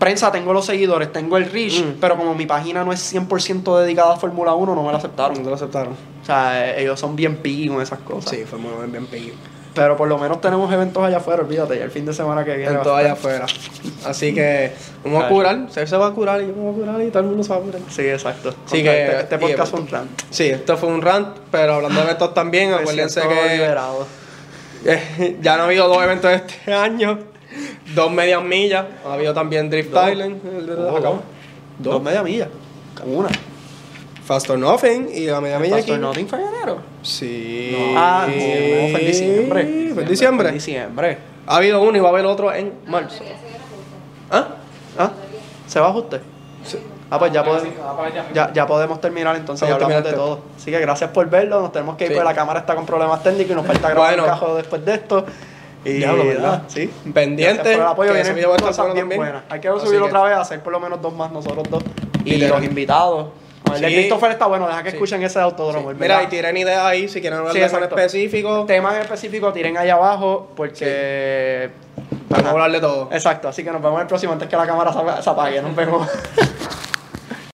Prensa, 0.00 0.32
tengo 0.32 0.52
los 0.52 0.66
seguidores, 0.66 1.12
tengo 1.12 1.36
el 1.36 1.48
reach, 1.48 1.80
Mm. 1.80 1.98
pero 2.00 2.16
como 2.16 2.34
mi 2.34 2.44
página 2.44 2.82
no 2.84 2.92
es 2.92 2.98
100% 3.00 3.78
dedicada 3.78 4.14
a 4.14 4.16
Fórmula 4.16 4.52
1, 4.54 4.74
no 4.74 4.80
me 4.80 4.86
la 4.88 4.92
No 4.94 4.98
aceptaron. 4.98 5.36
te 5.36 5.48
lo 5.48 5.54
aceptaron. 5.54 5.92
O 5.92 6.26
sea, 6.26 6.76
ellos 6.76 6.98
son 6.98 7.14
bien 7.14 7.36
picky 7.36 7.68
con 7.68 7.80
esas 7.80 8.00
cosas. 8.00 8.30
Sí, 8.30 8.42
fue 8.44 8.58
muy 8.58 8.72
bien, 8.76 8.90
bien 8.90 9.06
pillo. 9.06 9.34
Pero 9.74 9.96
por 9.96 10.06
lo 10.08 10.16
menos 10.18 10.40
tenemos 10.40 10.72
eventos 10.72 11.02
allá 11.02 11.16
afuera, 11.16 11.42
olvídate, 11.42 11.76
ya 11.78 11.84
el 11.84 11.90
fin 11.90 12.06
de 12.06 12.12
semana 12.12 12.44
que 12.44 12.56
viene. 12.56 12.76
Estar- 12.76 12.96
allá 12.96 13.12
afuera. 13.14 13.44
Así 14.06 14.32
que 14.32 14.72
vamos 15.02 15.24
a 15.24 15.28
curar. 15.28 15.66
Se 15.70 15.96
va 15.96 16.06
a 16.06 16.10
curar 16.12 16.40
y 16.42 16.46
yo 16.46 16.52
me 16.54 16.62
voy 16.62 16.72
a 16.72 16.86
curar 16.86 17.02
y 17.02 17.08
todo 17.10 17.20
el 17.20 17.28
mundo 17.28 17.42
se 17.42 17.50
va 17.50 17.56
a 17.56 17.60
curar. 17.60 17.80
Sí, 17.90 18.02
exacto. 18.02 18.50
Sí, 18.66 18.76
Contra 18.78 18.92
que- 18.92 19.02
este, 19.06 19.20
este 19.22 19.38
podcast 19.38 19.70
fue 19.72 19.80
un 19.80 19.88
rant. 19.88 20.10
Sí, 20.30 20.44
esto 20.44 20.76
fue 20.76 20.88
un 20.90 21.02
rant, 21.02 21.36
pero 21.50 21.74
hablando 21.74 21.98
de 21.98 22.04
eventos 22.06 22.32
también, 22.34 22.70
Me 22.70 22.76
acuérdense 22.76 23.20
que 23.22 23.52
liberado. 23.54 24.06
eh, 24.84 25.38
ya 25.42 25.56
no 25.56 25.62
ha 25.62 25.66
habido 25.66 25.88
dos 25.88 26.02
eventos 26.02 26.30
este 26.30 26.72
año. 26.72 27.18
Dos 27.94 28.10
medias 28.12 28.42
millas. 28.42 28.84
Ha 29.06 29.14
habido 29.14 29.32
también 29.34 29.70
Drift 29.70 29.90
Dos. 29.90 30.10
Island. 30.10 30.40
el 30.56 30.66
de 30.66 30.72
Oh, 30.74 30.96
acá. 30.96 31.08
dos. 31.08 31.18
Dos 31.78 32.02
media 32.02 32.22
millas. 32.22 32.48
Una. 33.04 33.28
Fast 34.26 34.48
or 34.50 34.58
Nothing 34.58 35.08
y 35.12 35.26
la 35.26 35.40
media 35.40 35.58
milla 35.58 35.76
aquí. 35.76 35.90
Pastor 35.90 35.98
Nothing 36.00 36.28
fue 36.28 36.40
en 36.40 36.48
enero. 36.48 36.78
Sí. 37.02 37.94
Ah, 37.96 38.24
no, 38.26 38.32
fue 38.32 39.00
en 39.00 39.06
diciembre. 39.06 39.90
Fue 39.94 40.02
en 40.02 40.08
diciembre. 40.08 40.44
Fue 40.44 40.48
en 40.48 40.54
diciembre. 40.54 41.18
Ha 41.46 41.56
habido 41.56 41.82
uno 41.82 41.96
y 41.98 42.00
va 42.00 42.08
a 42.08 42.12
haber 42.12 42.24
otro 42.24 42.52
en 42.52 42.72
marzo. 42.86 43.22
¿Ah? 44.30 44.48
¿Ah? 44.98 45.10
¿Se 45.66 45.78
va 45.80 45.90
usted? 45.94 46.20
Sí. 46.64 46.78
Ah, 47.10 47.18
pues 47.18 47.32
ya 47.32 47.40
Ah, 47.40 47.44
podemos. 47.44 47.74
para 47.96 48.08
allá. 48.08 48.24
Ya, 48.32 48.52
ya 48.52 48.66
podemos 48.66 48.98
terminar 49.00 49.36
entonces, 49.36 49.68
ya 49.68 49.74
hablamos 49.74 50.02
de 50.04 50.12
todo. 50.14 50.40
Así 50.56 50.70
que 50.70 50.80
gracias 50.80 51.10
por 51.10 51.28
verlo, 51.28 51.60
nos 51.60 51.70
tenemos 51.72 51.96
que 51.96 52.04
ir 52.04 52.10
Sí. 52.10 52.14
porque 52.16 52.28
la 52.28 52.34
cámara 52.34 52.60
está 52.60 52.74
con 52.74 52.86
problemas 52.86 53.22
técnicos 53.22 53.52
y 53.52 53.54
nos 53.54 53.66
falta 53.66 53.90
grabar 53.90 54.08
Bueno. 54.14 54.22
un 54.24 54.28
cajo 54.30 54.54
después 54.56 54.84
de 54.84 54.94
esto. 54.94 55.26
Y 55.84 55.92
Diablo, 55.92 56.24
¿verdad? 56.26 56.62
sí. 56.66 56.90
Pendiente, 57.12 57.62
por 57.62 57.72
el 57.72 57.80
apoyo, 57.82 58.12
que 58.14 58.22
vienen 58.22 58.44
a 58.46 58.56
cosas 58.56 58.94
bien 58.94 59.06
buenas. 59.10 59.42
Hay 59.50 59.60
que 59.60 59.68
subirlo 59.68 60.06
que- 60.06 60.12
otra 60.16 60.22
vez, 60.22 60.38
hacer 60.38 60.60
por 60.62 60.72
lo 60.72 60.80
menos 60.80 61.02
dos 61.02 61.12
más 61.12 61.30
nosotros 61.30 61.64
dos. 61.70 61.82
Y 62.24 62.30
Literal. 62.30 62.56
los 62.56 62.64
invitados. 62.64 63.26
El 63.72 63.80
de. 63.80 63.86
Christopher 63.86 64.32
está 64.32 64.46
bueno, 64.46 64.66
deja 64.66 64.82
que 64.82 64.90
escuchen 64.90 65.22
ese 65.22 65.38
de 65.38 65.44
autódromo. 65.44 65.92
Mira, 65.94 66.22
y 66.22 66.26
tiren 66.26 66.56
ideas 66.56 66.84
ahí 66.84 67.08
si 67.08 67.20
quieren 67.20 67.38
hablar 67.38 67.54
de 67.54 67.64
algo 67.64 67.76
en 67.76 67.82
exacto. 67.82 67.98
específico. 67.98 68.64
Temas 68.66 68.96
específicos 68.98 69.54
tiren 69.54 69.76
ahí 69.76 69.90
abajo 69.90 70.50
porque... 70.54 71.70
Vamos 72.28 72.46
a 72.46 72.50
hablar 72.50 72.72
de 72.72 72.80
todo. 72.80 73.08
Exacto, 73.12 73.48
así 73.48 73.62
que 73.62 73.70
nos 73.70 73.80
vemos 73.80 73.96
en 73.96 74.02
el 74.02 74.08
próximo 74.08 74.32
antes 74.32 74.48
que 74.48 74.56
la 74.56 74.66
cámara 74.66 74.92
se 75.22 75.30
apague. 75.30 75.62
Nos 75.62 75.74
vemos. 75.74 76.08